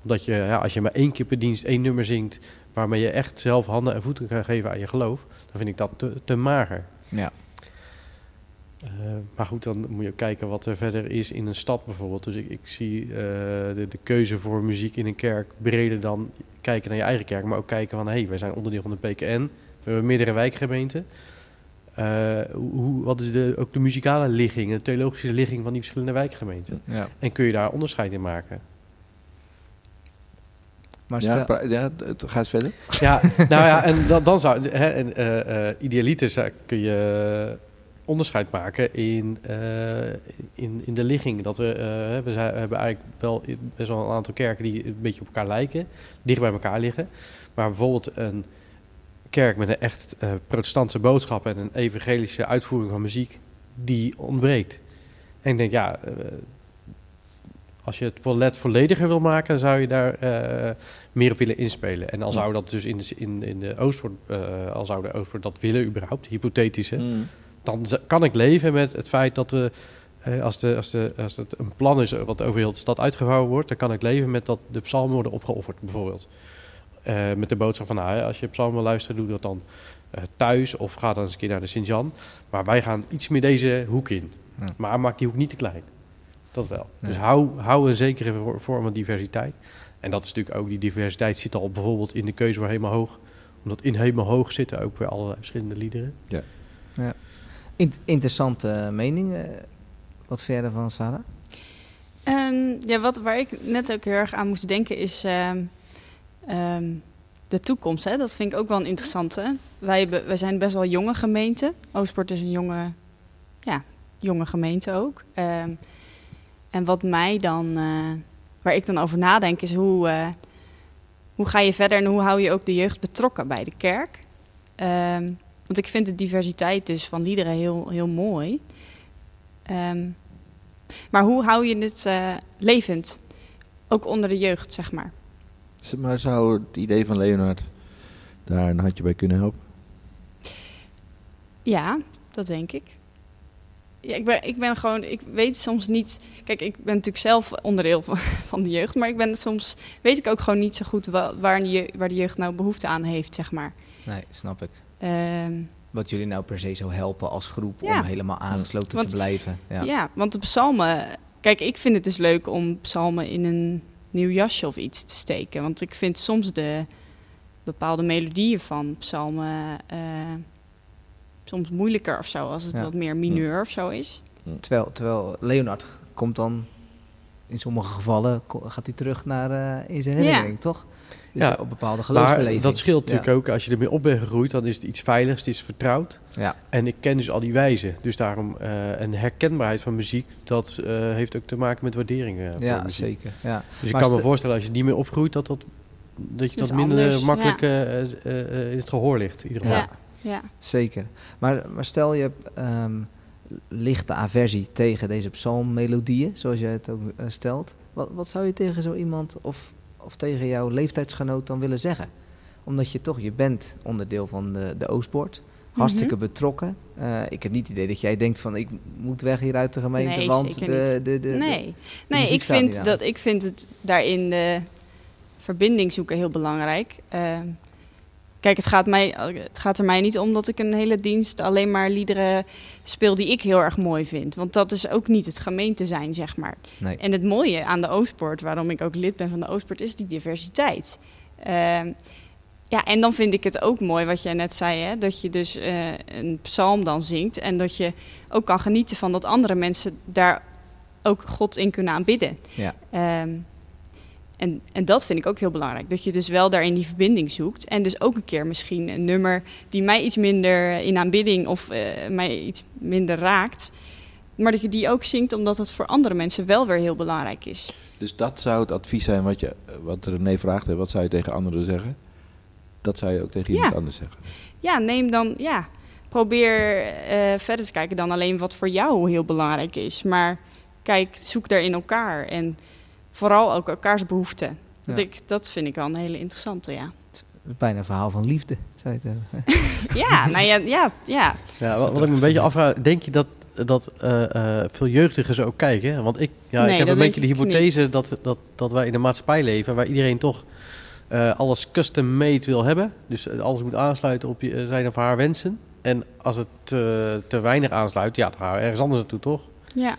Omdat 0.03 0.25
je, 0.25 0.33
ja, 0.33 0.57
als 0.57 0.75
je 0.75 0.81
maar 0.81 0.93
één 0.93 1.13
keer 1.13 1.27
per 1.27 1.39
dienst 1.39 1.65
één 1.65 1.81
nummer 1.81 2.05
zingt... 2.05 2.39
waarmee 2.73 3.01
je 3.01 3.11
echt 3.11 3.41
zelf 3.41 3.67
handen 3.67 3.95
en 3.95 4.03
voeten 4.03 4.29
kan 4.29 4.45
geven 4.45 4.71
aan 4.71 4.79
je 4.79 4.87
geloof... 4.87 5.27
dan 5.51 5.57
vind 5.57 5.69
ik 5.69 5.77
dat 5.77 5.91
te, 5.97 6.13
te 6.25 6.37
mager. 6.37 6.85
Ja. 7.09 7.33
Eh, 8.85 8.89
maar 9.37 9.47
goed, 9.47 9.63
dan 9.63 9.87
moet 9.89 10.03
je 10.05 10.11
ook 10.11 10.17
kijken 10.17 10.49
wat 10.49 10.67
er 10.67 10.77
verder 10.77 11.11
is 11.11 11.33
in 11.33 11.47
een 11.47 11.55
stad 11.55 11.85
bijvoorbeeld. 11.85 12.25
Dus 12.25 12.35
ik, 12.35 12.49
ik 12.49 12.61
zie 12.63 13.03
eh, 13.03 13.09
de, 13.75 13.87
de 13.89 13.99
keuze 14.03 14.39
voor 14.39 14.63
muziek 14.63 14.97
in 14.97 15.07
een 15.07 15.15
kerk 15.15 15.51
breder 15.59 16.01
dan 16.01 16.31
kijken 16.61 16.89
naar 16.89 16.99
je 16.99 17.05
eigen 17.05 17.25
kerk. 17.27 17.45
Maar 17.45 17.59
ook 17.59 17.67
kijken 17.67 17.97
van, 17.99 18.07
hé, 18.07 18.13
hey, 18.13 18.29
wij 18.29 18.39
zijn 18.39 18.53
onderdeel 18.55 18.83
van 18.83 18.91
de 19.01 19.09
PKN. 19.09 19.25
We 19.83 19.91
hebben 19.91 20.07
meerdere 20.07 20.33
wijkgemeenten. 20.33 21.07
Eh, 21.95 22.41
hoe, 22.53 22.71
hoe- 22.81 23.05
wat 23.05 23.21
is 23.21 23.33
de, 23.33 23.55
ook 23.59 23.73
de 23.73 23.79
muzikale 23.81 24.29
ligging, 24.29 24.71
de 24.73 24.83
theologische 24.83 25.33
ligging 25.33 25.63
van 25.63 25.73
die 25.73 25.81
verschillende 25.81 26.13
wijkgemeenten? 26.15 26.81
ja. 26.85 27.09
En 27.19 27.33
kun 27.33 27.45
je 27.45 27.53
daar 27.53 27.71
onderscheid 27.71 28.13
in 28.13 28.21
maken? 28.21 28.61
Maar 31.11 31.23
Ja, 31.23 31.43
stel, 31.43 31.69
ja, 31.69 31.91
het- 32.05 32.23
ga 32.27 32.39
eens 32.39 32.49
verder. 32.49 32.73
Ja, 33.01 33.21
nou 33.37 33.65
ja, 33.65 33.85
en 33.91 34.07
dan, 34.09 34.23
dan 34.23 34.41
zou... 34.41 34.69
Hè, 34.69 34.89
en, 34.89 35.17
eh, 35.17 35.75
idealiter 35.79 36.29
zou- 36.31 36.51
kun 36.67 36.79
je 36.79 37.57
onderscheid 38.05 38.51
maken 38.51 38.95
in, 38.95 39.39
eh, 39.43 40.09
in, 40.55 40.83
in 40.85 40.95
de 40.95 41.05
ligging. 41.05 41.43
Dat 41.43 41.59
we, 41.59 42.21
we, 42.25 42.33
zijn, 42.33 42.53
we 42.53 42.59
hebben 42.59 42.79
eigenlijk 42.79 43.15
wel 43.19 43.43
best 43.77 43.89
wel 43.89 44.05
een 44.05 44.11
aantal 44.15 44.35
kerken 44.35 44.65
die 44.65 44.87
een 44.87 44.97
beetje 45.01 45.21
op 45.21 45.27
elkaar 45.27 45.47
lijken. 45.47 45.87
Dicht 46.23 46.41
bij 46.41 46.51
elkaar 46.53 46.81
liggen. 46.81 47.09
Maar 47.55 47.69
bijvoorbeeld 47.69 48.11
een 48.15 48.45
kerk 49.31 49.57
met 49.57 49.69
een 49.69 49.81
echt 49.81 50.17
protestantse 50.47 50.99
boodschap... 50.99 51.47
en 51.47 51.57
een 51.59 51.71
evangelische 51.73 52.47
uitvoering 52.47 52.91
van 52.91 53.01
muziek, 53.03 53.39
die 53.75 54.15
ontbreekt. 54.19 54.79
En 55.43 55.51
ik 55.51 55.57
denk, 55.59 55.71
ja... 55.71 55.99
als 57.91 57.99
je 57.99 58.05
het 58.05 58.23
toilet 58.23 58.59
vollediger 58.59 59.09
wil 59.09 59.21
maken, 59.21 59.59
zou 59.59 59.81
je 59.81 59.87
daar 59.87 60.15
eh, 60.15 60.75
meer 61.13 61.33
op 61.33 61.39
willen 61.39 61.57
inspelen. 61.57 62.11
En 62.11 62.23
al 62.23 62.33
zou 62.33 62.53
dat 62.53 62.71
dus 62.71 62.85
in 62.85 62.97
de, 62.97 63.13
in, 63.17 63.43
in 63.43 63.61
de 63.61 63.77
Oostwoord, 63.77 64.13
eh, 64.27 64.71
al 64.73 64.87
zou 64.87 65.03
de 65.03 65.13
Oostwoord 65.13 65.43
dat 65.43 65.61
willen 65.61 65.85
überhaupt, 65.85 66.27
hypothetisch, 66.27 66.91
hè, 66.91 66.97
Hm. 66.97 67.23
dan 67.63 67.87
kan 68.07 68.25
ik 68.25 68.35
leven 68.35 68.73
met 68.73 68.93
het 68.93 69.09
feit 69.09 69.35
dat 69.35 69.51
we, 69.51 69.71
eh, 70.21 70.43
als, 70.43 70.59
de, 70.59 70.77
als, 70.77 70.91
de, 70.91 71.13
als 71.17 71.37
het 71.37 71.59
een 71.59 71.73
plan 71.77 72.01
is 72.01 72.11
wat 72.11 72.43
over 72.43 72.59
heel 72.61 72.73
de 72.73 72.79
stad 72.79 73.01
uitgevouwen 73.01 73.49
wordt, 73.49 73.69
dan 73.69 73.77
kan 73.77 73.93
ik 73.93 74.03
leven 74.03 74.31
met 74.31 74.47
dat 74.47 74.65
de 74.71 74.81
psalmen 74.81 75.15
worden 75.15 75.33
opgeofferd, 75.33 75.81
bijvoorbeeld. 75.81 76.29
Met 77.37 77.49
de 77.49 77.57
boodschap 77.57 77.87
van, 77.87 77.97
nou, 77.97 78.23
als 78.23 78.41
je 78.41 78.47
psalmen 78.47 78.75
wil 78.75 78.83
luisteren, 78.83 79.17
doe 79.17 79.29
dat 79.29 79.43
dan 79.43 79.63
thuis 80.37 80.77
of 80.77 80.95
ga 80.95 81.13
dan 81.13 81.23
eens 81.23 81.33
een 81.33 81.39
keer 81.39 81.49
naar 81.49 81.61
de 81.61 81.67
Sint-Jan. 81.67 82.13
Maar 82.51 82.65
wij 82.65 82.83
gaan 82.83 83.05
iets 83.09 83.29
meer 83.29 83.41
deze 83.41 83.85
hoek 83.89 84.09
in. 84.09 84.33
Ja. 84.61 84.67
Maar 84.77 85.01
maak 85.01 85.19
die 85.19 85.27
hoek 85.27 85.37
niet 85.37 85.51
te 85.51 85.57
klein. 85.57 85.83
Dat 86.53 86.69
wel. 86.69 86.91
Dus 87.01 87.17
hou, 87.17 87.61
hou 87.61 87.89
een 87.91 87.97
zekere 87.97 88.33
vor- 88.33 88.61
vorm 88.61 88.83
van 88.83 88.93
diversiteit. 88.93 89.55
En 90.01 90.11
dat 90.11 90.23
is 90.25 90.29
natuurlijk 90.33 90.57
ook, 90.57 90.69
die 90.69 90.79
diversiteit 90.79 91.39
zit 91.39 91.55
al 91.55 91.71
bijvoorbeeld 91.71 92.15
in 92.15 92.25
de 92.25 92.33
keuze 92.33 92.59
voor 92.59 92.69
helemaal 92.69 92.93
hoog. 92.93 93.19
Omdat 93.63 93.83
in 93.83 93.95
helemaal 93.95 94.27
hoog 94.27 94.53
zitten 94.53 94.81
ook 94.81 94.99
weer 94.99 95.09
allerlei 95.09 95.37
verschillende 95.37 95.77
liederen. 95.77 96.15
in- 97.77 97.93
interessante 98.05 98.89
mening. 98.93 99.35
eh, 99.35 99.43
wat 100.27 100.43
vind 100.43 100.59
jij 100.59 100.67
ervan, 100.67 100.91
Sarah? 100.91 101.21
En 102.23 102.83
ja, 102.87 103.01
wat, 103.01 103.17
waar 103.17 103.39
ik 103.39 103.49
net 103.63 103.93
ook 103.93 104.05
heel 104.05 104.13
erg 104.13 104.33
aan 104.35 104.49
moest 104.49 104.69
denken 104.69 104.97
is 104.97 105.25
ehm, 105.25 105.63
ehm, 106.47 106.85
de 107.49 107.61
toekomst. 107.61 108.05
Hè? 108.05 108.17
Dat 108.17 108.37
vind 108.37 108.53
ik 108.53 108.59
ook 108.59 108.69
wel 108.69 108.79
een 108.81 108.87
interessante. 108.87 109.57
Wij, 109.79 109.99
hebben, 110.01 110.27
wij 110.27 110.37
zijn 110.37 110.59
best 110.59 110.73
wel 110.73 110.83
een 110.83 110.91
jonge 110.91 111.15
gemeente. 111.15 111.75
Oostport 111.93 112.31
is 112.31 112.41
een 112.41 112.51
jonge, 112.51 112.93
ja, 113.61 113.85
jonge 114.19 114.47
gemeente 114.47 114.93
ook. 114.93 115.23
En 116.71 116.85
wat 116.85 117.03
mij 117.03 117.39
dan, 117.39 117.77
eh, 117.77 118.13
waar 118.63 118.75
ik 118.75 118.87
dan 118.87 118.99
over 118.99 119.19
nadenk, 119.19 119.61
is 119.61 119.75
hoe, 119.75 120.09
eh, 120.09 120.29
hoe 121.35 121.47
ga 121.47 121.59
je 121.59 121.75
verder 121.75 121.99
en 121.99 122.05
hoe 122.05 122.21
hou 122.21 122.41
je 122.41 122.53
ook 122.53 122.67
de 122.67 122.75
jeugd 122.75 123.01
betrokken 123.01 123.49
bij 123.49 123.65
de 123.65 123.73
kerk? 123.77 124.25
Ehm, 124.75 125.33
want 125.67 125.79
ik 125.79 125.87
vind 125.87 126.07
de 126.07 126.15
diversiteit 126.15 126.87
dus 126.87 127.09
van 127.09 127.23
liederen 127.23 127.53
heel, 127.53 127.89
heel 127.89 128.09
mooi. 128.09 128.61
Ehm, 129.63 130.09
maar 131.11 131.23
hoe 131.23 131.45
hou 131.45 131.67
je 131.67 131.77
het 131.77 132.07
eh, 132.07 132.35
levend? 132.59 133.21
Ook 133.89 134.07
onder 134.07 134.29
de 134.29 134.39
jeugd, 134.39 134.73
zeg 134.73 134.93
maar. 134.93 135.13
Maar 135.99 136.19
zou 136.19 136.53
het 136.53 136.77
idee 136.77 137.07
van 137.07 137.17
Leonard 137.17 137.63
daar 138.45 138.69
een 138.69 138.79
handje 138.79 139.03
bij 139.03 139.15
kunnen 139.15 139.37
helpen? 139.39 139.61
Ja, 141.63 141.99
dat 142.31 142.47
denk 142.47 142.73
ik. 142.73 142.99
Ja, 144.01 144.15
ik, 144.17 144.25
ben, 144.25 144.43
ik 144.43 144.57
ben 144.59 144.77
gewoon, 144.77 145.05
ik 145.05 145.21
weet 145.33 145.57
soms 145.57 145.87
niet. 145.89 146.21
Kijk, 146.45 146.61
ik 146.61 146.77
ben 146.77 146.95
natuurlijk 146.95 147.17
zelf 147.25 147.53
onderdeel 147.63 148.03
van, 148.03 148.17
van 148.51 148.63
de 148.63 148.71
jeugd, 148.71 148.95
maar 148.95 149.09
ik 149.09 149.17
ben 149.17 149.35
soms 149.37 149.77
weet 150.01 150.19
ik 150.19 150.27
ook 150.27 150.41
gewoon 150.41 150.59
niet 150.59 150.77
zo 150.77 150.85
goed 150.89 151.07
wa- 151.07 151.35
waar, 151.37 151.61
de, 151.61 151.71
je- 151.71 151.93
waar 151.97 152.09
de 152.09 152.15
jeugd 152.15 152.39
nou 152.39 152.53
behoefte 152.55 152.87
aan 152.87 153.03
heeft, 153.03 153.35
zeg 153.35 153.53
maar. 153.53 153.73
Nee, 154.05 154.23
snap 154.31 154.63
ik. 154.63 154.71
Ehm, 154.99 155.63
Wat 155.91 156.11
jullie 156.11 156.27
nou 156.27 156.43
per 156.43 156.59
se 156.59 156.75
zou 156.75 156.95
helpen 156.95 157.31
als 157.31 157.47
groep 157.47 157.81
Ja. 157.81 157.99
om 158.01 158.05
helemaal 158.07 158.39
aangesloten 158.39 158.97
Want- 158.97 159.09
te 159.09 159.15
blijven. 159.15 159.59
Ja. 159.69 159.83
ja. 159.83 160.11
want 160.15 160.33
de 160.33 160.39
psalmen. 160.39 161.07
Kijk, 161.41 161.61
ik 161.61 161.77
vind 161.77 161.95
het 161.95 162.05
dus 162.05 162.17
leuk 162.17 162.47
om 162.49 162.81
psalmen 162.81 163.29
in 163.29 163.45
een 163.45 163.83
nieuw 164.11 164.29
jasje 164.31 164.67
of 164.67 164.77
iets 164.77 165.03
te 165.03 165.15
steken. 165.15 165.63
Want 165.63 165.81
ik 165.81 165.95
vind 165.95 166.19
soms 166.19 166.53
de 166.53 166.87
bepaalde 167.65 168.03
melodieën 168.03 168.61
van 168.61 168.97
psalmen 168.99 169.79
eh, 169.87 169.99
soms 171.51 171.71
moeilijker 171.71 172.19
of 172.19 172.27
zo, 172.27 172.49
als 172.49 172.63
het 172.65 172.73
Ja. 172.77 172.83
wat 172.83 172.95
meer 172.95 173.17
mineur 173.17 173.61
of 173.61 173.71
zo 173.71 173.89
is. 173.89 174.23
Terwijl, 174.61 174.91
terwijl 174.93 175.37
Leonard 175.41 175.87
komt 176.15 176.37
dan 176.37 176.65
in 177.47 177.59
sommige 177.59 177.93
gevallen 177.93 178.43
gaat 178.65 178.87
hij 178.87 178.95
terug 178.95 179.25
naar 179.25 179.51
eh, 179.51 179.97
in 179.97 180.03
zijn 180.03 180.17
Ja. 180.17 180.23
herinnering, 180.23 180.61
toch? 180.61 180.87
Dus 181.33 181.43
Ja. 181.47 181.57
op 181.61 181.69
bepaalde 181.69 181.97
Maar 181.97 182.05
geloofsbeleving. 182.05 182.63
dat 182.63 182.79
scheelt 182.79 183.09
Ja. 183.09 183.15
natuurlijk 183.15 183.39
ook. 183.49 183.55
Als 183.55 183.65
je 183.65 183.71
ermee 183.71 183.91
op 183.91 184.03
bent 184.03 184.19
gegroeid, 184.21 184.51
dan 184.51 184.67
is 184.67 184.75
het 184.75 184.85
iets 184.85 185.01
veiligs, 185.01 185.39
het 185.41 185.49
is 185.49 185.63
vertrouwd. 185.63 186.21
Ja. 186.31 186.57
En 186.69 186.87
ik 186.87 186.95
ken 187.01 187.17
dus 187.17 187.31
al 187.31 187.41
die 187.41 187.53
wijzen. 187.53 187.97
Dus 188.03 188.17
daarom 188.17 188.57
eh, 188.61 189.01
een 189.01 189.15
herkenbaarheid 189.15 189.81
van 189.81 189.95
muziek, 189.95 190.27
dat 190.45 190.81
eh, 190.85 190.93
heeft 190.99 191.37
ook 191.37 191.47
te 191.47 191.57
maken 191.57 191.85
met 191.85 191.95
waarderingen 191.95 192.53
voor 192.53 192.63
Ja, 192.63 192.89
zeker. 192.89 193.33
Ja. 193.41 193.63
Dus 193.81 193.87
ik 193.89 193.93
Maar 193.93 194.03
kan 194.03 194.11
me 194.11 194.17
st- 194.17 194.23
voorstellen, 194.23 194.57
als 194.57 194.65
je 194.65 194.71
die 194.71 194.85
mee 194.85 194.97
opgroeit, 194.97 195.33
dat, 195.33 195.47
dat, 195.47 195.65
dat 196.17 196.51
je 196.53 196.57
Dat 196.57 196.73
minder 196.73 197.05
anders, 197.05 197.23
makkelijk 197.23 197.61
ja. 197.61 197.67
eh, 197.69 198.01
eh, 198.03 198.11
eh, 198.25 198.73
in 198.73 198.79
het 198.79 198.89
gehoor 198.89 199.19
ligt. 199.19 199.45
In 199.45 199.53
ieder 199.53 199.67
geval. 199.67 199.85
Ja. 200.21 200.41
Zeker. 200.59 201.07
Maar, 201.39 201.65
maar 201.75 201.85
stel 201.85 202.15
je 202.15 202.23
hebt 202.23 202.53
ehm, 202.55 203.01
lichte 203.69 204.13
aversie 204.13 204.69
tegen 204.73 205.09
deze 205.09 205.31
psalmmelodieën, 205.31 206.31
zoals 206.35 206.61
jij 206.61 206.73
het 206.73 206.89
ook 206.89 207.01
eh, 207.17 207.25
stelt. 207.29 207.75
Wat, 207.93 208.09
wat 208.13 208.29
zou 208.29 208.47
je 208.47 208.53
tegen 208.53 208.83
zo 208.83 208.95
iemand 208.95 209.37
of, 209.43 209.73
of 209.97 210.17
tegen 210.17 210.47
jouw 210.47 210.69
leeftijdsgenoot 210.69 211.47
dan 211.47 211.61
willen 211.61 211.79
zeggen? 211.79 212.09
Omdat 212.65 212.91
je 212.93 213.01
toch, 213.01 213.21
je 213.21 213.33
bent 213.33 213.75
onderdeel 213.85 214.27
van 214.27 214.53
de, 214.53 214.75
de 214.79 214.89
Oostpoort. 214.89 215.43
Hartstikke 215.73 216.15
Mhm. 216.15 216.23
betrokken. 216.25 216.77
Eh, 216.95 217.23
ik 217.29 217.43
heb 217.43 217.53
niet 217.53 217.63
het 217.69 217.77
idee 217.77 217.87
dat 217.87 218.01
jij 218.01 218.17
denkt 218.17 218.39
van 218.39 218.57
ik 218.57 218.69
moet 218.97 219.21
weg 219.21 219.41
hier 219.41 219.57
uit 219.57 219.73
de 219.73 219.81
gemeente, 219.81 220.17
Nee, 220.17 220.27
want 220.27 220.59
de, 220.59 221.01
de, 221.03 221.21
de, 221.21 221.29
nee, 221.29 221.75
nee 222.09 222.29
ik, 222.29 222.43
vind 222.43 222.85
dat, 222.85 223.01
ik 223.03 223.19
vind 223.19 223.43
het 223.43 223.67
daarin 223.81 224.31
de 224.31 224.61
verbinding 225.39 225.93
zoeken 225.93 226.17
heel 226.17 226.31
belangrijk. 226.31 226.95
Ehm, 227.09 227.47
kijk, 228.41 228.57
het 228.57 228.67
gaat, 228.67 228.87
mij, 228.87 229.15
het 229.35 229.59
gaat 229.59 229.79
er 229.79 229.85
mij 229.85 230.01
niet 230.01 230.19
om 230.19 230.33
dat 230.33 230.49
ik 230.49 230.59
een 230.59 230.75
hele 230.75 230.97
dienst 230.97 231.41
alleen 231.41 231.71
maar 231.71 231.91
liederen 231.91 232.47
speel 232.83 233.15
die 233.15 233.31
ik 233.31 233.43
heel 233.43 233.59
erg 233.59 233.77
mooi 233.77 234.07
vind. 234.07 234.35
Want 234.35 234.53
dat 234.53 234.73
is 234.73 234.89
ook 234.89 235.09
niet 235.09 235.27
het 235.27 235.41
gemeente 235.41 235.87
zijn, 235.87 236.15
zeg 236.15 236.37
maar. 236.37 236.57
Nee. 236.79 236.97
En 236.97 237.13
het 237.13 237.23
mooie 237.23 237.65
aan 237.65 237.81
de 237.81 237.89
Oostpoort, 237.89 238.41
waarom 238.41 238.71
ik 238.71 238.81
ook 238.81 238.95
lid 238.95 239.17
ben 239.17 239.29
van 239.29 239.41
de 239.41 239.49
Oostpoort, 239.49 239.81
is 239.81 239.95
die 239.95 240.07
diversiteit. 240.07 240.99
Ehm, 241.43 241.93
ja, 242.69 242.85
en 242.85 243.01
dan 243.01 243.13
vind 243.13 243.35
ik 243.35 243.45
het 243.45 243.63
ook 243.63 243.81
mooi 243.81 244.05
wat 244.07 244.23
jij 244.23 244.35
net 244.35 244.55
zei, 244.55 244.81
hè, 244.81 244.99
dat 244.99 245.21
je 245.21 245.31
dus 245.31 245.57
eh, 245.57 245.89
een 246.07 246.39
psalm 246.43 246.85
dan 246.85 247.03
zingt 247.03 247.39
en 247.39 247.57
dat 247.57 247.77
je 247.77 247.93
ook 248.29 248.47
kan 248.47 248.61
genieten 248.61 248.97
van 248.97 249.13
dat 249.13 249.25
andere 249.25 249.55
mensen 249.55 249.99
daar 250.05 250.43
ook 251.03 251.23
God 251.23 251.57
in 251.57 251.71
kunnen 251.71 251.95
aanbidden. 251.95 252.39
Ja. 252.55 252.75
Ehm, 252.91 253.31
En, 254.41 254.61
en 254.73 254.85
dat 254.85 255.07
vind 255.07 255.19
ik 255.19 255.27
ook 255.27 255.39
heel 255.39 255.51
belangrijk. 255.51 255.91
Dat 255.91 256.05
je 256.05 256.13
dus 256.13 256.29
wel 256.29 256.51
daarin 256.51 256.75
die 256.75 256.87
verbinding 256.87 257.31
zoekt. 257.31 257.65
En 257.65 257.83
dus 257.83 258.01
ook 258.01 258.15
een 258.17 258.25
keer 258.25 258.47
misschien 258.47 258.89
een 258.89 259.05
nummer 259.05 259.43
die 259.69 259.83
mij 259.83 260.01
iets 260.03 260.17
minder 260.17 260.79
in 260.79 260.99
aanbidding 260.99 261.47
of 261.47 261.69
eh, 261.71 261.81
mij 262.11 262.39
iets 262.39 262.65
minder 262.73 263.19
raakt. 263.19 263.73
Maar 264.35 264.53
dat 264.53 264.61
je 264.61 264.69
die 264.69 264.89
ook 264.89 265.05
zingt 265.05 265.33
omdat 265.33 265.57
het 265.57 265.73
voor 265.73 265.87
andere 265.87 266.15
mensen 266.15 266.47
wel 266.47 266.67
weer 266.67 266.77
heel 266.77 266.97
belangrijk 266.97 267.45
is. 267.45 267.73
Dus 267.99 268.17
dat 268.17 268.41
zou 268.41 268.61
het 268.61 268.73
advies 268.73 269.05
zijn 269.05 269.23
wat, 269.23 269.41
je, 269.41 269.55
wat 269.83 270.07
René 270.07 270.39
vraagt. 270.39 270.67
Hè? 270.67 270.75
Wat 270.75 270.91
zou 270.91 271.03
je 271.03 271.09
tegen 271.11 271.33
anderen 271.33 271.65
zeggen? 271.65 271.97
Dat 272.81 272.99
zou 272.99 273.13
je 273.13 273.23
ook 273.23 273.31
tegen 273.31 273.53
iemand 273.55 273.71
Ja. 273.73 273.79
anders 273.79 273.97
zeggen. 273.97 274.17
Ja, 274.61 274.79
neem 274.79 275.11
dan, 275.11 275.35
ja, 275.39 275.69
probeer 276.09 276.83
eh, 276.83 277.39
verder 277.39 277.65
te 277.67 277.73
kijken 277.73 277.97
dan 277.97 278.11
alleen 278.11 278.39
wat 278.39 278.55
voor 278.55 278.69
jou 278.69 279.11
heel 279.11 279.25
belangrijk 279.25 279.77
is. 279.77 280.03
Maar 280.03 280.39
kijk, 280.83 281.17
zoek 281.25 281.49
daar 281.49 281.63
in 281.63 281.73
elkaar 281.73 282.27
en 282.27 282.59
vooral 283.11 283.55
ook 283.55 283.69
elkaars 283.69 284.07
behoeften. 284.07 284.59
Dat, 284.85 284.97
Ja. 284.97 285.03
ik, 285.03 285.21
dat 285.27 285.51
vind 285.51 285.67
ik 285.67 285.75
wel 285.75 285.87
een 285.87 285.95
hele 285.95 286.19
interessante, 286.19 286.73
ja. 286.73 286.91
Bijna 287.43 287.79
een 287.79 287.85
verhaal 287.85 288.11
van 288.11 288.25
liefde, 288.27 288.57
zou 288.75 288.95
je 288.95 289.01
het 289.09 289.17
hebben. 289.19 289.61
Ja, 290.09 290.29
nou 290.29 290.45
ja, 290.45 290.57
ja, 290.57 290.93
ja. 291.05 291.35
Ja, 291.59 291.79
wat, 291.79 291.93
wat 291.93 292.03
ik 292.03 292.09
me 292.09 292.15
een 292.15 292.21
beetje 292.21 292.41
afvraag, 292.41 292.75
denk 292.75 293.03
je 293.03 293.11
dat, 293.11 293.27
dat 293.65 293.87
eh, 293.99 294.61
eh, 294.63 294.69
veel 294.73 294.87
jeugdigen 294.87 295.35
zo 295.35 295.45
ook 295.45 295.57
kijken? 295.57 296.03
Want 296.03 296.21
ik, 296.21 296.31
ja, 296.49 296.63
Nee, 296.65 296.73
ik 296.73 296.79
heb 296.79 296.89
een 296.89 296.99
beetje 296.99 297.21
de 297.21 297.27
hypothese 297.27 297.89
dat, 297.89 298.17
dat, 298.23 298.39
dat 298.55 298.73
wij 298.73 298.87
in 298.87 298.95
een 298.95 299.01
maatschappij 299.01 299.43
leven 299.43 299.75
waar 299.75 299.87
iedereen 299.87 300.19
toch 300.19 300.45
eh, 301.09 301.39
alles 301.39 301.71
custom-made 301.71 302.47
wil 302.47 302.65
hebben. 302.65 302.93
Dus 303.07 303.29
eh, 303.29 303.39
alles 303.41 303.63
moet 303.63 303.75
aansluiten 303.75 304.29
op 304.29 304.41
je, 304.41 304.67
zijn 304.67 304.87
of 304.87 304.95
haar 304.95 305.17
wensen. 305.17 305.59
En 305.83 306.05
als 306.17 306.37
het 306.37 306.47
eh, 306.65 306.71
te 307.29 307.41
weinig 307.43 307.71
aansluit, 307.71 308.17
ja, 308.17 308.31
dan 308.31 308.39
gaan 308.39 308.55
we 308.55 308.61
ergens 308.61 308.81
anders 308.81 309.01
naartoe, 309.01 309.19
toch? 309.21 309.41
ja. 309.75 309.97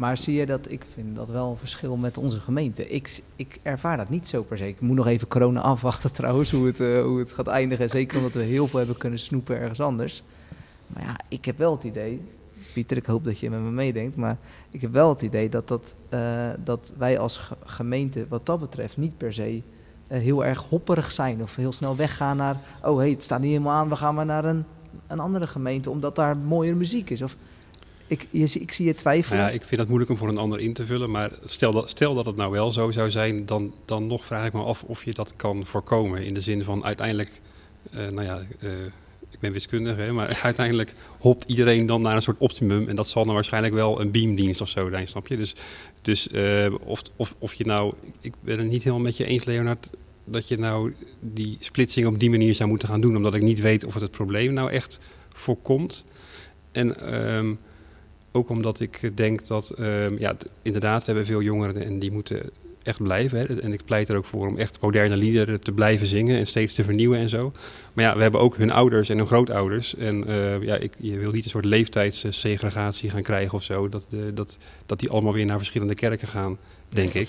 Maar 0.00 0.16
zie 0.18 0.34
je 0.34 0.46
dat, 0.46 0.70
ik 0.70 0.84
vind 0.94 1.16
dat 1.16 1.28
wel 1.28 1.50
een 1.50 1.56
verschil 1.56 1.96
met 1.96 2.18
onze 2.18 2.40
gemeente. 2.40 2.88
Ik, 2.88 3.22
ik 3.36 3.58
ervaar 3.62 3.96
dat 3.96 4.08
niet 4.08 4.26
zo 4.28 4.42
per 4.42 4.58
se. 4.58 4.68
Ik 4.68 4.80
moet 4.80 4.96
nog 4.96 5.06
even 5.06 5.28
corona 5.28 5.60
afwachten 5.60 6.12
trouwens, 6.20 6.50
hoe 6.50 6.66
het, 6.66 6.80
eh, 6.80 7.02
hoe 7.02 7.18
het 7.18 7.32
gaat 7.32 7.46
eindigen. 7.46 7.88
Zeker 7.88 8.16
omdat 8.16 8.34
we 8.34 8.42
heel 8.42 8.66
veel 8.66 8.78
hebben 8.78 8.96
kunnen 8.96 9.18
snoepen 9.18 9.58
ergens 9.58 9.80
anders. 9.80 10.22
Maar 10.86 11.02
ja, 11.02 11.16
ik 11.28 11.44
heb 11.44 11.58
wel 11.58 11.72
het 11.72 11.82
idee, 11.84 12.20
Pieter, 12.74 12.96
ik 12.96 13.06
hoop 13.06 13.24
dat 13.24 13.38
je 13.38 13.50
met 13.50 13.60
me 13.60 13.70
meedenkt. 13.70 14.16
Maar 14.16 14.36
ik 14.70 14.80
heb 14.80 14.92
wel 14.92 15.08
het 15.08 15.22
idee 15.22 15.48
dat, 15.48 15.68
dat, 15.68 15.94
eh, 16.08 16.48
dat 16.64 16.92
wij 16.98 17.18
als 17.18 17.36
ge- 17.36 17.56
gemeente 17.64 18.26
wat 18.28 18.46
dat 18.46 18.60
betreft 18.60 18.96
niet 18.96 19.16
per 19.18 19.32
se 19.32 19.62
eh, 20.08 20.20
heel 20.20 20.44
erg 20.44 20.62
hopperig 20.68 21.12
zijn. 21.12 21.42
Of 21.42 21.56
heel 21.56 21.72
snel 21.72 21.96
weggaan 21.96 22.36
naar, 22.36 22.56
oh 22.82 22.98
hey, 22.98 23.10
het 23.10 23.22
staat 23.22 23.40
niet 23.40 23.50
helemaal 23.50 23.76
aan, 23.76 23.88
we 23.88 23.96
gaan 23.96 24.14
maar 24.14 24.26
naar 24.26 24.44
een, 24.44 24.64
een 25.06 25.20
andere 25.20 25.46
gemeente. 25.46 25.90
Omdat 25.90 26.16
daar 26.16 26.36
mooiere 26.36 26.76
muziek 26.76 27.10
is. 27.10 27.22
Of, 27.22 27.36
ik, 28.10 28.26
je, 28.30 28.50
ik 28.60 28.72
zie 28.72 28.86
je 28.86 28.94
twijfelen. 28.94 29.38
Nou 29.38 29.50
ja, 29.50 29.56
ik 29.56 29.64
vind 29.64 29.80
het 29.80 29.88
moeilijk 29.88 30.10
om 30.10 30.16
voor 30.16 30.28
een 30.28 30.38
ander 30.38 30.60
in 30.60 30.72
te 30.72 30.84
vullen. 30.84 31.10
Maar 31.10 31.30
stel 31.44 31.70
dat, 31.70 31.88
stel 31.88 32.14
dat 32.14 32.26
het 32.26 32.36
nou 32.36 32.50
wel 32.50 32.72
zo 32.72 32.90
zou 32.90 33.10
zijn, 33.10 33.46
dan, 33.46 33.74
dan 33.84 34.06
nog 34.06 34.24
vraag 34.24 34.46
ik 34.46 34.52
me 34.52 34.62
af 34.62 34.82
of 34.82 35.04
je 35.04 35.12
dat 35.12 35.36
kan 35.36 35.66
voorkomen. 35.66 36.24
In 36.24 36.34
de 36.34 36.40
zin 36.40 36.64
van 36.64 36.84
uiteindelijk, 36.84 37.40
eh, 37.90 38.08
nou 38.08 38.22
ja, 38.22 38.42
eh, 38.60 38.70
ik 39.30 39.40
ben 39.40 39.52
wiskundige, 39.52 40.00
hè, 40.00 40.12
maar 40.12 40.40
uiteindelijk 40.42 40.94
hopt 41.18 41.44
iedereen 41.50 41.86
dan 41.86 42.02
naar 42.02 42.16
een 42.16 42.22
soort 42.22 42.38
optimum. 42.38 42.88
En 42.88 42.96
dat 42.96 43.08
zal 43.08 43.24
dan 43.24 43.34
waarschijnlijk 43.34 43.74
wel 43.74 44.00
een 44.00 44.10
beamdienst 44.10 44.60
of 44.60 44.68
zo 44.68 44.90
zijn, 44.90 45.06
snap 45.06 45.26
je? 45.26 45.36
Dus, 45.36 45.54
dus 46.02 46.28
eh, 46.28 46.74
of, 46.84 47.02
of, 47.16 47.34
of 47.38 47.54
je 47.54 47.64
nou, 47.64 47.94
ik 48.20 48.34
ben 48.40 48.58
het 48.58 48.68
niet 48.68 48.82
helemaal 48.82 49.04
met 49.04 49.16
je 49.16 49.26
eens, 49.26 49.44
Leonard, 49.44 49.90
dat 50.24 50.48
je 50.48 50.58
nou 50.58 50.94
die 51.20 51.56
splitsing 51.60 52.06
op 52.06 52.20
die 52.20 52.30
manier 52.30 52.54
zou 52.54 52.68
moeten 52.68 52.88
gaan 52.88 53.00
doen. 53.00 53.16
Omdat 53.16 53.34
ik 53.34 53.42
niet 53.42 53.60
weet 53.60 53.84
of 53.84 53.92
het 53.92 54.02
het 54.02 54.10
probleem 54.10 54.52
nou 54.52 54.70
echt 54.70 55.00
voorkomt. 55.32 56.04
En 56.72 56.96
ehm, 57.00 57.54
ook 58.32 58.48
omdat 58.48 58.80
ik 58.80 59.16
denk 59.16 59.46
dat, 59.46 59.70
ehm, 59.70 60.16
ja, 60.18 60.36
inderdaad, 60.62 61.00
we 61.00 61.06
hebben 61.06 61.26
veel 61.26 61.42
jongeren 61.42 61.84
en 61.84 61.98
die 61.98 62.12
moeten 62.12 62.50
echt 62.82 63.02
blijven. 63.02 63.38
Hè. 63.38 63.60
En 63.60 63.72
ik 63.72 63.84
pleit 63.84 64.08
er 64.08 64.16
ook 64.16 64.24
voor 64.24 64.46
om 64.46 64.58
echt 64.58 64.80
moderne 64.80 65.16
liederen 65.16 65.60
te 65.60 65.72
blijven 65.72 66.06
zingen 66.06 66.38
en 66.38 66.46
steeds 66.46 66.74
te 66.74 66.84
vernieuwen 66.84 67.18
en 67.18 67.28
zo. 67.28 67.52
Maar 67.92 68.04
ja, 68.04 68.16
we 68.16 68.22
hebben 68.22 68.40
ook 68.40 68.56
hun 68.56 68.72
ouders 68.72 69.08
en 69.08 69.16
hun 69.16 69.26
grootouders. 69.26 69.94
En 69.96 70.26
eh, 70.26 70.62
ja, 70.62 70.76
ik, 70.76 70.92
je 70.98 71.18
wil 71.18 71.30
niet 71.30 71.44
een 71.44 71.50
soort 71.50 71.64
leeftijdssegregatie 71.64 73.10
gaan 73.10 73.22
krijgen 73.22 73.54
of 73.54 73.62
zo. 73.62 73.88
Dat, 73.88 74.06
de, 74.10 74.32
dat, 74.34 74.58
dat 74.86 75.00
die 75.00 75.10
allemaal 75.10 75.32
weer 75.32 75.46
naar 75.46 75.58
verschillende 75.58 75.94
kerken 75.94 76.28
gaan, 76.28 76.58
denk 76.88 77.14
ik. 77.14 77.28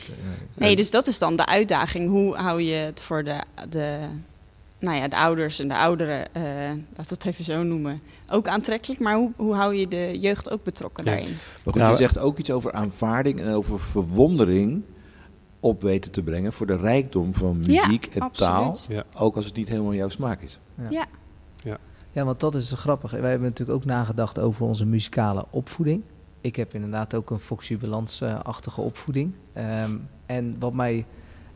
Nee, 0.54 0.76
dus 0.76 0.91
dat 0.91 1.08
is 1.08 1.20
dan 1.20 1.36
de 1.36 1.45
uitdaging. 1.45 2.10
Hoe 2.10 2.36
hou 2.36 2.62
je 2.62 2.74
het 2.74 3.02
voor 3.02 3.24
de, 3.24 3.41
de, 3.70 3.99
nou 4.82 4.98
ja, 4.98 5.08
de 5.08 5.16
ouders 5.18 5.60
en 5.60 5.68
de 5.68 5.78
ouderen, 5.78 6.34
eh 6.34 6.44
laten 6.70 6.78
we 6.96 7.14
het 7.14 7.26
even 7.26 7.44
zo 7.44 7.64
noemen, 7.64 8.00
ook 8.30 8.48
aantrekkelijk? 8.48 9.00
Maar 9.00 9.16
hoe, 9.16 9.32
hoe 9.36 9.54
hou 9.56 9.76
je 9.76 9.88
de 9.88 10.20
jeugd 10.20 10.52
ook 10.52 10.64
betrokken 10.64 11.06
Ja. 11.06 11.12
daarin? 11.12 11.30
Maar 11.30 11.40
goed, 11.64 11.76
Nou, 11.76 11.92
je 11.92 11.98
zegt 11.98 12.18
ook 12.18 12.38
iets 12.38 12.52
over 12.52 12.72
aanvaarding 12.72 13.40
en 13.42 13.54
over 13.54 13.80
verwondering 13.80 14.84
op 15.60 15.82
weten 15.82 16.12
te 16.12 16.22
brengen 16.24 16.54
voor 16.54 16.68
de 16.68 16.78
rijkdom 16.78 17.34
van 17.34 17.58
Ja, 17.62 17.86
muziek 17.88 18.06
en 18.06 18.32
taal. 18.32 18.78
Ja. 18.88 19.04
Ook 19.16 19.36
als 19.36 19.46
het 19.46 19.56
niet 19.56 19.68
helemaal 19.70 19.94
jouw 19.94 20.10
smaak 20.10 20.42
is. 20.42 20.60
Ja. 20.90 21.08
Ja, 22.14 22.24
want 22.26 22.40
dat 22.40 22.56
is 22.56 22.70
zo 22.70 22.76
grappig. 22.76 23.12
Wij 23.12 23.30
hebben 23.30 23.50
natuurlijk 23.50 23.78
ook 23.80 23.86
nagedacht 23.86 24.40
over 24.40 24.66
onze 24.66 24.86
muzikale 24.86 25.46
opvoeding. 25.50 26.04
Ik 26.42 26.56
heb 26.56 26.74
inderdaad 26.74 27.16
ook 27.16 27.30
een 27.30 27.40
Foxy 27.40 27.78
Balans-achtige 27.78 28.82
opvoeding. 28.82 29.34
Ehm, 29.54 29.92
en 30.26 30.56
wat 30.60 30.74
mij 30.74 31.06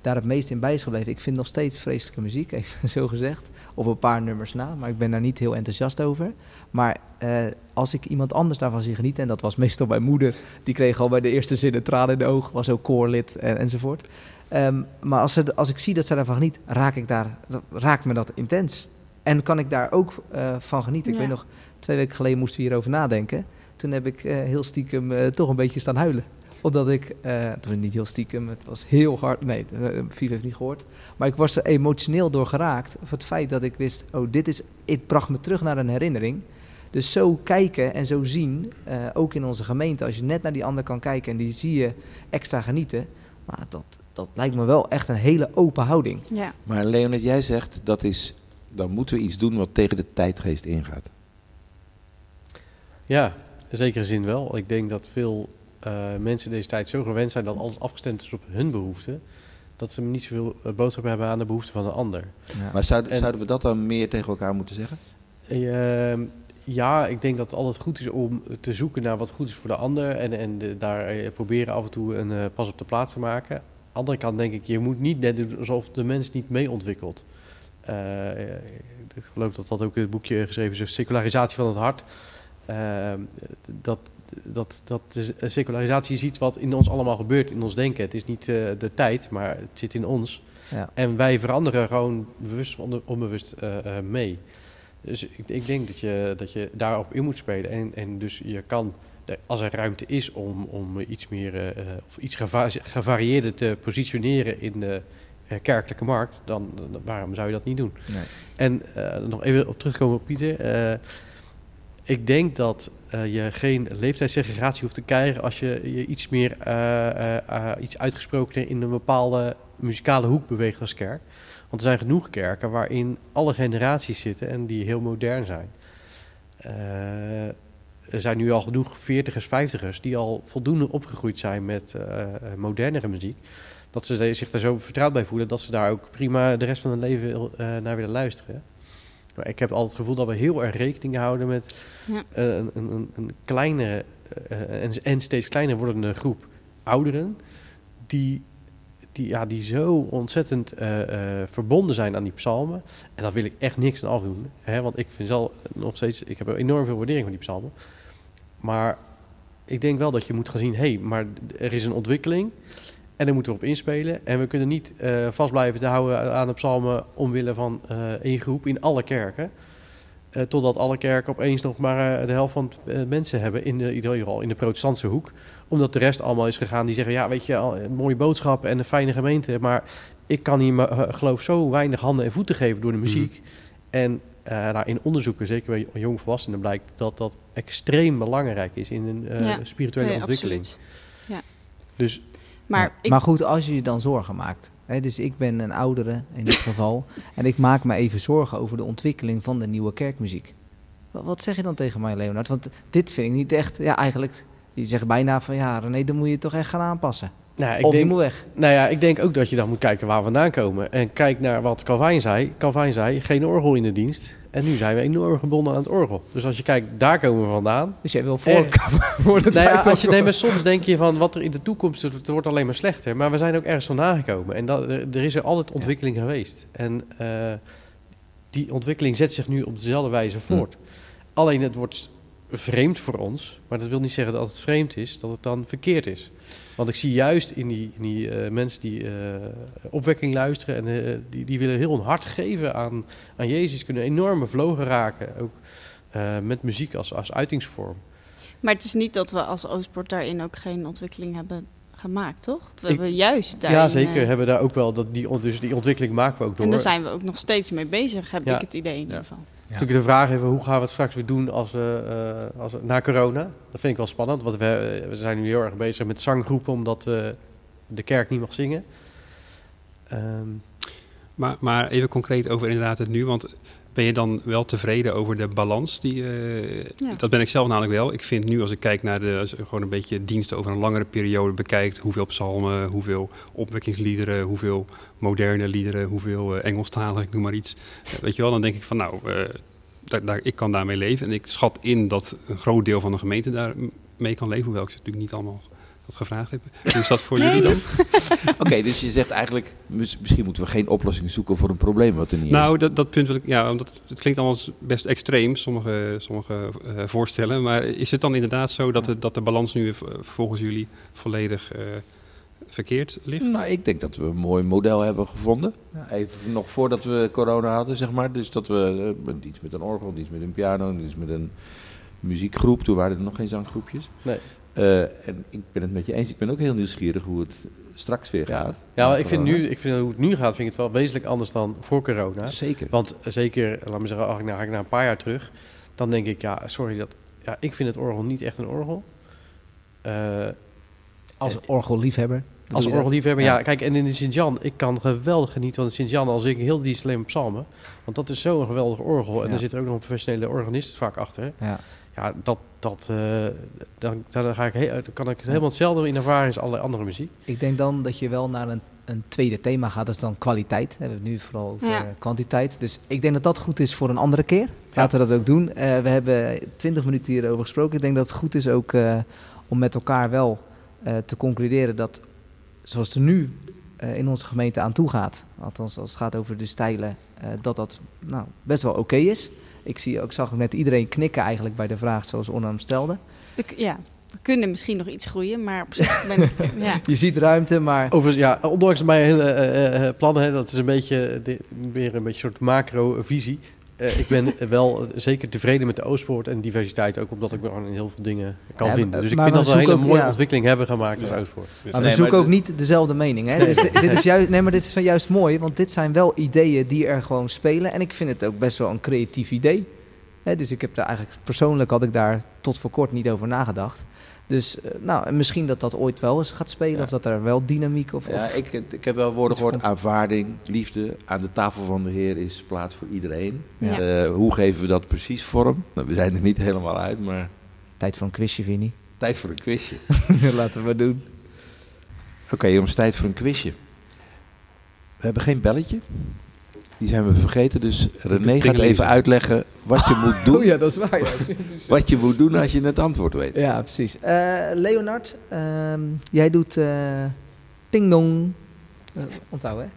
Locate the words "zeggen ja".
176.95-177.29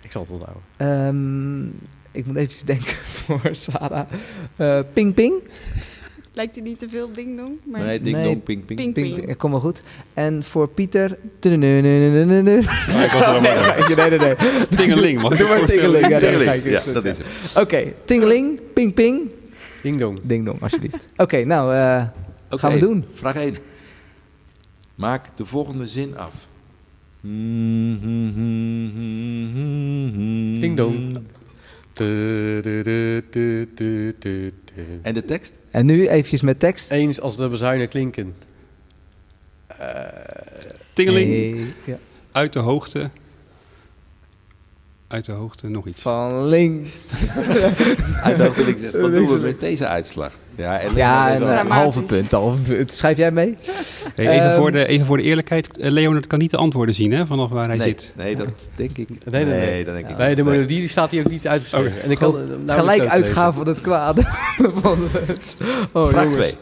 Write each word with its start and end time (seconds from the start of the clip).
Ik 0.00 0.12
zal 0.12 0.22
het 0.22 0.30
onthouden. 0.30 0.62
Ehm, 0.76 1.66
ik 2.12 2.26
moet 2.26 2.36
even 2.36 2.66
denken 2.66 2.94
voor 3.24 3.48
Sarah. 3.52 4.06
Eh, 4.56 4.80
ping 4.92 5.14
Ping. 5.14 5.34
Lijkt 6.36 6.54
hij 6.54 6.64
niet 6.64 6.78
te 6.78 6.88
veel 6.88 7.12
ding 7.12 7.36
dong? 7.36 7.58
Maar 7.64 7.84
Nee, 7.84 8.00
ding 8.02 8.16
Nee. 8.16 8.24
dong, 8.24 8.42
ping, 8.42 8.64
ping. 8.64 8.78
ping, 8.78 8.92
Ping, 8.94 9.14
ping. 9.14 9.24
ping. 9.26 9.36
Kom 9.36 9.50
maar 9.50 9.60
goed. 9.60 9.82
En 10.14 10.42
voor 10.42 10.68
Pieter. 10.68 11.18
Nee, 11.40 11.82
ik 11.82 13.10
was 13.12 13.22
er 13.22 13.24
al 13.24 13.40
maar. 13.40 14.08
nee, 14.10 14.18
nee. 14.18 14.34
Tingeling, 14.68 15.20
mag 15.22 15.32
ik 15.32 15.38
Doe 15.38 15.46
me 15.46 15.52
maar 15.52 15.58
voorstellen? 15.58 16.00
tingeling. 16.00 16.02
Ja, 16.08 16.08
dat 16.08 16.20
Tingeling. 16.20 16.48
ga 16.50 16.52
ik 16.52 16.64
Ja, 16.64 16.70
eens 16.70 16.82
goed 16.82 16.94
dat 16.94 17.04
is 17.04 17.18
het. 17.18 17.26
Oké, 17.62 17.92
tingeling, 18.04 18.60
ping 18.72 18.94
ping, 18.94 19.20
Ding 19.82 19.96
dong. 19.96 20.20
ding 20.22 20.44
dong, 20.46 20.62
alsjeblieft. 20.62 21.08
Oké, 21.16 21.44
nou, 21.44 21.74
eh, 21.74 22.02
gaan 22.48 22.72
we 22.72 22.78
doen. 22.78 23.04
Vraag 23.14 23.36
1. 23.36 23.56
Maak 24.94 25.36
de 25.36 25.44
volgende 25.46 25.86
zin 25.86 26.16
af. 26.18 26.46
Ding 30.60 30.76
dong. 30.76 31.18
En 35.02 35.14
de 35.14 35.22
tekst? 35.26 35.54
En 35.76 35.86
nu 35.86 36.08
eventjes 36.08 36.42
met 36.42 36.58
tekst. 36.60 36.90
Eens 36.90 37.20
als 37.20 37.36
de 37.36 37.48
bezuinen 37.48 37.88
klinken. 37.88 38.34
Tingeling, 40.92 41.28
Nee, 41.28 41.74
ja. 41.84 41.98
uit 42.32 42.52
de 42.52 42.58
hoogte. 42.58 43.10
Uit 45.08 45.24
de 45.24 45.32
hoogte 45.32 45.68
nog 45.68 45.86
iets. 45.86 46.02
Van 46.02 46.44
links. 46.46 46.90
Uit 48.22 48.38
dat 48.38 48.54
wil 48.56 48.66
ik 48.66 48.78
zeggen. 48.78 49.00
Wat 49.00 49.10
Links 49.10 49.30
doen 49.30 49.38
we 49.40 49.46
met 49.46 49.60
deze 49.60 49.86
uitslag? 49.86 50.38
Ja, 50.54 50.80
en 50.80 50.94
Ja, 50.94 51.30
en 51.34 51.42
een 51.42 51.48
eh, 51.68 51.70
halve 51.70 52.02
punt, 52.02 52.30
halve 52.32 52.62
punt. 52.62 52.92
Schrijf 52.92 53.16
jij 53.16 53.30
mee? 53.30 53.56
Hey, 54.14 54.28
even, 54.28 54.46
Ehm, 54.50 54.56
voor 54.56 54.72
de, 54.72 54.86
even 54.86 55.06
voor 55.06 55.16
de 55.16 55.22
eerlijkheid. 55.22 55.76
eh, 55.78 55.90
Leonard 55.90 56.26
kan 56.26 56.38
niet 56.38 56.50
de 56.50 56.56
antwoorden 56.56 56.94
zien 56.94 57.12
hè, 57.12 57.26
vanaf 57.26 57.50
waar 57.50 57.66
hij 57.68 57.76
nee, 57.76 57.86
zit. 57.88 58.12
nee, 58.16 58.36
dat 58.36 58.48
denk 58.76 58.98
ik. 58.98 59.08
Nee, 59.08 59.44
nee, 59.44 59.60
nee. 59.60 59.84
dat 59.84 59.94
denk 59.94 60.08
ik 60.08 60.16
Bij 60.16 60.28
niet. 60.28 60.36
de 60.36 60.44
melodie 60.44 60.78
die 60.78 60.88
staat 60.88 61.10
hier 61.10 61.24
ook 61.24 61.30
niet 61.30 61.46
uitgeschreven. 61.48 61.90
Oké. 61.92 62.00
En 62.00 62.10
ik 62.10 62.18
kan 62.18 62.36
eh, 62.66 62.74
Gelijk 62.74 63.06
uitgaan 63.06 63.54
van 63.54 63.66
het 63.66 63.80
kwade. 63.80 64.22
van 64.82 64.98
het. 65.26 65.56
Oh, 65.92 66.08
Vraag 66.08 66.22
jongens. 66.22 66.48
2. 66.48 66.58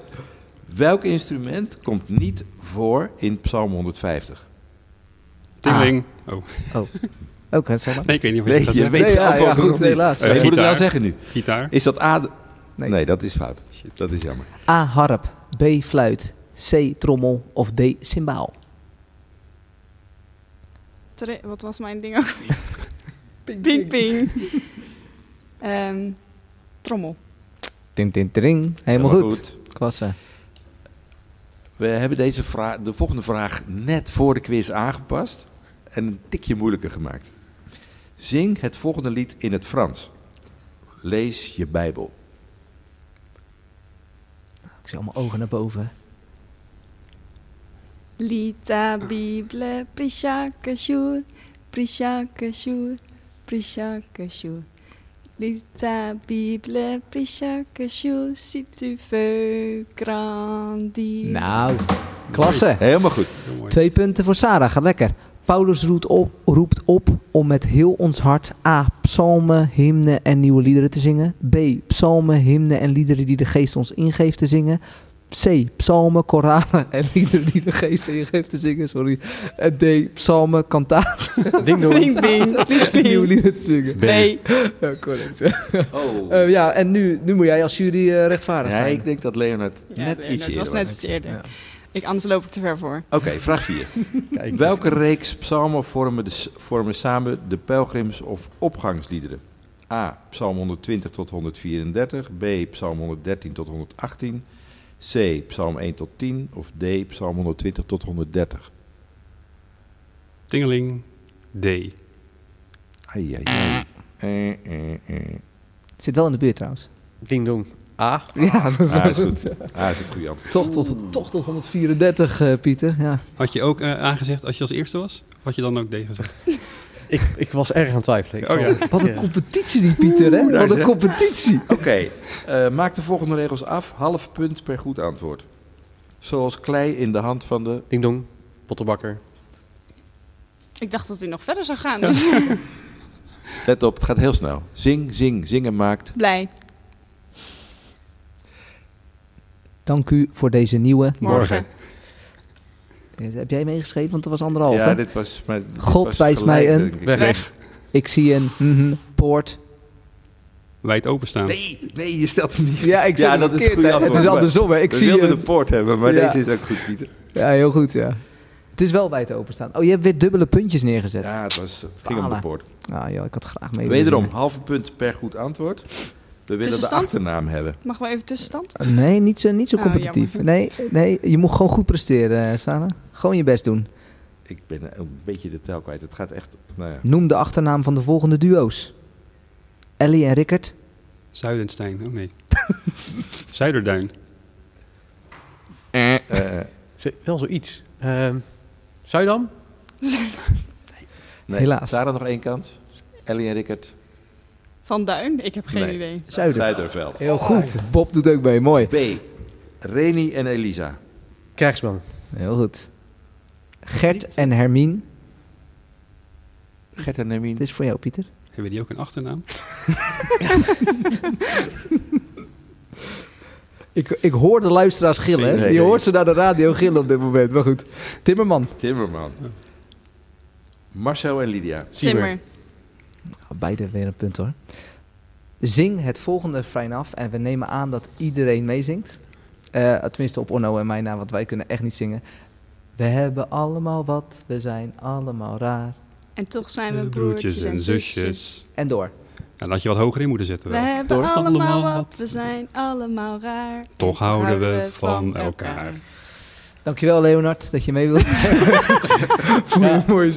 Welk 0.76 1.04
instrument 1.04 1.78
komt 1.82 2.08
niet 2.08 2.44
voor 2.62 3.10
in 3.16 3.40
Psalm 3.40 3.72
150? 3.72 4.46
Tingeling. 5.60 6.04
Oh, 6.28 6.42
Oké, 7.56 7.76
zeg 7.78 7.96
maar. 7.96 8.04
nee, 8.06 8.16
ik 8.16 8.22
weet 8.22 8.32
niet 8.32 8.40
of 8.40 8.46
je 8.46 8.52
Nee, 8.54 8.64
dat 8.64 8.74
je 8.74 8.90
weet 8.90 9.02
Nee, 9.02 9.14
ja, 9.14 9.36
ja, 9.36 9.54
goed, 9.54 9.78
helaas. 9.78 10.20
Eh, 10.20 10.34
moet 10.42 10.44
het 10.54 10.54
wel 10.54 10.74
zeggen 10.74 11.02
nu. 11.02 11.14
Gitaar. 11.30 11.66
Is 11.70 11.82
dat 11.82 12.02
A? 12.02 12.20
Nee. 12.74 12.88
Nee. 12.88 13.04
dat 13.06 13.22
is 13.22 13.36
fout. 13.36 13.62
Dat 13.94 14.10
is 14.10 14.22
jammer. 14.22 14.46
A. 14.70 14.84
Harp. 14.84 15.32
B. 15.56 15.82
Fluit. 15.82 16.34
C. 16.70 16.92
Trommel. 16.98 17.44
Of 17.52 17.70
D. 17.70 17.80
Cymbaal. 18.00 18.52
Tre- 21.14 21.40
Wat 21.42 21.60
was 21.60 21.78
mijn 21.78 22.00
ding 22.00 22.16
ook? 22.16 22.34
Ping, 23.44 23.88
ping. 23.88 24.30
Ehm, 25.60 26.10
trommel. 26.80 27.16
Tin, 27.92 28.10
tin, 28.10 28.30
tring. 28.30 28.74
Helemaal 28.84 29.20
goed. 29.20 29.58
Klasse. 29.72 30.12
We 31.76 31.86
hebben 31.86 32.18
deze 32.18 32.42
vraag, 32.42 32.76
de 32.78 32.92
volgende 32.92 33.22
vraag 33.22 33.62
net 33.66 34.10
voor 34.10 34.34
de 34.34 34.40
quiz 34.40 34.70
aangepast 34.70 35.46
en 35.90 36.06
een 36.06 36.18
tikje 36.28 36.54
moeilijker 36.54 36.90
gemaakt. 36.90 37.30
Zing 38.24 38.60
het 38.60 38.76
volgende 38.76 39.10
lied 39.10 39.34
in 39.38 39.52
het 39.52 39.66
Frans. 39.66 40.10
Lees 41.00 41.56
je 41.56 41.66
Bijbel. 41.66 42.12
Ik 44.62 44.88
zie 44.88 44.96
allemaal 44.96 45.14
ogen 45.14 45.38
naar 45.38 45.48
boven. 45.48 45.90
Lis 48.16 48.52
ta 48.62 48.98
Bible, 48.98 49.86
prie 49.94 50.08
chaque 50.08 50.74
jour, 50.74 51.22
prie 51.70 51.86
chaque 51.86 52.50
jour, 52.50 52.94
prie 53.44 53.62
chaque 53.62 54.26
jour. 54.26 54.62
Lis 55.36 55.62
ta 55.72 56.14
Bible, 56.26 57.00
prie 57.08 57.26
chaque 57.26 57.86
jour, 57.86 58.30
si 58.32 58.66
tu 58.74 58.98
veux 59.08 59.86
grandir. 59.94 61.26
Nou, 61.26 61.76
klasse. 62.30 62.76
Helemaal 62.78 63.10
goed. 63.10 63.28
Twee 63.68 63.90
punten 63.90 64.24
voor 64.24 64.34
Sarah. 64.34 64.70
Gaat 64.70 64.82
lekker. 64.82 65.10
Paulus 65.44 65.84
roept 65.84 66.06
op, 66.06 66.30
roept 66.44 66.82
op 66.84 67.08
om 67.30 67.46
met 67.46 67.66
heel 67.66 67.92
ons 67.92 68.18
hart 68.18 68.52
A. 68.66 68.86
Psalmen, 69.02 69.70
hymnen 69.72 70.22
en 70.24 70.40
nieuwe 70.40 70.62
liederen 70.62 70.90
te 70.90 71.00
zingen. 71.00 71.34
B. 71.50 71.56
Psalmen, 71.86 72.36
hymnen 72.38 72.80
en 72.80 72.90
liederen 72.90 73.26
die 73.26 73.36
de 73.36 73.44
geest 73.44 73.76
ons 73.76 73.90
ingeeft 73.92 74.38
te 74.38 74.46
zingen. 74.46 74.80
C. 75.44 75.66
Psalmen, 75.76 76.24
koralen 76.24 76.86
en 76.90 77.04
liederen 77.12 77.44
die 77.52 77.62
de 77.62 77.72
geest 77.72 78.08
ingeeft 78.08 78.50
te 78.50 78.58
zingen. 78.58 78.88
Sorry. 78.88 79.18
En 79.56 79.76
D. 79.76 80.14
Psalmen, 80.14 80.66
kantaten 80.68 81.42
Ding 81.64 81.80
dong. 81.80 81.94
Ding, 81.94 82.20
ding, 82.20 82.66
ding, 82.66 82.80
en 82.92 83.02
nieuwe 83.02 83.26
liederen 83.26 83.54
te 83.54 83.60
zingen. 83.62 83.96
Nee, 84.00 84.38
Ja, 84.80 84.92
correct. 85.00 85.40
Oh. 85.92 86.32
Eh, 86.34 86.50
ja, 86.50 86.72
en 86.72 86.90
nu, 86.90 87.20
nu 87.24 87.34
moet 87.34 87.46
jij 87.46 87.62
als 87.62 87.76
jury 87.76 88.10
eh, 88.10 88.26
rechtvaardig 88.26 88.72
ja, 88.72 88.78
zijn. 88.78 88.92
ik 88.92 89.04
denk 89.04 89.22
dat 89.22 89.36
Leonard 89.36 89.76
Ja, 89.94 90.04
net 90.04 90.18
nee, 90.18 90.30
iets 90.30 90.38
dat 90.38 90.48
eerder 90.48 90.64
was 90.64 90.68
was. 90.72 90.82
net 90.84 90.92
iets 90.92 91.02
eerder. 91.02 91.30
Ja. 91.30 91.40
Ik, 91.94 92.04
anders 92.04 92.24
loop 92.24 92.44
ik 92.44 92.50
te 92.50 92.60
ver 92.60 92.78
voor. 92.78 93.02
Oké, 93.10 93.30
vraag 93.30 93.62
4. 93.62 93.86
Kijk, 94.32 94.56
Welke 94.56 94.88
reeks 94.88 95.36
psalmen 95.36 95.84
vormen, 95.84 96.24
de, 96.24 96.46
vormen 96.56 96.94
samen 96.94 97.48
de 97.48 97.56
pelgrims- 97.56 98.20
of 98.20 98.48
opgangsliederen? 98.58 99.40
A. 99.92 100.20
Psalm 100.30 100.56
120 100.56 101.10
tot 101.10 101.30
134. 101.30 102.30
B. 102.38 102.44
Psalm 102.70 102.98
113 102.98 103.52
tot 103.52 103.68
118. 103.68 104.44
C. 105.12 105.42
Psalm 105.46 105.78
1 105.78 105.94
tot 105.94 106.08
10. 106.16 106.50
Of 106.52 106.70
D. 106.76 107.06
Psalm 107.08 107.34
120 107.34 107.84
tot 107.84 108.02
130. 108.02 108.70
Tingeling. 110.46 111.02
D. 111.60 111.64
Ai, 113.04 113.34
ai, 113.34 113.44
ai. 113.44 113.84
Eh, 114.16 114.48
eh, 114.48 114.92
eh. 115.06 115.36
Zit 115.96 116.14
wel 116.14 116.26
in 116.26 116.32
de 116.32 116.38
buurt 116.38 116.56
trouwens. 116.56 116.88
Ding 117.18 117.46
dong. 117.46 117.66
A. 118.00 118.22
Ja, 118.34 118.70
dat 118.70 118.80
is, 118.80 118.92
Ah, 118.92 119.06
is 119.06 119.16
goed. 119.16 119.42
Ah, 119.72 119.90
is 119.90 119.98
het 119.98 120.06
goede 120.12 120.28
antwoord. 120.28 120.50
Toch 120.50 120.70
tot, 120.70 120.96
toch 121.12 121.30
tot 121.30 121.44
134, 121.44 122.40
eh, 122.40 122.52
Pieter. 122.60 122.94
Ja. 122.98 123.20
Had 123.34 123.52
je 123.52 123.62
ook 123.62 123.80
eh, 123.80 124.00
aangezegd 124.00 124.44
als 124.44 124.56
je 124.56 124.60
als 124.60 124.70
eerste 124.70 124.98
was? 124.98 125.24
Of 125.28 125.38
had 125.42 125.54
je 125.54 125.60
dan 125.62 125.78
ook 125.78 125.90
D 125.90 125.94
gezegd? 126.06 126.32
Ik, 127.08 127.20
ik 127.36 127.52
was 127.52 127.72
erg 127.72 127.88
aan 127.88 127.94
het 127.94 128.04
twijfelen. 128.04 128.50
Oh 128.50 128.60
ja. 128.60 128.88
Wat 128.90 129.02
een 129.04 129.14
competitie 129.14 129.80
die 129.80 129.94
Pieter, 129.94 130.32
hè? 130.32 130.66
Wat 130.66 130.70
een 130.70 130.82
competitie. 130.82 131.60
Oké, 131.68 132.08
eh, 132.46 132.68
maak 132.68 132.94
de 132.94 133.02
volgende 133.02 133.34
regels 133.34 133.64
af. 133.64 133.92
Half 133.96 134.32
punt 134.32 134.64
per 134.64 134.78
goed 134.78 134.98
antwoord. 134.98 135.44
Zoals 136.18 136.60
klei 136.60 136.92
in 136.92 137.12
de 137.12 137.18
hand 137.18 137.44
van 137.44 137.64
de... 137.64 137.82
Ding 137.88 138.02
dong. 138.02 138.24
Pottenbakker. 138.66 139.18
Ik 140.78 140.90
dacht 140.90 141.08
dat 141.08 141.22
u 141.22 141.26
nog 141.26 141.42
verder 141.44 141.64
zou 141.64 141.78
gaan. 141.78 142.00
Dus 142.00 142.28
Let 143.66 143.82
op, 143.82 143.94
het 143.94 144.04
gaat 144.04 144.16
heel 144.16 144.32
snel. 144.32 144.62
Zing, 144.72 145.14
zing, 145.14 145.48
zingen 145.48 145.76
maakt... 145.76 146.12
blij. 146.16 146.48
Dank 149.84 150.10
u 150.10 150.28
voor 150.32 150.50
deze 150.50 150.76
nieuwe. 150.76 151.12
Morgen. 151.18 151.64
Eh, 153.16 153.26
Heb 153.34 153.50
jij 153.50 153.64
meegeschreven? 153.64 154.10
Want 154.10 154.22
dat 154.22 154.32
was 154.32 154.42
anderhalf, 154.42 154.76
ja, 154.76 154.88
hè? 154.88 154.94
dit 154.94 155.12
was... 155.12 155.42
Maar, 155.46 155.58
dit 155.58 155.66
God 155.78 156.04
was 156.04 156.16
wijst 156.16 156.42
gelijk, 156.42 156.66
mij 156.66 156.74
een-. 156.74 156.92
Weg. 157.04 157.18
Weg. 157.18 157.52
Ik 157.90 158.08
zie 158.08 158.34
een 158.34 158.48
mhm, 158.58 158.94
poort. 159.14 159.58
Wijd 160.80 161.06
openstaan. 161.06 161.46
Nee, 161.46 161.78
nee, 161.94 162.20
je 162.20 162.26
stelt 162.26 162.56
hem 162.56 162.64
niet. 162.64 162.78
Ja, 162.78 163.04
ik 163.04 163.16
Ja, 163.16 163.36
dat 163.36 163.54
is 163.54 163.66
hè. 163.66 163.74
Het 163.74 164.14
is 164.14 164.26
andersom, 164.26 164.70
hè? 164.70 164.80
Ik 164.80 164.90
We 164.90 164.96
zie 164.96 165.06
wilden 165.08 165.30
een... 165.30 165.36
de 165.36 165.42
poort 165.42 165.68
hebben, 165.70 165.98
maar 165.98 166.14
Ja. 166.14 166.26
deze 166.26 166.40
is 166.40 166.48
ook 166.48 166.66
goed, 166.66 166.82
Pieter. 166.86 167.08
Ja, 167.32 167.50
heel 167.50 167.70
goed, 167.70 167.92
ja. 167.92 168.16
Het 168.70 168.80
is 168.80 168.90
wel 168.90 169.10
wijd 169.10 169.32
openstaan. 169.32 169.70
Oh, 169.76 169.84
je 169.84 169.90
hebt 169.90 170.02
weer 170.02 170.18
dubbele 170.18 170.46
puntjes 170.46 170.82
neergezet. 170.82 171.22
Ja, 171.22 171.42
het, 171.42 171.56
was, 171.56 171.82
het 171.82 171.90
ging 172.02 172.24
om 172.24 172.28
de 172.28 172.38
poort. 172.38 172.62
Ah, 172.92 173.10
joh, 173.10 173.24
ik 173.24 173.34
had 173.34 173.44
graag 173.44 173.70
mee 173.72 173.88
willen 173.88 174.04
Wederom, 174.04 174.28
halve 174.30 174.60
punt 174.60 174.96
per 174.96 175.14
goed 175.14 175.36
antwoord. 175.36 175.84
We 176.46 176.56
willen 176.56 176.80
de 176.80 176.88
achternaam 176.90 177.46
hebben. 177.48 177.74
Mag 177.82 177.98
wel 177.98 178.08
even 178.10 178.24
tussenstand? 178.24 178.78
Nee, 178.86 179.20
niet 179.20 179.40
zo, 179.40 179.50
niet 179.52 179.68
zo 179.68 179.76
Oh, 179.76 179.82
competitief. 179.82 180.42
nee, 180.42 180.70
nee, 180.90 181.18
je 181.22 181.38
moet 181.38 181.50
gewoon 181.50 181.68
goed 181.68 181.86
presteren, 181.86 182.50
eh, 182.52 182.58
Sana. 182.58 182.86
Gewoon 183.12 183.36
je 183.36 183.44
best 183.44 183.64
doen. 183.64 183.86
Ik 184.46 184.58
ben 184.66 184.80
een 185.00 185.18
beetje 185.24 185.50
de 185.50 185.60
tel 185.60 185.80
kwijt. 185.80 186.00
Het 186.00 186.14
gaat 186.14 186.30
echt... 186.30 186.56
Nou 186.74 186.90
ja. 186.90 186.98
Noem 187.02 187.26
de 187.26 187.34
achternaam 187.34 187.82
van 187.82 187.94
de 187.94 188.00
volgende 188.00 188.38
duo's. 188.38 188.94
Ellie 189.96 190.26
en 190.26 190.32
Rickert. 190.32 190.74
Zuidenstein. 191.30 192.00
Oh 192.06 192.12
nee. 192.12 192.30
Zuiderduin. 193.50 194.10
Eh, 195.90 196.14
Z- 196.96 197.06
Wel 197.24 197.38
zoiets. 197.38 197.82
Ehm 197.98 198.36
Zuidam? 199.02 199.48
nee. 201.46 201.58
Helaas. 201.58 201.88
Sarah 201.88 202.12
nog 202.12 202.26
één 202.26 202.40
kans. 202.40 202.78
Ellie 203.24 203.48
en 203.48 203.54
Rickert. 203.54 203.94
Van 204.86 205.04
Duin? 205.04 205.44
Ik 205.44 205.54
heb 205.54 205.66
geen 205.66 205.82
Nee. 205.82 205.94
idee. 205.94 206.20
Zuider. 206.26 206.60
Zuiderveld. 206.62 207.18
Heel 207.18 207.38
goed. 207.38 207.74
Bob 207.90 208.12
doet 208.12 208.28
ook 208.28 208.42
mee, 208.42 208.60
mooi. 208.60 208.86
B. 208.86 209.20
Reni 209.78 210.32
en 210.32 210.46
Elisa. 210.46 210.98
Krijgsman. 211.54 212.00
Heel 212.36 212.56
goed. 212.56 212.88
Gert 213.80 214.34
en 214.34 214.52
Hermine. 214.52 214.98
Gert 216.94 217.18
en 217.18 217.30
Hermine. 217.30 217.54
Dit 217.54 217.62
is 217.62 217.72
voor 217.72 217.84
jou, 217.84 217.98
Pieter. 217.98 218.24
Hebben 218.50 218.70
die 218.72 218.80
ook 218.80 218.90
een 218.90 218.96
achternaam? 218.98 219.44
Ik, 223.92 224.18
ik 224.20 224.32
hoor 224.32 224.60
de 224.60 224.70
luisteraars 224.70 225.18
gillen. 225.18 225.48
hè? 225.48 225.54
Nee, 225.56 225.64
Je 225.72 225.78
nee. 225.78 225.80
hoort 225.80 226.02
ze 226.02 226.10
naar 226.10 226.24
de 226.24 226.32
radio 226.32 226.72
gillen 226.72 227.00
op 227.00 227.08
dit 227.08 227.18
moment. 227.18 227.52
Maar 227.52 227.62
goed. 227.62 227.84
Timmerman. 228.22 228.68
Timmerman. 228.76 229.30
Marcel 230.92 231.42
en 231.42 231.48
Lydia. 231.48 231.86
Simmer. 231.90 232.36
Beide 233.58 233.88
weer 233.90 234.06
een 234.06 234.16
punt 234.16 234.36
hoor. 234.36 234.52
Zing 235.60 236.00
het 236.00 236.18
volgende 236.18 236.56
refrein 236.56 236.92
af. 236.92 237.12
En 237.12 237.30
we 237.30 237.38
nemen 237.38 237.68
aan 237.68 237.90
dat 237.90 238.08
iedereen 238.16 238.64
meezingt. 238.64 239.18
Eh, 239.70 240.04
tenminste 240.04 240.40
op 240.40 240.50
Onno 240.50 240.78
en 240.78 240.86
mij 240.86 241.00
na, 241.00 241.16
want 241.16 241.30
wij 241.30 241.44
kunnen 241.44 241.68
echt 241.68 241.82
niet 241.82 241.94
zingen. 241.94 242.22
We 242.96 243.04
hebben 243.04 243.50
allemaal 243.50 244.04
wat, 244.04 244.42
we 244.46 244.60
zijn 244.60 244.94
allemaal 245.00 245.58
raar. 245.58 245.92
En 246.34 246.48
toch 246.48 246.70
zijn 246.70 247.00
we 247.00 247.08
broertjes 247.08 247.64
en 247.64 247.78
zusjes. 247.78 248.66
En 248.74 248.86
door. 248.86 249.10
Dan 249.56 249.70
had 249.70 249.82
je 249.82 249.88
wat 249.88 249.98
hoger 249.98 250.20
in 250.20 250.28
moeten 250.28 250.46
zetten 250.46 250.70
We 250.70 250.76
wel. 250.76 250.84
hebben 250.84 251.16
Door 251.16 251.26
allemaal 251.26 251.60
allemaal 251.60 251.94
wat, 251.96 252.14
we 252.18 252.26
zijn 252.26 252.68
allemaal 252.72 253.40
raar. 253.40 253.86
Toch 253.96 254.18
En 254.18 254.26
houden 254.26 254.60
we 254.60 254.88
van 254.90 255.36
elkaar. 255.36 255.92
Dankjewel 256.84 257.20
Leonard 257.20 257.70
dat 257.70 257.84
je 257.84 257.92
mee 257.92 258.08
wilt. 258.08 258.24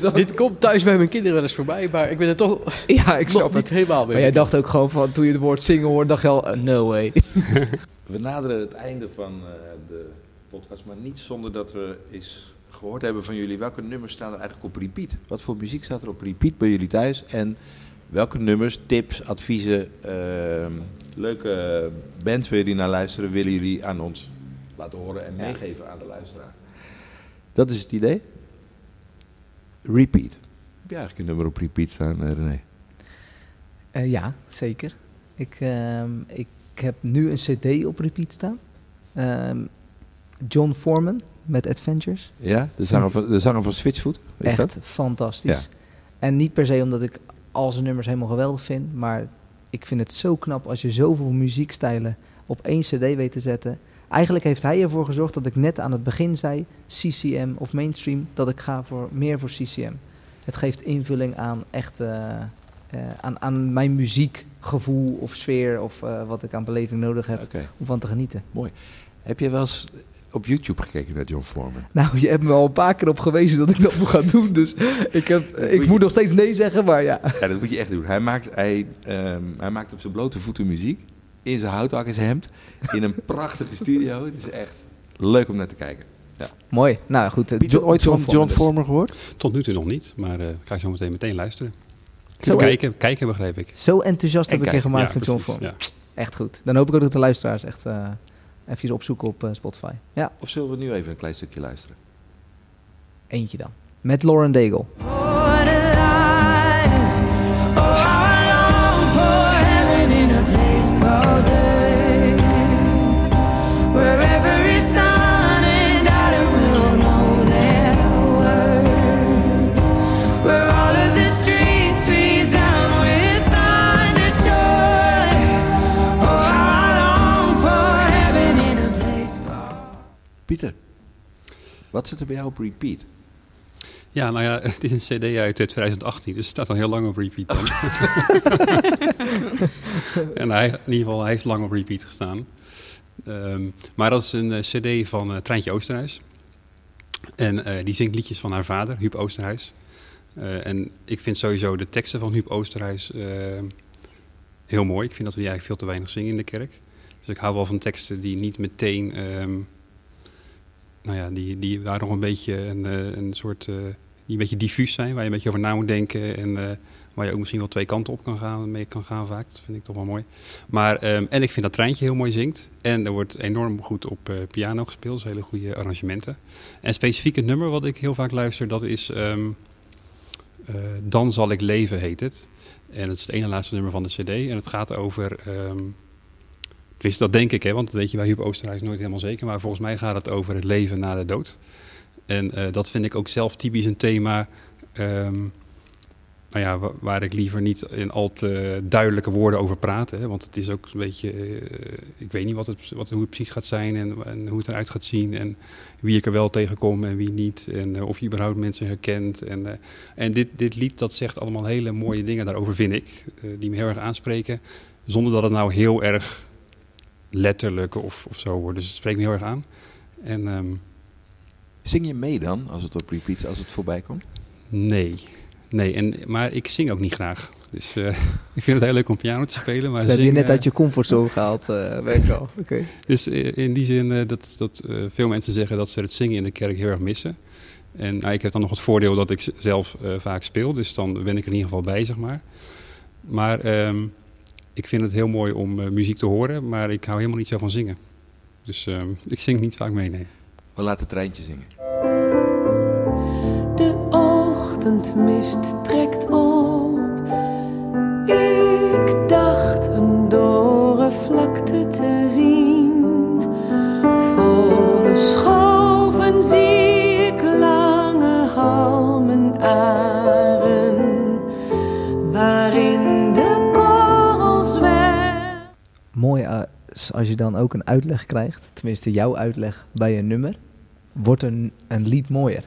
Ja, 0.02 0.10
dit 0.10 0.34
komt 0.34 0.60
thuis 0.60 0.84
bij 0.84 0.98
mijn 0.98 1.10
kinderen 1.10 1.34
wel 1.34 1.43
eens 1.43 1.56
voorbij, 1.56 1.89
maar 1.91 2.12
ik 2.12 2.18
ben 2.18 2.28
er 2.28 2.36
toch 2.36 2.60
Ja, 2.88 3.18
ik 3.18 3.22
nog 3.28 3.30
snap 3.30 3.54
niet 3.54 3.64
het. 3.64 3.70
helemaal 3.70 4.04
mee. 4.04 4.14
Maar 4.14 4.22
jij 4.22 4.32
dacht 4.32 4.56
ook 4.56 4.68
gewoon 4.68 4.89
van, 4.89 5.12
toen 5.12 5.26
je 5.26 5.32
het 5.32 5.41
woord 5.41 5.64
zingen 5.64 5.88
hoorde, 5.88 6.08
dacht 6.08 6.22
je 6.22 6.28
al, 6.28 6.48
eh, 6.48 6.60
no 6.62 6.88
way. 6.88 7.14
We 8.06 8.20
naderen 8.20 8.60
het 8.60 8.74
einde 8.74 9.08
van 9.16 9.34
eh, 9.45 9.52
de 9.88 10.10
podcast, 10.50 10.84
maar 10.86 10.95
niet 11.02 11.20
zonder 11.20 11.52
dat 11.52 11.72
we 11.72 11.98
eens 12.12 12.56
gehoord 12.70 13.02
hebben 13.02 13.24
van 13.24 13.36
jullie. 13.36 13.58
Welke 13.58 13.82
nummers 13.82 14.14
staan 14.14 14.34
er 14.34 14.39
eigenlijk 14.39 14.66
op 14.66 14.76
repeat? 14.82 15.16
Wat 15.28 15.41
voor 15.41 15.56
muziek 15.58 15.84
staat 15.84 16.02
er 16.02 16.10
op 16.10 16.22
repeat 16.22 16.58
bij 16.58 16.70
jullie 16.70 16.88
thuis? 16.88 17.24
En 17.28 17.58
welke 18.10 18.39
nummers, 18.39 18.80
tips, 18.86 19.26
adviezen, 19.26 19.88
ehm, 20.02 20.72
leuke 21.16 21.89
bands 22.24 22.50
waar 22.50 22.58
jullie 22.58 22.76
naar 22.76 22.89
luisteren, 22.89 23.32
willen 23.32 23.52
jullie 23.52 23.86
aan 23.86 24.00
ons 24.02 24.30
laten 24.78 25.00
horen 25.00 25.26
en 25.26 25.36
Ja. 25.38 25.44
meegeven 25.44 25.92
aan 25.92 26.00
de 26.00 26.06
luisteraar? 26.06 26.54
Dat 27.54 27.70
is 27.70 27.82
het 27.82 27.92
idee. 27.92 28.22
Repeat. 29.82 30.32
Heb 30.82 30.90
je 30.90 30.96
eigenlijk 30.96 31.20
een 31.20 31.26
nummer 31.26 31.46
op 31.46 31.58
repeat 31.58 31.90
staan, 31.90 32.24
eh, 32.24 32.32
René? 32.34 32.60
Eh, 33.92 34.12
ja, 34.12 34.34
zeker. 34.48 34.96
Ik, 35.36 35.58
ehm, 35.60 36.10
ik 36.28 36.48
heb 36.76 36.96
nu 37.00 37.30
een 37.30 37.36
cd 37.36 37.86
op 37.86 38.00
repeat 38.00 38.34
staan. 38.34 38.60
Ehm, 39.14 39.58
John 40.48 40.72
Foreman 40.72 41.22
met 41.46 41.68
Adventures. 41.68 42.32
Ja, 42.38 42.70
de 42.76 42.86
zanger 42.86 43.10
van, 43.12 43.30
de 43.30 43.40
zanger 43.40 43.64
van 43.64 43.74
Switchfoot? 43.74 44.20
Is 44.38 44.48
Echt 44.48 44.58
dat? 44.58 44.78
fantastisch. 44.82 45.52
Ja. 45.70 45.76
En 46.20 46.36
niet 46.36 46.54
per 46.54 46.66
se 46.66 46.82
omdat 46.84 47.02
ik 47.02 47.20
al 47.52 47.72
zijn 47.72 47.84
nummers 47.84 48.06
helemaal 48.08 48.28
geweldig 48.28 48.62
vind, 48.62 48.94
maar 48.96 49.28
ik 49.70 49.86
vind 49.86 50.00
het 50.00 50.12
zo 50.14 50.36
knap 50.36 50.68
als 50.68 50.82
je 50.82 50.92
zoveel 50.92 51.30
muziekstijlen 51.32 52.18
op 52.46 52.62
één 52.62 52.82
cd 52.82 53.00
weet 53.00 53.32
te 53.32 53.40
zetten. 53.40 53.80
Eigenlijk 54.10 54.43
heeft 54.43 54.62
hij 54.62 54.82
ervoor 54.82 55.05
gezorgd 55.05 55.34
dat 55.34 55.45
ik 55.45 55.55
net 55.55 55.80
aan 55.80 55.91
het 55.91 56.03
begin 56.03 56.36
zei, 56.36 56.66
CCM 56.88 57.53
of 57.55 57.74
mainstream, 57.74 58.28
dat 58.34 58.49
ik 58.49 58.60
ga 58.60 58.84
voor 58.84 59.10
meer 59.12 59.39
voor 59.39 59.49
CCM. 59.49 59.93
Het 60.45 60.55
geeft 60.55 60.82
invulling 60.82 61.36
aan 61.36 61.64
echt 61.70 61.99
eh, 61.99 62.36
eh, 62.89 62.99
aan, 63.22 63.41
aan 63.41 63.74
mijn 63.74 63.95
muziekgevoel 63.95 65.18
of 65.22 65.36
sfeer 65.36 65.82
of 65.82 66.03
eh, 66.03 66.28
wat 66.28 66.43
ik 66.43 66.53
aan 66.53 66.64
beleving 66.64 67.01
nodig 67.01 67.28
heb 67.28 67.47
om 67.78 67.86
van 67.86 67.99
te 67.99 68.08
genieten. 68.08 68.43
Heb 69.24 69.39
je 69.39 69.49
wel 69.49 69.62
eens 69.62 69.88
op 70.32 70.45
YouTube 70.45 70.82
gekeken 70.82 71.16
naar 71.16 71.24
John 71.24 71.43
Foreman? 71.43 71.84
Nou, 71.91 72.20
je 72.20 72.28
hebt 72.28 72.43
me 72.43 72.51
al 72.51 72.66
een 72.66 72.72
paar 72.72 72.95
keer 72.95 73.10
op 73.10 73.20
gewezen 73.20 73.58
dat 73.58 73.70
ik 73.70 73.82
dat 73.82 73.97
moet 73.97 74.08
gaan 74.08 74.28
doen, 74.28 74.53
dus 74.53 74.74
ik, 75.12 75.28
heb, 75.28 75.58
moet 75.58 75.72
ik 75.72 75.88
moet 75.88 75.99
nog 75.99 76.12
steeds 76.12 76.32
nee 76.32 76.53
zeggen, 76.53 76.86
maar 76.86 77.03
ja. 77.03 77.20
Ja, 77.39 77.47
dat 77.47 77.60
moet 77.60 77.70
je 77.70 77.78
echt 77.78 77.91
doen. 77.91 78.05
Hij 78.05 78.20
maakt, 78.20 78.55
hij, 78.55 78.86
ehm, 79.03 79.43
hij 79.58 79.72
maakt 79.72 79.93
op 79.93 79.99
zijn 79.99 80.14
blote 80.14 80.39
voeten 80.39 80.68
muziek. 80.68 81.05
In 81.48 81.60
zijn 81.60 81.72
houthakkershemd. 81.74 82.48
In 82.91 83.04
een 83.04 83.16
prachtige 83.26 83.76
studio. 83.76 84.26
Het 84.26 84.36
is 84.38 84.50
echt 84.50 84.74
leuk 85.18 85.50
om 85.50 85.56
naar 85.56 85.68
te 85.68 85.76
kijken. 85.76 86.06
Mooi. 86.70 86.98
Nou 87.06 87.30
goed. 87.32 87.52
eh, 87.52 87.58
Pieter, 87.58 87.80
Jo- 87.80 87.86
ooit 87.86 88.02
van 88.04 88.24
John 88.28 88.48
dus. 88.48 88.56
Foreman 88.56 88.86
gehoord? 88.86 89.34
Tot 89.38 89.54
nu 89.54 89.64
toe 89.64 89.74
nog 89.74 89.86
niet, 89.86 90.14
maar 90.16 90.39
eh 90.39 90.48
ga 90.64 90.76
ik 90.76 90.82
zo 90.82 90.89
meteen 90.89 91.12
meteen 91.12 91.36
luisteren. 91.36 91.74
Zo, 92.39 92.56
kijken, 92.56 92.98
kijken 92.98 93.28
begreep 93.28 93.58
ik. 93.58 93.72
Zo 93.76 94.00
enthousiast 94.00 94.50
En 94.52 94.58
heb 94.58 94.66
ik 94.68 94.74
je 94.74 94.82
gemaakt 94.82 95.14
Ja, 95.14 95.20
van 95.24 95.39
John 95.48 95.64
ja. 95.64 95.76
Echt 96.14 96.36
goed. 96.36 96.62
Dan 96.64 96.76
hoop 96.76 96.88
ik 96.88 96.93
ook 96.95 97.02
dat 97.02 97.12
de 97.12 97.20
luisteraars 97.20 97.64
echt 97.64 97.86
eh 97.86 98.08
even 98.68 98.91
opzoeken 98.91 99.28
op 99.28 99.43
eh, 99.43 99.50
Spotify. 99.54 99.91
Ja, 100.14 100.32
Of 100.39 100.50
zullen 100.50 100.70
we 100.70 100.78
nu 100.78 100.93
even 100.93 101.12
een 101.12 101.18
klein 101.18 101.36
stukje 101.36 101.60
luisteren? 101.60 101.95
eentje 103.28 103.58
dan. 103.58 103.70
Met 104.02 104.24
Lauren 104.24 104.52
Daigle. 104.52 104.86
Wat 131.98 132.08
zit 132.08 132.20
er 132.20 132.26
bij 132.26 132.36
jou 132.36 132.48
op 132.48 132.58
repeat? 132.58 133.06
Ja, 134.12 134.32
nou 134.32 134.43
ja, 134.43 134.60
het 134.72 134.84
is 134.84 134.91
een 134.91 135.18
cd 135.18 135.38
uit 135.38 135.56
2018, 135.56 136.34
dus 136.34 136.48
het 136.48 136.56
staat 136.56 136.70
al 136.70 136.76
heel 136.76 136.88
lang 136.88 137.08
op 137.08 137.18
repeat 137.18 137.48
dan. 137.48 137.68
en 140.41 140.50
hij, 140.50 140.68
in 140.68 140.91
ieder 140.91 141.06
geval, 141.06 141.22
hij 141.22 141.32
heeft 141.32 141.45
lang 141.45 141.64
op 141.64 141.72
repeat 141.72 142.04
gestaan. 142.04 142.48
Ehm, 143.26 143.70
maar 143.95 144.10
dat 144.10 144.24
is 144.24 144.32
een 144.32 144.52
eh, 144.52 144.60
cd 144.60 145.10
van 145.10 145.34
eh, 145.34 145.38
Treintje 145.38 145.72
Oosterhuis. 145.72 146.22
En 147.36 147.66
eh, 147.66 147.86
die 147.86 147.93
zingt 147.93 148.16
liedjes 148.16 148.39
van 148.39 148.52
haar 148.52 148.66
vader, 148.66 148.98
Huub 148.98 149.16
Oosterhuis. 149.16 149.74
En 150.64 150.91
ik 151.06 151.20
vind 151.20 151.38
sowieso 151.38 151.76
de 151.76 151.89
teksten 151.89 152.20
van 152.20 152.34
Huub 152.34 152.48
Oosterhuis 152.48 153.12
heel 154.66 154.86
mooi. 154.86 155.08
Ik 155.08 155.14
vind 155.14 155.26
dat 155.26 155.34
we 155.34 155.39
die 155.39 155.50
eigenlijk 155.50 155.64
veel 155.64 155.76
te 155.76 155.86
weinig 155.86 156.10
zingen 156.10 156.32
in 156.32 156.38
de 156.38 156.43
kerk. 156.43 156.82
Dus 157.20 157.36
ik 157.36 157.38
hou 157.38 157.56
wel 157.56 157.66
van 157.66 157.78
teksten 157.78 158.20
die 158.20 158.36
niet 158.36 158.58
meteen... 158.58 159.14
ehm, 159.14 159.60
nou 161.08 161.20
ja, 161.20 161.30
die, 161.30 161.60
die 161.60 161.82
waar 161.82 161.99
nog 161.99 162.10
een 162.10 162.20
beetje 162.20 162.66
een, 162.68 162.86
eh, 162.86 163.16
een 163.16 163.34
soort... 163.34 163.68
eh, 163.68 163.76
die 164.26 164.36
een 164.36 164.41
beetje 164.41 164.58
diffuus 164.58 164.93
zijn, 164.93 165.14
waar 165.14 165.20
je 165.24 165.26
een 165.26 165.34
beetje 165.34 165.49
over 165.49 165.62
na 165.62 165.76
moet 165.76 165.88
denken. 165.88 166.38
En 166.38 166.70
eh, 166.70 166.78
waar 167.14 167.26
je 167.26 167.32
ook 167.32 167.38
misschien 167.38 167.60
wel 167.60 167.68
twee 167.68 167.86
kanten 167.86 168.14
op 168.14 168.24
kan 168.24 168.38
gaan, 168.38 168.72
mee 168.72 168.86
kan 168.86 169.03
gaan 169.03 169.28
vaak. 169.28 169.45
Dat 169.51 169.62
vind 169.66 169.78
ik 169.78 169.84
toch 169.84 169.95
wel 169.95 170.05
mooi. 170.05 170.24
Maar, 170.68 170.95
ehm, 170.95 171.26
en 171.30 171.41
ik 171.41 171.51
vind 171.51 171.66
dat 171.66 171.74
Treintje 171.74 172.05
heel 172.05 172.16
mooi 172.16 172.32
zingt. 172.32 172.70
En 172.82 173.05
er 173.05 173.12
wordt 173.12 173.38
enorm 173.38 173.82
goed 173.82 174.05
op 174.08 174.47
piano 174.51 174.86
gespeeld. 174.86 175.22
Dus 175.22 175.32
hele 175.32 175.41
goede 175.41 175.76
arrangementen. 175.76 176.38
En 176.82 176.93
specifiek 176.93 177.36
het 177.36 177.45
nummer 177.45 177.70
wat 177.70 177.86
ik 177.86 177.97
heel 177.97 178.14
vaak 178.14 178.32
luister, 178.32 178.68
dat 178.68 178.84
is... 178.84 179.10
ehm, 179.10 179.47
eh, 180.66 180.76
Dan 181.03 181.32
zal 181.32 181.51
ik 181.51 181.62
leven, 181.62 181.99
heet 181.99 182.20
het. 182.20 182.49
En 182.89 183.10
het 183.10 183.18
is 183.18 183.26
het 183.26 183.36
ene 183.36 183.47
laatste 183.47 183.74
nummer 183.74 183.91
van 183.91 184.03
de 184.03 184.10
cd. 184.10 184.30
En 184.30 184.55
het 184.55 184.68
gaat 184.68 184.95
over... 184.95 185.39
ehm 185.45 185.80
tenminste, 186.98 187.24
dat 187.24 187.34
denk 187.34 187.52
ik, 187.52 187.64
hè, 187.64 187.74
want 187.74 187.86
dat 187.91 187.95
weet 187.95 188.12
je 188.12 188.18
bij 188.18 188.26
Huub 188.26 188.39
Oosterhuis 188.39 188.82
nooit 188.82 188.98
helemaal 188.98 189.20
zeker. 189.20 189.45
Maar 189.45 189.60
volgens 189.60 189.82
mij 189.82 189.98
gaat 189.98 190.16
het 190.16 190.30
over 190.30 190.56
het 190.56 190.64
leven 190.64 191.00
na 191.00 191.16
de 191.16 191.26
dood. 191.26 191.58
En 192.26 192.52
eh, 192.52 192.72
dat 192.72 192.89
vind 192.89 193.06
ik 193.06 193.16
ook 193.16 193.28
zelf 193.28 193.56
typisch 193.56 193.86
een 193.86 193.98
thema... 193.98 194.48
ehm, 194.93 195.39
nou 196.52 196.66
ja, 196.66 196.78
wa- 196.80 196.91
waar 197.00 197.24
ik 197.24 197.34
liever 197.34 197.62
niet 197.62 197.82
in 197.82 198.12
al 198.12 198.34
te 198.34 198.82
duidelijke 198.84 199.32
woorden 199.32 199.60
over 199.60 199.78
praat. 199.78 200.10
Hè, 200.12 200.28
want 200.28 200.43
het 200.45 200.58
is 200.58 200.70
ook 200.70 200.89
een 200.93 201.00
beetje... 201.00 201.32
eh, 201.32 201.98
ik 202.18 202.32
weet 202.32 202.45
niet 202.45 202.56
wat 202.56 202.68
het, 202.68 202.78
wat, 202.95 203.10
hoe 203.10 203.22
het 203.22 203.30
precies 203.30 203.52
gaat 203.52 203.66
zijn 203.66 203.95
en, 203.95 204.16
en 204.26 204.48
hoe 204.48 204.58
het 204.58 204.68
eruit 204.68 204.89
gaat 204.89 205.06
zien. 205.06 205.34
En 205.38 205.58
wie 206.00 206.18
ik 206.18 206.26
er 206.26 206.32
wel 206.32 206.50
tegenkom 206.50 207.04
en 207.04 207.16
wie 207.16 207.32
niet. 207.32 207.68
En 207.74 207.95
eh, 207.95 208.08
of 208.08 208.20
je 208.20 208.26
überhaupt 208.26 208.58
mensen 208.58 208.88
herkent. 208.88 209.41
En, 209.41 209.80
en 210.16 210.32
dit, 210.32 210.48
dit 210.56 210.76
lied, 210.76 210.98
dat 210.98 211.14
zegt 211.14 211.39
allemaal 211.39 211.66
hele 211.66 211.91
mooie 211.91 212.24
dingen 212.24 212.45
daarover, 212.45 212.76
vind 212.76 212.93
ik. 212.93 213.26
die 213.60 213.70
me 213.70 213.76
heel 213.76 213.88
erg 213.88 213.98
aanspreken. 213.98 214.60
Zonder 215.06 215.32
dat 215.34 215.43
het 215.43 215.52
nou 215.52 215.74
heel 215.74 216.04
erg 216.04 216.45
letterlijk 217.30 217.96
of, 217.96 218.26
of 218.30 218.40
zo 218.40 218.60
wordt. 218.60 218.78
Dus 218.78 218.88
het 218.88 218.96
spreekt 218.96 219.18
me 219.18 219.24
heel 219.24 219.32
erg 219.32 219.42
aan. 219.42 219.66
En 220.24 220.48
ehm, 220.48 220.76
Zing 221.82 222.08
je 222.08 222.14
mee 222.14 222.40
dan, 222.40 222.70
als 222.70 222.84
het 222.84 222.96
op 222.96 223.10
repeat, 223.10 223.46
als 223.46 223.58
het 223.58 223.68
voorbij 223.68 224.02
komt? 224.02 224.24
nee, 224.70 225.16
nee. 225.70 225.94
En, 225.94 226.14
maar 226.26 226.52
ik 226.52 226.68
zing 226.68 226.92
ook 226.92 227.00
niet 227.00 227.14
graag. 227.14 227.52
Dus 227.70 227.96
eh, 227.96 228.08
ik 228.58 228.64
vind 228.64 228.78
het 228.78 228.84
heel 228.84 228.94
leuk 228.94 229.10
om 229.10 229.18
piano 229.18 229.46
te 229.46 229.54
spelen. 229.54 229.92
Maar 229.92 230.02
Dat 230.02 230.12
heb 230.18 230.26
je 230.26 230.32
net 230.32 230.50
uit 230.50 230.64
je 230.64 230.72
comfortzone 230.72 231.30
gehaald, 231.38 231.70
eh 231.70 232.00
weet 232.00 232.16
ik 232.16 232.24
wel. 232.24 232.50
Oké. 232.58 232.84
Dus 233.06 233.28
eh, 233.28 233.58
in 233.58 233.74
die 233.74 233.86
zin 233.86 234.12
eh, 234.12 234.28
dat, 234.28 234.56
dat 234.58 234.80
eh, 234.80 234.96
veel 235.14 235.28
mensen 235.28 235.54
zeggen 235.54 235.78
dat 235.78 235.90
ze 235.90 236.00
het 236.00 236.14
zingen 236.14 236.38
in 236.38 236.44
de 236.44 236.52
kerk 236.52 236.78
heel 236.78 236.88
erg 236.88 237.00
missen. 237.00 237.38
En 237.96 238.18
nou, 238.18 238.34
ik 238.34 238.42
heb 238.42 238.52
dan 238.52 238.62
nog 238.62 238.70
het 238.70 238.80
voordeel 238.80 239.16
dat 239.16 239.30
ik 239.30 239.50
zelf 239.58 239.98
eh, 240.02 240.20
vaak 240.20 240.44
speel, 240.44 240.74
dus 240.74 240.94
dan 240.94 241.14
ben 241.14 241.38
ik 241.38 241.44
er 241.44 241.52
in 241.52 241.56
ieder 241.58 241.70
geval 241.70 241.82
bij, 241.82 242.06
zeg 242.06 242.18
maar. 242.18 242.42
Maar 243.22 243.60
ehm, 243.60 244.08
ik 244.78 244.88
vind 244.88 245.02
het 245.02 245.12
heel 245.12 245.28
mooi 245.28 245.52
om 245.52 245.80
eh, 245.80 245.90
muziek 245.90 246.18
te 246.18 246.26
horen, 246.26 246.70
maar 246.70 246.92
ik 246.92 247.04
hou 247.04 247.18
helemaal 247.18 247.38
niet 247.38 247.48
zo 247.48 247.58
van 247.58 247.72
zingen. 247.72 247.98
Dus 248.64 248.88
ehm, 248.88 249.10
ik 249.36 249.40
zing 249.40 249.60
niet 249.60 249.76
vaak 249.76 249.92
mee, 249.92 250.10
nee. 250.10 250.26
We 250.74 250.82
laten 250.82 251.00
het 251.00 251.10
treintje 251.10 251.44
zingen. 251.44 251.66
De 253.76 254.08
ochtendmist 254.10 255.84
trekt 255.84 256.07
als 277.14 277.28
je 277.28 277.36
dan 277.36 277.56
ook 277.56 277.74
een 277.74 277.88
uitleg 277.88 278.26
krijgt, 278.26 278.64
tenminste 278.74 279.12
jouw 279.12 279.38
uitleg 279.38 279.88
bij 279.91 280.18
een 280.18 280.28
nummer, 280.28 280.58
wordt 281.12 281.43
een, 281.43 281.72
een 281.88 282.08
lied 282.08 282.30
mooier. 282.30 282.64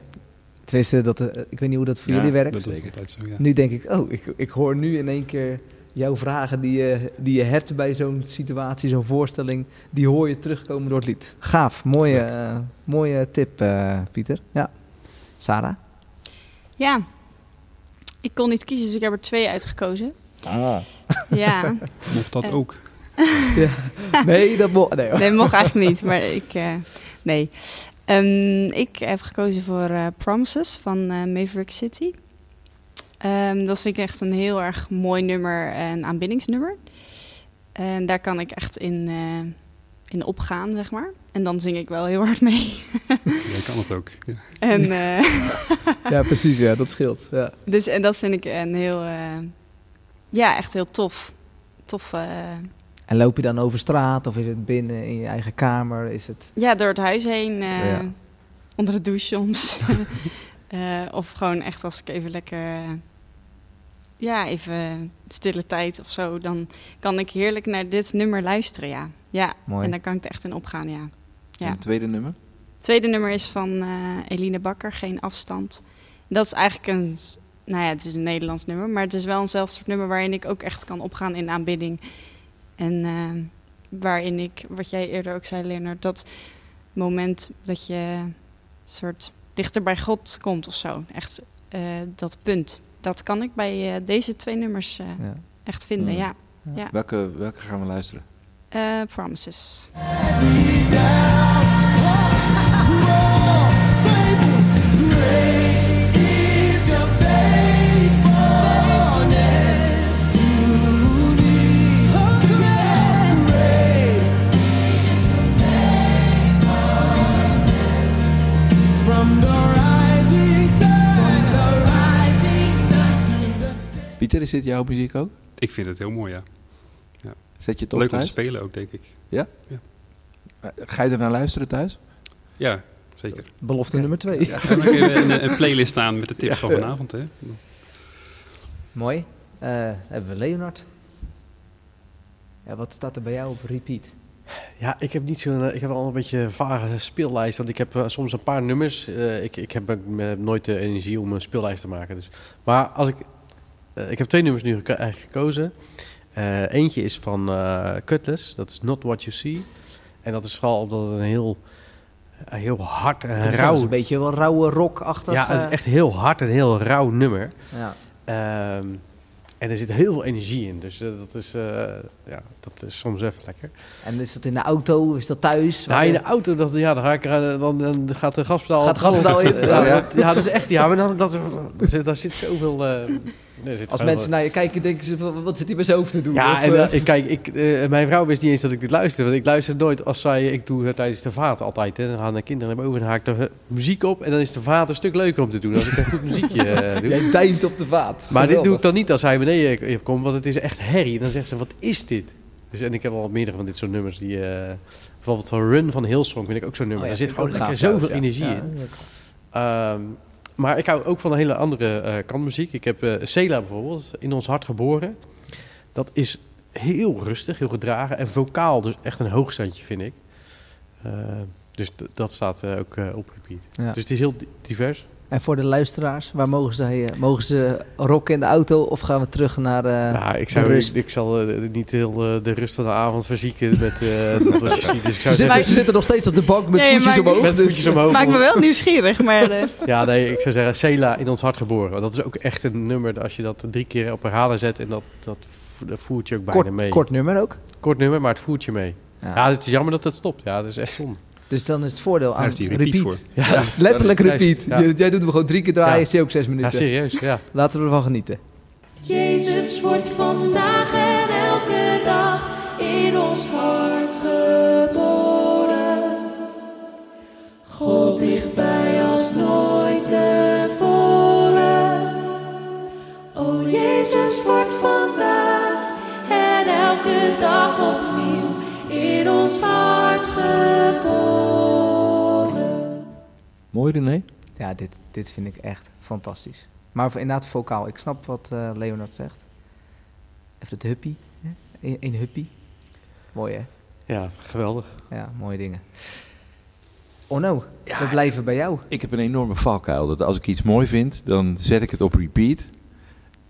Tenminste, 0.65 1.01
dat, 1.01 1.19
eh, 1.19 1.43
ik 1.49 1.59
weet 1.59 1.69
niet 1.69 1.77
hoe 1.77 1.85
dat 1.85 1.99
voor 1.99 2.11
Ja, 2.11 2.17
jullie 2.17 2.31
werkt. 2.31 2.53
Dat 2.53 2.65
is 2.65 2.73
Zeker. 2.73 2.89
altijd 2.91 3.11
zo, 3.11 3.19
ja. 3.27 3.35
Nu 3.37 3.53
denk 3.53 3.71
ik, 3.71 3.91
oh, 3.91 4.11
ik, 4.11 4.33
ik 4.37 4.49
hoor 4.49 4.75
nu 4.75 4.97
in 4.97 5.07
één 5.07 5.25
keer 5.25 5.59
jouw 5.93 6.15
vragen 6.15 6.61
die 6.61 6.71
je, 6.77 7.11
die 7.17 7.33
je 7.33 7.43
hebt 7.43 7.75
bij 7.75 7.93
zo'n 7.95 8.21
situatie, 8.25 8.89
zo'n 8.89 9.03
voorstelling, 9.03 9.65
die 9.89 10.07
hoor 10.07 10.29
je 10.29 10.39
terugkomen 10.39 10.89
door 10.89 10.97
het 10.97 11.07
lied. 11.07 11.35
Gaaf, 11.39 11.83
mooie, 11.85 12.19
eh, 12.19 12.57
mooie 12.83 13.31
tip, 13.31 13.61
eh, 13.61 13.99
Pieter. 14.11 14.41
Ja. 14.51 14.71
Sarah? 15.37 15.75
Ja, 16.75 17.01
ik 18.21 18.31
kon 18.33 18.49
niet 18.49 18.63
kiezen, 18.63 18.85
dus 18.85 18.95
ik 18.95 19.01
heb 19.01 19.11
er 19.11 19.19
twee 19.19 19.49
uitgekozen. 19.49 20.11
Ah. 20.43 20.77
Ja, 21.29 21.75
Mocht 22.15 22.31
dat 22.31 22.43
Eh. 22.43 22.53
Ook? 23.21 24.25
Nee, 24.25 24.57
dat 24.57 24.71
mo- 24.71 24.89
nee, 24.95 25.31
mocht 25.31 25.53
eigenlijk 25.53 25.87
niet, 25.89 26.01
maar 26.03 26.23
ik, 26.23 26.53
eh, 26.53 26.73
nee. 27.21 27.49
Ehm, 28.05 28.65
ik 28.65 28.97
heb 28.99 29.21
gekozen 29.21 29.63
voor 29.63 29.89
eh, 29.89 30.07
Promises 30.17 30.79
van 30.81 30.97
eh, 31.11 31.23
Maverick 31.25 31.71
City. 31.71 32.11
Ehm, 33.17 33.65
dat 33.65 33.81
vind 33.81 33.97
ik 33.97 34.03
echt 34.03 34.21
een 34.21 34.33
heel 34.33 34.61
erg 34.61 34.89
mooi 34.89 35.21
nummer 35.21 35.71
en 35.73 36.05
aanbiddingsnummer. 36.05 36.75
En 37.71 38.05
daar 38.05 38.19
kan 38.19 38.39
ik 38.39 38.51
echt 38.51 38.77
in, 38.77 39.05
eh, 39.07 39.51
in 40.19 40.25
opgaan, 40.25 40.73
zeg 40.73 40.91
maar. 40.91 41.09
En 41.31 41.41
dan 41.41 41.59
zing 41.59 41.77
ik 41.77 41.89
wel 41.89 42.05
heel 42.05 42.25
hard 42.25 42.41
mee. 42.41 42.73
Jij 43.23 43.61
kan 43.65 43.77
het 43.77 43.91
ook. 43.91 44.09
Ja. 44.25 44.33
en, 44.59 44.81
eh, 44.91 45.25
Ja, 46.09 46.21
precies, 46.23 46.57
ja, 46.57 46.75
dat 46.75 46.89
scheelt. 46.89 47.27
Ja. 47.31 47.53
dus, 47.65 47.87
en 47.87 48.01
dat 48.01 48.17
vind 48.17 48.33
ik 48.33 48.45
een 48.45 48.75
heel, 48.75 49.01
eh, 49.03 49.37
ja, 50.29 50.57
echt 50.57 50.73
heel 50.73 50.85
tof. 50.85 51.33
Tof, 51.85 52.13
eh, 52.13 52.21
En 53.11 53.17
loop 53.17 53.35
je 53.35 53.41
dan 53.41 53.59
over 53.59 53.79
straat 53.79 54.27
of 54.27 54.37
is 54.37 54.45
het 54.45 54.65
binnen 54.65 55.05
in 55.05 55.17
je 55.17 55.25
eigen 55.27 55.53
kamer? 55.53 56.11
Is 56.11 56.27
het... 56.27 56.51
Ja, 56.55 56.75
door 56.75 56.87
het 56.87 56.97
huis 56.97 57.23
heen. 57.23 57.61
eh, 57.61 57.91
Ja. 57.91 58.01
Onder 58.75 58.93
de 58.93 59.01
douche 59.01 59.25
soms. 59.25 59.79
Eh, 60.67 61.01
of 61.11 61.31
gewoon 61.31 61.61
echt 61.61 61.83
als 61.83 61.99
ik 61.99 62.09
even 62.09 62.31
lekker... 62.31 62.77
ja, 64.17 64.47
even 64.47 65.11
stille 65.27 65.65
tijd 65.65 65.99
of 65.99 66.09
zo. 66.11 66.39
Dan 66.39 66.67
kan 66.99 67.19
ik 67.19 67.29
heerlijk 67.29 67.65
naar 67.65 67.89
dit 67.89 68.13
nummer 68.13 68.41
luisteren, 68.41 68.89
ja. 68.89 69.09
Ja, 69.29 69.53
Mooi. 69.63 69.85
en 69.85 69.91
dan 69.91 69.99
kan 70.01 70.15
ik 70.15 70.23
er 70.23 70.29
echt 70.31 70.43
in 70.43 70.53
opgaan, 70.53 70.89
ja. 70.89 70.99
En 70.99 71.11
ja. 71.51 71.69
het 71.69 71.81
tweede 71.81 72.07
nummer? 72.07 72.29
Het 72.73 72.83
tweede 72.83 73.07
nummer 73.07 73.29
is 73.29 73.45
van 73.45 73.81
eh, 73.81 73.87
Eline 74.27 74.59
Bakker, 74.59 74.91
Geen 74.91 75.19
Afstand. 75.19 75.83
Dat 76.27 76.45
is 76.45 76.53
eigenlijk 76.53 76.87
een... 76.87 77.17
Nou 77.65 77.83
ja, 77.83 77.89
het 77.89 78.05
is 78.05 78.15
een 78.15 78.23
Nederlands 78.23 78.65
nummer. 78.65 78.89
Maar 78.89 79.03
het 79.03 79.13
is 79.13 79.25
wel 79.25 79.39
eenzelfde 79.39 79.75
soort 79.75 79.87
nummer 79.87 80.07
waarin 80.07 80.33
ik 80.33 80.45
ook 80.45 80.61
echt 80.61 80.85
kan 80.85 80.99
opgaan 80.99 81.35
in 81.35 81.49
aanbidding. 81.49 81.99
En 82.81 83.05
eh, 83.05 83.99
waarin 83.99 84.39
ik, 84.39 84.65
wat 84.69 84.89
jij 84.89 85.09
eerder 85.09 85.35
ook 85.35 85.45
zei, 85.45 85.63
Leonard, 85.63 86.01
dat 86.01 86.25
moment 86.93 87.51
dat 87.63 87.87
je 87.87 88.25
soort 88.85 89.33
dichter 89.53 89.83
bij 89.83 89.97
God 89.97 90.37
komt 90.41 90.67
of 90.67 90.73
zo. 90.73 91.03
Echt 91.13 91.41
eh, 91.69 91.81
dat 92.15 92.37
punt. 92.43 92.81
Dat 92.99 93.23
kan 93.23 93.41
ik 93.41 93.53
bij 93.55 93.95
eh, 93.95 94.01
deze 94.05 94.35
twee 94.35 94.55
nummers 94.55 94.99
eh, 94.99 95.05
Ja. 95.19 95.33
echt 95.63 95.85
vinden, 95.85 96.13
Mm. 96.13 96.19
ja. 96.19 96.33
ja. 96.75 96.87
Welke, 96.91 97.31
welke 97.37 97.59
gaan 97.59 97.79
we 97.79 97.85
luisteren? 97.85 98.23
Eh, 98.69 99.01
promises. 99.07 99.89
Pieter, 124.21 124.41
is 124.41 124.49
dit 124.49 124.63
jouw 124.63 124.83
muziek 124.83 125.15
ook? 125.15 125.29
Ik 125.59 125.71
vind 125.71 125.87
het 125.87 125.97
heel 125.97 126.09
mooi, 126.11 126.33
ja. 126.33 126.43
Zet 127.57 127.79
je 127.79 127.85
het 127.85 127.93
op 127.93 127.99
Leuk 127.99 128.11
om 128.11 128.19
te 128.19 128.25
spelen 128.25 128.61
ook, 128.61 128.73
denk 128.73 128.91
ik. 128.91 129.01
Eh, 129.29 130.69
Ga 130.85 131.03
je 131.03 131.09
er 131.11 131.17
naar 131.17 131.31
luisteren 131.31 131.67
thuis? 131.67 131.99
Ja, 132.57 132.83
zeker. 133.15 133.43
Belofte 133.59 133.95
Ja. 133.95 134.01
nummer 134.01 134.17
twee. 134.19 134.47
Ja, 134.47 134.59
dan 134.59 134.93
je 134.93 135.13
een, 135.13 135.43
een 135.49 135.55
playlist 135.55 135.89
staan 135.89 136.19
met 136.19 136.27
de 136.27 136.35
tips 136.35 136.59
van 136.59 136.71
vanavond, 136.71 137.11
hè. 137.11 137.19
Mooi. 138.91 139.23
Eh, 139.59 139.69
hebben 140.07 140.29
we 140.29 140.35
Leonard. 140.37 140.83
Ja, 142.65 142.75
wat 142.75 142.93
staat 142.93 143.15
er 143.15 143.21
bij 143.21 143.33
jou 143.33 143.49
op 143.51 143.59
repeat? 143.65 144.13
Ja, 144.77 144.95
ik 144.99 145.13
heb 145.13 145.23
niet 145.23 145.39
zo'n. 145.39 145.63
eh, 145.63 145.75
Ik 145.75 145.81
heb 145.81 145.89
wel 145.89 146.05
een 146.07 146.13
beetje 146.13 146.37
een 146.37 146.51
vage 146.51 146.99
speellijst. 146.99 147.57
Want 147.57 147.69
ik 147.69 147.77
heb 147.77 148.03
soms 148.07 148.33
een 148.33 148.43
paar 148.43 148.61
nummers. 148.61 149.07
eh, 149.07 149.43
ik, 149.43 149.57
ik 149.57 149.71
heb 149.71 149.97
nooit 150.37 150.65
de 150.65 150.77
energie 150.77 151.19
om 151.19 151.33
een 151.33 151.41
speellijst 151.41 151.81
te 151.81 151.87
maken. 151.87 152.15
Dus. 152.15 152.29
Maar 152.63 152.85
als 152.87 153.07
ik. 153.09 153.15
Eh, 153.93 154.11
ik 154.11 154.17
heb 154.17 154.27
twee 154.27 154.41
nummers 154.41 154.63
nu 154.63 154.75
geko- 154.75 154.93
eigenlijk 154.93 155.31
gekozen. 155.33 155.73
Eh, 156.33 156.73
eentje 156.73 157.01
is 157.03 157.19
van 157.19 157.49
eh 157.49 157.91
Cutlass. 158.05 158.55
Dat 158.55 158.69
is 158.69 158.79
Not 158.81 159.03
What 159.03 159.23
You 159.23 159.35
See. 159.35 159.65
En 160.21 160.31
dat 160.31 160.43
is 160.45 160.55
vooral 160.55 160.81
omdat 160.81 161.09
het 161.09 161.19
een 161.19 161.25
heel. 161.25 161.57
heel 162.49 162.81
hard 162.83 163.23
en 163.23 163.29
Het 163.41 163.53
is 163.53 163.59
rauw. 163.59 163.81
een 163.81 163.89
beetje 163.89 164.19
wel 164.19 164.33
rauwe 164.33 164.69
rock-achtig. 164.69 165.33
Ja, 165.33 165.47
het 165.47 165.61
is 165.61 165.69
echt 165.69 165.83
heel 165.83 166.13
hard 166.15 166.41
en 166.41 166.47
heel 166.47 166.81
rauw 166.81 167.09
nummer. 167.09 167.51
ja. 167.75 167.93
Ehm, 168.23 168.85
en 169.57 169.69
er 169.69 169.77
zit 169.77 169.91
heel 169.91 170.13
veel 170.13 170.23
energie 170.23 170.67
in. 170.67 170.79
Dus 170.79 170.97
dat, 170.97 171.33
is, 171.33 171.51
ja, 172.25 172.41
dat 172.59 172.83
is 172.85 172.99
soms 172.99 173.21
even 173.21 173.41
lekker. 173.45 173.69
En 174.03 174.19
is 174.19 174.33
dat 174.33 174.45
in 174.45 174.53
de 174.53 174.61
auto? 174.61 175.13
Is 175.13 175.27
dat 175.27 175.41
thuis? 175.41 175.85
Nou, 175.85 176.05
in 176.05 176.13
de 176.13 176.21
auto, 176.21 176.55
dat, 176.55 176.71
ja, 176.73 176.93
dan, 176.93 177.03
ga 177.03 177.13
ik, 177.13 177.25
er, 177.25 177.59
dan, 177.59 177.77
dan 177.77 178.15
gaat 178.15 178.35
de 178.35 178.45
gaspedaal... 178.45 178.83
Gaat 178.83 178.95
de 178.95 179.01
gaspedaal 179.01 179.39
in? 179.39 179.55
Ja, 179.67 179.85
ja. 179.85 180.03
ja, 180.15 180.33
dat 180.33 180.45
is 180.45 180.51
echt... 180.51 180.69
Ja, 180.69 180.87
maar 180.87 180.95
dan, 180.97 181.17
dat, 181.17 181.37
daar 182.03 182.15
zit 182.15 182.33
zoveel... 182.33 182.85
Als 183.89 184.03
mensen 184.03 184.29
naar 184.29 184.43
je 184.43 184.49
kijken, 184.49 184.81
denken 184.81 185.05
ze, 185.05 185.17
wat 185.43 185.57
zit 185.57 185.67
hij 185.67 185.75
bij 185.75 185.85
zijn 185.85 185.97
hoofd 185.97 186.11
te 186.11 186.21
doen? 186.21 186.33
Ja, 186.33 186.51
Of, 186.53 186.61
en 186.63 186.73
eh, 186.75 186.83
eh, 186.83 186.93
ik- 186.93 187.03
kijk, 187.03 187.25
ik, 187.25 187.47
eh, 187.47 187.87
mijn 187.89 188.07
vrouw 188.07 188.25
wist 188.25 188.41
niet 188.41 188.51
eens 188.51 188.61
dat 188.61 188.71
ik 188.71 188.79
dit 188.79 188.91
luisterde. 188.91 189.29
Want 189.29 189.41
ik 189.41 189.45
luister 189.47 189.75
nooit 189.75 190.05
als 190.05 190.21
zij... 190.21 190.45
Ik 190.45 190.67
doe 190.67 190.85
het 190.85 190.95
tijdens 190.95 191.21
de 191.21 191.31
vaat 191.31 191.61
altijd. 191.61 191.97
Hè. 191.97 192.07
Dan 192.07 192.17
gaan 192.17 192.33
de 192.33 192.41
kinderen 192.41 192.75
naar 192.75 192.85
boven 192.85 193.01
en 193.01 193.07
haak 193.07 193.27
ik 193.27 193.37
de 193.37 193.51
muziek 193.67 194.03
op. 194.03 194.21
En 194.21 194.31
dan 194.31 194.39
is 194.39 194.51
de 194.51 194.61
vaat 194.61 194.89
een 194.89 194.95
stuk 194.95 195.15
leuker 195.15 195.43
om 195.43 195.49
te 195.49 195.59
doen. 195.59 195.73
Als 195.75 195.87
ik 195.87 195.97
een 195.97 196.05
goed 196.05 196.23
muziekje 196.23 196.63
doe. 197.01 197.07
Jij 197.09 197.29
deint 197.31 197.63
op 197.63 197.77
de 197.77 197.85
vaat. 197.85 198.25
Maar 198.29 198.47
dit 198.47 198.63
doe 198.63 198.75
ik 198.75 198.81
dan 198.81 198.93
niet 198.93 199.11
als 199.11 199.21
hij 199.21 199.39
beneden 199.39 200.03
komt, 200.03 200.23
want 200.23 200.35
het 200.35 200.45
is 200.45 200.59
echt 200.59 200.77
herrie. 200.79 201.15
En 201.17 201.21
dan 201.21 201.31
zegt 201.31 201.47
ze, 201.47 201.57
wat 201.57 201.73
is 201.79 202.05
dit? 202.05 202.31
Dus, 202.71 202.79
en 202.81 202.93
ik 202.93 203.03
heb 203.03 203.11
al 203.11 203.29
meerdere 203.29 203.57
van 203.57 203.65
dit 203.65 203.77
soort 203.77 203.91
nummers. 203.91 204.17
Die, 204.17 204.39
eh, 204.47 204.73
bijvoorbeeld 205.15 205.49
van 205.49 205.69
Run 205.69 205.91
van 205.91 206.05
Hillsong 206.05 206.45
vind 206.45 206.57
ik 206.57 206.65
ook 206.65 206.75
zo'n 206.75 206.87
nummer. 206.87 207.05
Oh 207.05 207.11
ja, 207.11 207.17
Daar 207.17 207.27
zit 207.27 207.35
gewoon 207.35 207.51
lekker 207.51 207.77
zoveel 207.77 208.07
ja. 208.09 208.13
energie 208.15 208.45
Ja, 208.45 208.51
in. 208.55 208.73
leuk. 208.77 208.89
Maar 210.55 210.77
ik 210.77 210.85
hou 210.85 211.03
ook 211.03 211.19
van 211.19 211.31
een 211.31 211.37
hele 211.37 211.55
andere 211.55 211.99
eh 211.99 212.25
kant 212.25 212.43
muziek. 212.43 212.73
Ik 212.73 212.83
heb 212.83 213.03
eh 213.03 213.15
Cela 213.25 213.59
bijvoorbeeld, 213.59 214.11
In 214.19 214.33
ons 214.33 214.47
hart 214.47 214.65
geboren. 214.65 215.17
Dat 215.93 216.09
is 216.13 216.39
heel 216.71 217.23
rustig, 217.23 217.59
heel 217.59 217.67
gedragen. 217.67 218.17
En 218.17 218.27
vocaal 218.27 218.81
dus 218.81 218.95
echt 219.01 219.19
een 219.19 219.29
hoogstandje, 219.29 219.83
vind 219.83 220.01
ik. 220.01 220.13
Eh, 221.03 221.11
dus 221.71 221.91
dat 222.13 222.31
staat 222.33 222.65
ook 222.65 222.95
op 223.15 223.31
repeat. 223.35 223.61
Ja. 223.71 223.91
Dus 223.93 224.01
het 224.03 224.11
is 224.11 224.19
heel 224.19 224.33
di- 224.37 224.47
divers. 224.61 225.05
En 225.31 225.41
voor 225.41 225.55
de 225.55 225.63
luisteraars, 225.63 226.31
waar 226.33 226.49
mogen, 226.49 226.75
zij, 226.75 227.05
eh, 227.05 227.17
mogen 227.17 227.43
ze 227.43 227.77
rocken 227.95 228.33
in 228.33 228.39
de 228.39 228.45
auto 228.45 228.81
of 228.81 228.99
gaan 228.99 229.19
we 229.19 229.29
terug 229.29 229.57
naar 229.57 229.85
eh 229.85 230.19
nou, 230.19 230.37
ik, 230.37 230.49
zou, 230.49 230.73
ik, 230.75 230.85
ik 230.93 231.09
zal 231.09 231.39
eh, 231.41 231.55
niet 231.71 231.89
heel 231.91 232.11
de 232.43 232.51
rust 232.53 232.75
van 232.75 232.83
de 232.83 232.89
avond 232.89 233.25
verzieken 233.25 233.69
met 233.79 233.93
eh 234.01 234.09
dat 234.51 234.61
wat 234.61 234.75
je 234.75 234.81
ziet. 234.81 235.03
Dus 235.03 235.15
ik 235.15 235.21
Ze 235.21 235.21
zou 235.21 235.35
zitten, 235.35 235.35
zeggen, 235.35 235.63
ze 235.63 235.73
zitten 235.73 235.93
nog 235.93 236.03
steeds 236.03 236.27
op 236.27 236.35
de 236.35 236.41
bank 236.41 236.67
met 236.69 236.81
voetjes 236.83 237.17
omhoog. 237.17 237.41
met 237.41 237.55
dus- 237.55 237.65
voetjes 237.65 237.87
omhoog. 237.87 238.11
Maakt 238.11 238.29
me 238.29 238.37
wel 238.37 238.57
nieuwsgierig, 238.59 239.23
maar... 239.23 239.51
eh, 239.51 239.63
Ja, 239.85 240.05
nee, 240.05 240.31
ik 240.31 240.39
zou 240.39 240.53
zeggen 240.55 240.75
Cela 240.75 241.17
in 241.17 241.29
ons 241.29 241.41
hart 241.41 241.57
geboren. 241.57 241.89
Want 241.91 242.01
Dat 242.01 242.13
is 242.13 242.23
ook 242.23 242.35
echt 242.35 242.63
een 242.63 242.85
nummer, 242.85 243.21
als 243.21 243.35
je 243.35 243.43
dat 243.43 243.63
drie 243.71 243.85
keer 243.85 244.11
op 244.11 244.21
herhalen 244.23 244.59
zet 244.59 244.79
en 244.79 244.87
dat, 244.89 245.03
dat, 245.23 245.37
vo- 245.77 245.85
dat 245.85 245.99
voert 245.99 246.27
je 246.27 246.35
ook 246.35 246.45
bijna 246.45 246.61
Kort, 246.61 246.73
mee. 246.75 246.89
kort 246.89 247.09
nummer 247.09 247.41
ook. 247.41 247.57
Kort 247.79 247.97
nummer, 247.97 248.21
maar 248.21 248.31
het 248.33 248.41
voert 248.41 248.63
je 248.63 248.71
mee. 248.71 248.95
Ja. 249.21 249.31
Ja, 249.35 249.49
het 249.49 249.61
is 249.65 249.71
jammer 249.71 249.91
dat 249.91 250.03
het 250.03 250.15
stopt. 250.15 250.41
Ja, 250.43 250.61
dat 250.61 250.69
is 250.71 250.77
echt 250.77 250.93
zonde. 250.93 251.15
Dus 251.51 251.63
dan 251.63 251.83
is 251.83 251.91
het 251.91 252.01
voordeel 252.01 252.35
aan 252.35 252.49
repeat. 252.49 252.79
repeat. 252.79 253.17
Ja, 253.51 253.61
letterlijk 253.77 254.19
repeat. 254.19 254.65
Jij 254.97 255.09
doet 255.09 255.21
hem 255.21 255.29
gewoon 255.29 255.45
drie 255.45 255.61
keer 255.61 255.73
draaien, 255.73 256.07
zie 256.07 256.17
je 256.19 256.25
ook 256.25 256.31
zes 256.31 256.47
minuten. 256.47 256.71
Ja, 256.71 256.77
serieus, 256.77 257.19
ja. 257.19 257.39
Laten 257.51 257.79
we 257.79 257.85
ervan 257.85 258.01
genieten. 258.01 258.37
Jezus 259.01 259.81
wordt 259.81 260.07
vandaag 260.07 260.93
en 260.93 261.29
elke 261.47 262.01
dag 262.05 262.49
in 262.77 263.19
ons 263.19 263.47
hart 263.47 264.11
geboren. 264.21 266.17
God 267.69 268.17
dichtbij 268.17 269.03
als 269.11 269.33
nooit 269.33 270.03
tevoren. 270.03 271.59
O 273.33 273.61
Jezus 273.65 274.43
wordt 274.43 274.71
vandaag 274.71 275.79
en 276.29 276.67
elke 276.67 277.35
dag 277.39 277.79
opnieuw 277.79 278.20
in 279.21 279.29
ons 279.29 279.59
hart 279.59 280.27
geboren. 280.27 281.05
Mooi 283.69 283.91
René? 283.93 284.21
Ja, 284.57 284.73
dit, 284.73 284.95
dit 285.11 285.31
vind 285.31 285.47
ik 285.47 285.57
echt 285.57 285.89
fantastisch. 285.99 286.67
Maar 286.91 287.11
voor- 287.11 287.21
inderdaad 287.21 287.47
vocaal. 287.47 287.87
Ik 287.87 287.97
snap 287.97 288.25
wat 288.25 288.49
eh, 288.51 288.71
Leonard 288.75 289.13
zegt. 289.13 289.47
Even 290.59 290.73
het 290.77 290.83
huppie. 290.83 291.15
een 291.81 292.15
huppie. 292.15 292.49
Mooi 293.31 293.53
hè? 293.53 293.61
Ja, 294.13 294.29
geweldig. 294.37 294.95
Ja, 295.09 295.31
mooie 295.37 295.57
dingen. 295.57 295.81
Onno, 297.27 297.63
we 297.83 298.07
blijven 298.09 298.43
bij 298.43 298.55
jou. 298.55 298.79
Ik 298.87 299.01
heb 299.01 299.11
een 299.11 299.19
enorme 299.19 299.55
valkuil. 299.55 300.07
Dat 300.07 300.21
als 300.21 300.37
ik 300.37 300.47
iets 300.47 300.61
mooi 300.61 300.87
vind, 300.87 301.21
dan 301.25 301.57
zet 301.59 301.81
ik 301.81 301.89
het 301.89 302.01
op 302.01 302.13
repeat. 302.13 302.65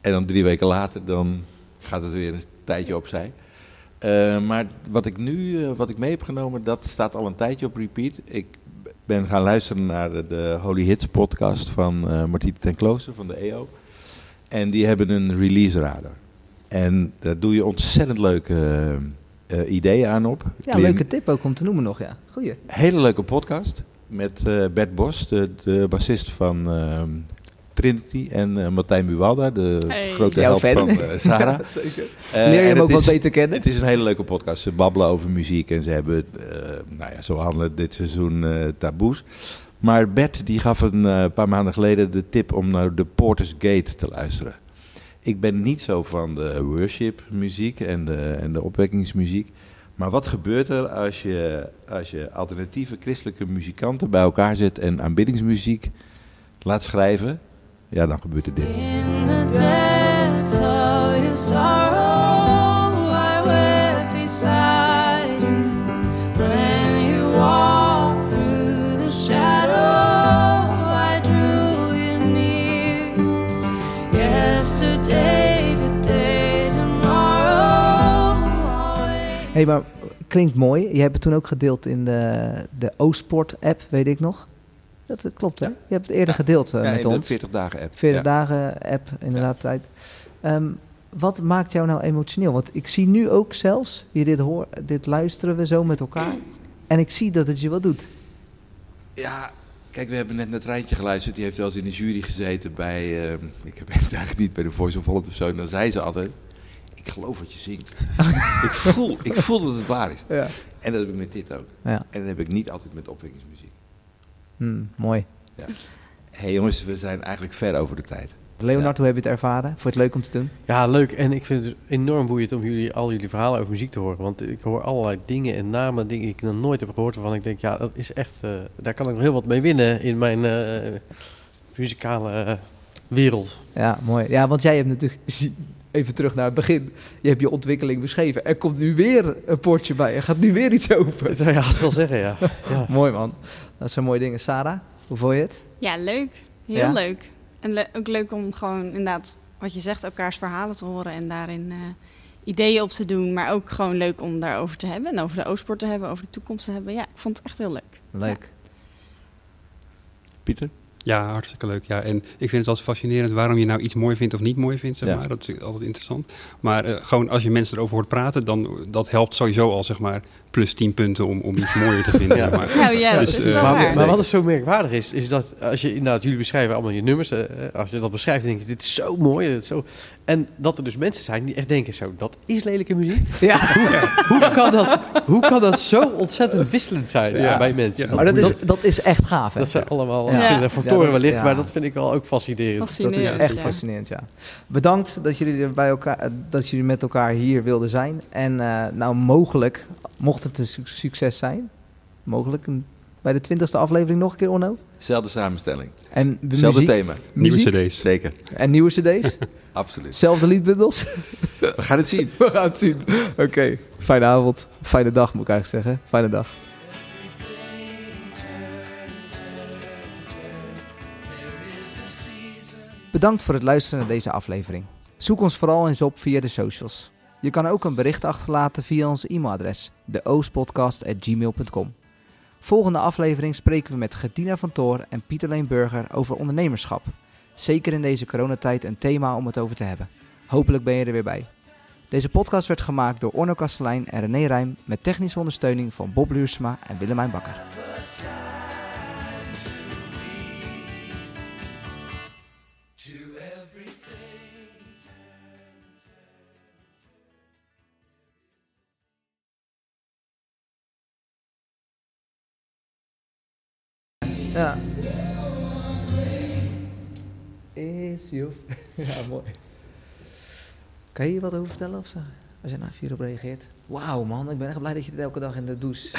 En 0.01 0.11
dan 0.11 0.25
drie 0.25 0.43
weken 0.43 0.67
later, 0.67 1.05
dan 1.05 1.43
gaat 1.79 2.03
het 2.03 2.11
weer 2.13 2.33
een 2.33 2.43
tijdje 2.63 2.95
opzij. 2.95 3.31
Eh, 4.01 4.41
maar 4.41 4.65
wat 4.89 5.05
ik 5.05 5.17
nu, 5.17 5.63
eh, 5.63 5.71
wat 5.75 5.89
ik 5.89 5.97
mee 5.97 6.09
heb 6.09 6.23
genomen, 6.23 6.63
dat 6.63 6.85
staat 6.85 7.15
al 7.15 7.27
een 7.27 7.35
tijdje 7.35 7.65
op 7.65 7.75
repeat. 7.75 8.21
Ik 8.25 8.45
ben 9.05 9.27
gaan 9.27 9.41
luisteren 9.41 9.85
naar 9.85 10.11
de, 10.11 10.27
de 10.27 10.57
Holy 10.61 10.83
Hits 10.83 11.05
podcast 11.05 11.69
van 11.69 12.09
eh 12.09 12.25
Martien 12.25 12.55
ten 12.59 12.75
Klooster 12.75 13.13
van 13.13 13.27
de 13.27 13.35
EO. 13.35 13.67
En 14.47 14.69
die 14.69 14.85
hebben 14.85 15.09
een 15.09 15.37
release 15.37 15.79
radar. 15.79 16.13
En 16.67 17.13
daar 17.19 17.39
doe 17.39 17.53
je 17.55 17.65
ontzettend 17.65 18.17
leuke 18.17 18.97
ideeën 19.67 20.07
aan 20.07 20.25
op. 20.25 20.43
Ja, 20.61 20.71
Klim- 20.71 20.83
leuke 20.83 21.07
tip 21.07 21.29
ook 21.29 21.43
om 21.43 21.53
te 21.53 21.63
noemen 21.63 21.83
nog, 21.83 21.99
ja. 21.99 22.17
Goeie. 22.31 22.53
Hele 22.67 23.01
leuke 23.01 23.23
podcast 23.23 23.83
met 24.07 24.41
Bert 24.73 24.95
Bos, 24.95 25.27
de, 25.27 25.49
de 25.63 25.85
bassist 25.89 26.31
van 26.31 26.67
Trinity. 27.73 28.27
En 28.31 28.63
eh, 28.65 28.67
Martijn 28.69 29.05
Buwalda, 29.05 29.49
de 29.49 29.77
Hey. 29.87 30.11
grote 30.13 30.39
Jouw 30.39 30.59
helft 30.59 30.65
fan. 30.77 30.89
van 30.95 31.03
eh, 31.05 31.17
Sarah. 31.17 31.59
Zeker. 31.75 32.03
Eh, 32.33 32.45
Leer 32.45 32.51
je 32.61 32.67
hem 32.67 32.77
ook 32.77 32.83
het 32.83 32.91
wat 32.91 33.01
is- 33.01 33.07
beter 33.11 33.29
kennen? 33.29 33.57
Het 33.57 33.65
is 33.65 33.79
een 33.79 33.87
hele 33.87 34.03
leuke 34.03 34.23
podcast. 34.23 34.61
Ze 34.61 34.71
babbelen 34.71 35.07
over 35.07 35.29
muziek 35.29 35.71
en 35.71 35.83
ze 35.83 35.89
hebben, 35.89 36.25
eh, 36.39 36.45
nou 36.87 37.11
ja, 37.13 37.21
zo 37.21 37.35
handelen 37.37 37.75
dit 37.75 37.93
seizoen 37.93 38.45
eh, 38.45 38.67
taboes. 38.77 39.23
Maar 39.79 40.09
Bert 40.11 40.45
die 40.45 40.59
gaf 40.59 40.81
een 40.81 41.05
eh, 41.05 41.25
paar 41.33 41.49
maanden 41.49 41.73
geleden 41.73 42.11
de 42.11 42.29
tip 42.29 42.53
om 42.53 42.67
naar 42.71 42.95
de 42.95 43.05
Porter's 43.05 43.55
Gate 43.59 43.95
te 43.95 44.07
luisteren. 44.07 44.53
Ik 45.19 45.39
ben 45.39 45.61
niet 45.61 45.81
zo 45.81 46.03
van 46.03 46.35
de 46.35 46.63
worship 46.63 47.23
muziek 47.29 47.79
en 47.79 48.05
de, 48.05 48.15
en 48.15 48.51
de 48.53 48.61
opwekkingsmuziek. 48.61 49.49
Maar 49.95 50.09
wat 50.09 50.27
gebeurt 50.27 50.69
er 50.69 50.87
als 50.87 51.21
je, 51.21 51.69
als 51.89 52.11
je 52.11 52.31
alternatieve 52.31 52.97
christelijke 52.99 53.45
muzikanten 53.45 54.09
bij 54.09 54.21
elkaar 54.21 54.55
zet 54.55 54.79
en 54.79 55.01
aanbiddingsmuziek 55.01 55.89
laat 56.59 56.83
schrijven? 56.83 57.39
Ja, 57.91 58.07
dan 58.07 58.19
gebeurt 58.19 58.47
er 58.47 58.53
dit. 58.53 58.65
In 58.65 59.27
the 59.27 59.45
depths 59.53 60.53
of 60.53 61.15
your 61.15 61.33
sorrow, 61.33 63.09
I 63.11 63.41
wept 63.45 64.13
beside 64.13 65.41
you. 65.41 65.65
When 66.37 67.05
you 67.05 67.31
walked 67.31 68.29
through 68.29 69.03
the 69.05 69.11
shadow, 69.11 70.71
I 70.93 71.19
drew 71.21 71.95
you 71.95 72.17
near. 72.17 73.15
Yesterday, 74.11 75.75
today, 75.75 76.69
tomorrow. 76.69 78.43
always. 78.63 79.45
Hé, 79.45 79.51
hey, 79.51 79.65
maar 79.65 79.81
klinkt 80.27 80.55
mooi. 80.55 80.95
Je 80.95 81.01
hebt 81.01 81.13
het 81.13 81.21
toen 81.21 81.33
ook 81.33 81.47
gedeeld 81.47 81.85
in 81.85 82.05
de, 82.05 82.51
de 82.77 82.91
O-Sport-app, 82.97 83.81
weet 83.89 84.07
ik 84.07 84.19
nog. 84.19 84.47
Dat 85.15 85.25
eh, 85.25 85.31
klopt, 85.33 85.59
hè? 85.59 85.65
Je 85.65 85.73
hebt 85.87 86.07
het 86.07 86.15
eerder 86.15 86.33
gedeeld 86.35 86.73
eh, 86.73 86.81
met 86.81 87.05
ons. 87.05 87.27
40 87.27 87.49
dagen 87.49 87.81
app. 87.81 87.97
40 87.97 88.17
Ja. 88.17 88.23
dagen 88.23 88.77
app, 88.81 89.09
inderdaad, 89.19 89.59
tijd. 89.59 89.87
Ehm, 90.41 90.67
wat 91.09 91.41
maakt 91.41 91.71
jou 91.71 91.87
nou 91.87 92.01
emotioneel? 92.01 92.51
Want 92.51 92.69
ik 92.73 92.87
zie 92.87 93.07
nu 93.07 93.29
ook 93.29 93.53
zelfs, 93.53 94.05
je 94.11 94.23
dit, 94.23 94.39
hoor, 94.39 94.67
dit 94.83 95.05
luisteren 95.05 95.55
we 95.55 95.65
zo 95.65 95.83
met 95.83 95.99
elkaar. 95.99 96.35
En 96.87 96.99
ik 96.99 97.09
zie 97.09 97.31
dat 97.31 97.47
het 97.47 97.59
je 97.61 97.69
wat 97.69 97.83
doet. 97.83 98.07
Ja, 99.13 99.51
kijk, 99.89 100.09
we 100.09 100.15
hebben 100.15 100.35
net 100.35 100.49
naar 100.49 100.59
Treintje 100.59 100.95
geluisterd. 100.95 101.35
Die 101.35 101.43
heeft 101.43 101.57
wel 101.57 101.65
eens 101.65 101.75
in 101.75 101.83
de 101.83 101.89
jury 101.91 102.21
gezeten 102.21 102.73
bij... 102.73 103.29
eh, 103.29 103.33
ik 103.63 103.77
heb 103.77 103.89
eigenlijk 103.95 104.37
niet 104.37 104.53
bij 104.53 104.63
de 104.63 104.71
Voice 104.71 104.97
of 104.99 105.05
Holland 105.05 105.27
of 105.27 105.35
zo. 105.35 105.47
En 105.47 105.55
dan 105.57 105.67
zei 105.67 105.91
ze 105.91 106.01
altijd... 106.01 106.31
Ik 106.95 107.09
geloof 107.09 107.39
wat 107.39 107.53
je 107.53 107.59
zingt. 107.59 107.89
ik, 108.67 108.71
voel, 108.71 109.17
ik 109.23 109.35
voel 109.35 109.59
dat 109.65 109.75
het 109.75 109.85
waar 109.87 110.11
is. 110.11 110.23
Ja. 110.27 110.47
En 110.79 110.91
dat 110.91 111.01
heb 111.01 111.09
ik 111.09 111.15
met 111.15 111.31
dit 111.31 111.53
ook. 111.53 111.65
Ja. 111.83 112.05
En 112.09 112.19
dat 112.19 112.27
heb 112.27 112.39
ik 112.39 112.47
niet 112.51 112.71
altijd 112.71 112.93
met 112.93 113.07
opwekkingsmuziek. 113.07 113.70
Hmm, 114.61 114.89
mooi. 114.95 115.25
Hé 115.55 115.63
hey 116.31 116.53
jongens, 116.53 116.83
we 116.83 116.95
zijn 116.97 117.23
eigenlijk 117.23 117.53
ver 117.53 117.75
over 117.75 117.95
de 117.95 118.01
tijd. 118.01 118.29
Leonard, 118.57 118.97
hoe 118.97 119.05
heb 119.05 119.15
je 119.15 119.21
het 119.21 119.31
ervaren? 119.31 119.69
Vond 119.69 119.81
je 119.81 119.87
het 119.87 119.95
leuk 119.95 120.15
om 120.15 120.21
te 120.21 120.31
doen? 120.31 120.49
Ja, 120.65 120.87
leuk. 120.87 121.11
En 121.11 121.31
ik 121.31 121.45
vind 121.45 121.63
het 121.63 121.73
dus 121.73 121.97
enorm 121.97 122.25
boeiend 122.27 122.51
om 122.51 122.63
jullie, 122.63 122.93
al 122.93 123.11
jullie 123.11 123.29
verhalen 123.29 123.59
over 123.59 123.71
muziek 123.71 123.91
te 123.91 123.99
horen. 123.99 124.17
Want 124.17 124.41
ik 124.49 124.61
hoor 124.61 124.81
allerlei 124.81 125.19
dingen 125.25 125.55
en 125.55 125.69
namen, 125.69 126.07
dingen 126.07 126.25
die 126.25 126.33
ik 126.33 126.41
nog 126.41 126.55
nooit 126.55 126.79
heb 126.79 126.93
gehoord. 126.93 127.15
Waarvan 127.15 127.33
ik 127.33 127.43
denk, 127.43 127.59
ja, 127.59 127.77
dat 127.77 127.95
is 127.95 128.13
echt... 128.13 128.29
eh, 128.41 128.49
daar 128.75 128.93
kan 128.93 129.05
ik 129.07 129.13
nog 129.13 129.21
heel 129.21 129.33
wat 129.33 129.45
mee 129.45 129.61
winnen 129.61 130.01
in 130.01 130.17
mijn 130.17 130.45
eh, 130.45 130.91
muzikale 131.75 132.31
eh, 132.31 132.53
wereld. 133.07 133.61
Ja, 133.73 133.99
mooi. 134.03 134.25
Ja, 134.29 134.47
want 134.47 134.61
jij 134.61 134.75
hebt 134.75 134.87
natuurlijk... 134.87 135.19
Even 135.91 136.15
terug 136.15 136.35
naar 136.35 136.45
het 136.45 136.53
begin. 136.53 136.93
Je 137.21 137.29
hebt 137.29 137.41
je 137.41 137.49
ontwikkeling 137.49 138.01
beschreven. 138.01 138.45
Er 138.45 138.55
komt 138.55 138.77
nu 138.77 138.95
weer 138.95 139.35
een 139.45 139.59
poortje 139.59 139.93
bij. 139.93 140.15
Er 140.15 140.23
gaat 140.23 140.37
nu 140.37 140.53
weer 140.53 140.71
iets 140.71 140.93
open. 140.93 141.35
Ja, 141.53 141.61
dat 141.61 141.79
wil 141.79 141.91
zeggen, 141.91 142.17
ja. 142.17 142.37
ja. 142.69 142.85
Mooi 142.89 143.11
man. 143.11 143.33
Dat 143.81 143.91
zijn 143.91 144.05
mooie 144.05 144.19
dingen. 144.19 144.39
Sarah, 144.39 144.79
hoe 145.07 145.17
vond 145.17 145.33
je 145.33 145.39
het? 145.39 145.61
Ja, 145.79 145.97
leuk. 145.97 146.43
Heel 146.65 146.75
Ja? 146.77 146.91
leuk. 146.91 147.29
En 147.59 147.71
le- 147.73 147.87
ook 147.93 148.07
leuk 148.07 148.31
om 148.31 148.53
gewoon 148.53 148.85
inderdaad, 148.85 149.37
wat 149.59 149.73
je 149.73 149.79
zegt, 149.79 150.03
elkaars 150.03 150.37
verhalen 150.37 150.75
te 150.75 150.85
horen 150.85 151.11
en 151.11 151.27
daarin 151.27 151.71
eh, 151.71 151.77
ideeën 152.43 152.81
op 152.81 152.89
te 152.89 153.05
doen. 153.05 153.33
Maar 153.33 153.51
ook 153.51 153.69
gewoon 153.69 153.95
leuk 153.95 154.21
om 154.21 154.39
daarover 154.39 154.77
te 154.77 154.87
hebben 154.87 155.11
en 155.11 155.19
over 155.19 155.35
de 155.35 155.45
Oostsport 155.45 155.79
te 155.79 155.85
hebben, 155.85 156.09
over 156.09 156.23
de 156.23 156.29
toekomst 156.29 156.65
te 156.65 156.71
hebben. 156.71 156.93
Ja, 156.93 157.01
ik 157.03 157.15
vond 157.15 157.37
het 157.37 157.45
echt 157.45 157.57
heel 157.57 157.71
leuk. 157.71 158.01
Leuk. 158.11 158.51
Pieter? 160.43 160.69
Ja, 161.03 161.31
hartstikke 161.31 161.67
leuk. 161.67 161.83
Ja. 161.87 162.01
En 162.01 162.15
ik 162.17 162.23
vind 162.49 162.51
het 162.51 162.67
altijd 162.67 162.85
fascinerend 162.85 163.31
waarom 163.31 163.57
je 163.57 163.65
nou 163.65 163.79
iets 163.81 163.93
mooi 163.93 164.15
vindt 164.15 164.33
of 164.33 164.39
niet 164.39 164.57
mooi 164.57 164.77
vindt. 164.77 164.97
Zeg 164.97 165.09
Ja. 165.09 165.15
maar. 165.15 165.27
Dat 165.27 165.47
is 165.49 165.61
altijd 165.61 165.83
interessant. 165.83 166.31
Maar 166.59 166.85
eh, 166.85 166.95
gewoon 167.01 167.29
als 167.29 167.43
je 167.43 167.51
mensen 167.51 167.77
erover 167.77 167.95
hoort 167.95 168.07
praten, 168.07 168.45
dan 168.45 168.69
dat 168.89 169.09
helpt 169.09 169.35
sowieso 169.35 169.71
al 169.71 169.83
zeg 169.83 169.99
maar 169.99 170.21
plus 170.51 170.73
10 170.73 170.93
punten 170.93 171.27
om, 171.27 171.39
om 171.41 171.57
iets 171.57 171.73
mooier 171.73 172.03
te 172.03 172.11
vinden. 172.17 172.37
Ja. 172.37 172.49
zeg 172.49 172.57
maar. 172.59 172.75
Nou 172.75 172.97
ja, 172.97 173.11
dat 173.11 173.19
Dus, 173.25 173.37
is 173.39 173.51
eh, 173.51 173.95
Maar, 173.95 174.07
wat 174.07 174.19
is 174.19 174.29
zo 174.29 174.43
merkwaardig 174.43 174.91
is, 174.91 175.13
is 175.13 175.27
dat 175.27 175.53
als 175.61 175.81
je 175.81 175.89
inderdaad, 175.89 176.23
jullie 176.23 176.37
beschrijven 176.37 176.73
allemaal 176.73 176.91
je 176.91 177.01
nummers, 177.03 177.31
eh, 177.31 177.39
als 177.73 177.89
je 177.89 177.99
dat 177.99 178.11
beschrijft, 178.11 178.45
denk 178.45 178.59
je, 178.59 178.65
dit 178.65 178.81
is 178.81 178.93
zo 178.93 179.17
mooi. 179.17 179.47
Dit 179.47 179.61
is 179.61 179.67
zo... 179.67 179.85
En 180.25 180.47
dat 180.55 180.77
er 180.77 180.83
dus 180.83 180.97
mensen 180.97 181.23
zijn 181.23 181.45
die 181.45 181.55
echt 181.55 181.67
denken, 181.69 181.93
zo, 181.93 182.13
dat 182.17 182.37
is 182.45 182.63
lelijke 182.63 182.95
muziek. 182.95 183.27
Ja, 183.39 183.59
Hoe 184.27 184.49
kan 184.53 184.71
dat, 184.71 184.99
hoe 185.25 185.39
kan 185.41 185.61
dat 185.61 185.79
zo 185.79 186.09
ontzettend 186.09 186.69
wisselend 186.69 187.09
zijn 187.09 187.37
Ja. 187.37 187.57
bij 187.57 187.73
mensen? 187.73 188.09
Ja. 188.09 188.15
maar 188.15 188.25
dat 188.25 188.37
is, 188.37 188.51
dat 188.65 188.77
is 188.81 189.01
echt 189.01 189.25
gaaf. 189.25 189.53
Hè? 189.53 189.59
dat 189.59 189.69
zijn 189.69 189.87
allemaal 189.87 190.25
Ja. 190.25 190.31
verschillende 190.33 190.69
Ja, 190.97 191.03
dat- 191.03 191.11
wellicht, 191.11 191.35
ja. 191.37 191.43
maar 191.43 191.55
dat 191.55 191.71
vind 191.71 191.85
ik 191.85 191.93
wel 191.93 192.13
ook 192.13 192.25
fascinerend. 192.25 192.97
Dat 192.97 193.11
is 193.11 193.29
echt 193.29 193.57
ja. 193.57 193.61
fascinerend, 193.61 194.07
ja. 194.07 194.19
Bedankt 194.67 195.19
dat 195.23 195.37
jullie, 195.37 195.63
er 195.63 195.73
bij 195.73 195.87
elkaar, 195.89 196.17
eh, 196.19 196.29
dat 196.49 196.69
jullie 196.69 196.85
met 196.85 197.01
elkaar 197.01 197.31
hier 197.31 197.63
wilden 197.63 197.89
zijn. 197.89 198.21
En 198.29 198.59
eh, 198.59 198.83
nou, 198.93 199.15
mogelijk, 199.15 199.85
mocht 200.17 200.43
het 200.43 200.57
een 200.57 200.67
su- 200.67 200.81
succes 200.85 201.37
zijn, 201.37 201.69
mogelijk 202.23 202.67
een, 202.67 202.85
bij 203.21 203.33
de 203.33 203.41
twintigste 203.41 203.77
aflevering 203.77 204.17
nog 204.19 204.31
een 204.31 204.37
keer, 204.37 204.49
Onno. 204.51 204.77
Zelfde 204.97 205.29
samenstelling. 205.29 205.89
En 206.09 206.37
de 206.41 206.55
Zelfde 206.55 206.79
muziek, 206.81 206.95
thema. 206.95 207.13
Nieuwe 207.33 207.57
cd's. 207.57 207.99
Zeker. 207.99 208.33
en 208.55 208.71
nieuwe 208.71 208.89
cd's. 208.89 209.37
Absoluut. 209.71 210.15
Zelfde 210.15 210.47
liedbundels. 210.47 211.05
We 211.59 211.73
gaan 211.77 211.97
het 211.97 212.07
zien. 212.09 212.29
We 212.37 212.49
gaan 212.49 212.63
het 212.63 212.77
zien. 212.77 212.97
Oké, 213.37 213.77
fijne 213.97 214.25
avond. 214.25 214.67
Fijne 214.81 215.11
dag 215.11 215.33
moet 215.33 215.43
ik 215.43 215.49
eigenlijk 215.49 215.83
zeggen. 215.85 216.01
Fijne 216.09 216.29
dag. 216.29 216.47
Bedankt 223.11 223.43
voor 223.43 223.53
het 223.53 223.63
luisteren 223.63 223.99
naar 223.99 224.13
deze 224.13 224.31
aflevering. 224.31 224.85
Zoek 225.17 225.41
ons 225.41 225.57
vooral 225.57 225.87
eens 225.87 226.01
op 226.01 226.19
via 226.19 226.39
de 226.39 226.47
socials. 226.47 227.11
Je 227.41 227.49
kan 227.49 227.67
ook 227.67 227.83
een 227.83 227.95
bericht 227.95 228.23
achterlaten 228.23 228.83
via 228.83 229.07
ons 229.07 229.27
e-mailadres, 229.27 229.91
deoospodcast.gmail.com. 230.05 231.93
Volgende 232.59 232.99
aflevering 232.99 233.55
spreken 233.55 233.91
we 233.91 233.97
met 233.97 234.15
Gedina 234.15 234.57
van 234.57 234.71
Toor 234.71 235.05
en 235.09 235.23
Pieter 235.27 235.49
Leen 235.49 235.67
Burger 235.67 236.13
over 236.13 236.35
ondernemerschap. 236.35 237.01
Zeker 237.53 237.93
in 237.93 238.01
deze 238.01 238.25
coronatijd 238.25 238.83
een 238.83 238.97
thema 238.97 239.35
om 239.35 239.45
het 239.45 239.57
over 239.57 239.75
te 239.75 239.83
hebben. 239.83 240.09
Hopelijk 240.45 240.83
ben 240.83 240.93
je 240.93 241.05
er 241.05 241.11
weer 241.11 241.23
bij. 241.23 241.45
Deze 242.09 242.29
podcast 242.29 242.67
werd 242.67 242.81
gemaakt 242.81 243.21
door 243.21 243.31
Orno 243.31 243.53
Kastelein 243.53 244.07
en 244.07 244.19
René 244.19 244.45
Rijm 244.45 244.77
met 244.83 245.03
technische 245.03 245.39
ondersteuning 245.39 245.93
van 245.93 246.13
Bob 246.13 246.31
Luursema 246.31 246.79
en 246.87 246.97
Willemijn 246.97 247.31
Bakker. 247.31 247.55
Ja. 264.53 264.77
Is 267.73 268.29
je... 268.29 268.49
Ja, 268.95 269.15
mooi. 269.29 269.43
Kan 271.11 271.25
je 271.25 271.31
hier 271.31 271.41
wat 271.41 271.53
over 271.53 271.67
vertellen? 271.67 271.99
Of 271.99 272.07
zo? 272.07 272.19
Als 272.61 272.71
je 272.71 272.77
nou 272.77 272.91
hierop 272.99 273.19
reageert. 273.19 273.67
Wauw 273.85 274.23
man, 274.23 274.51
ik 274.51 274.57
ben 274.57 274.67
echt 274.67 274.79
blij 274.79 274.93
dat 274.93 275.05
je 275.05 275.11
dit 275.11 275.19
elke 275.19 275.39
dag 275.39 275.55
in 275.55 275.65
de 275.65 275.77
douche... 275.77 276.09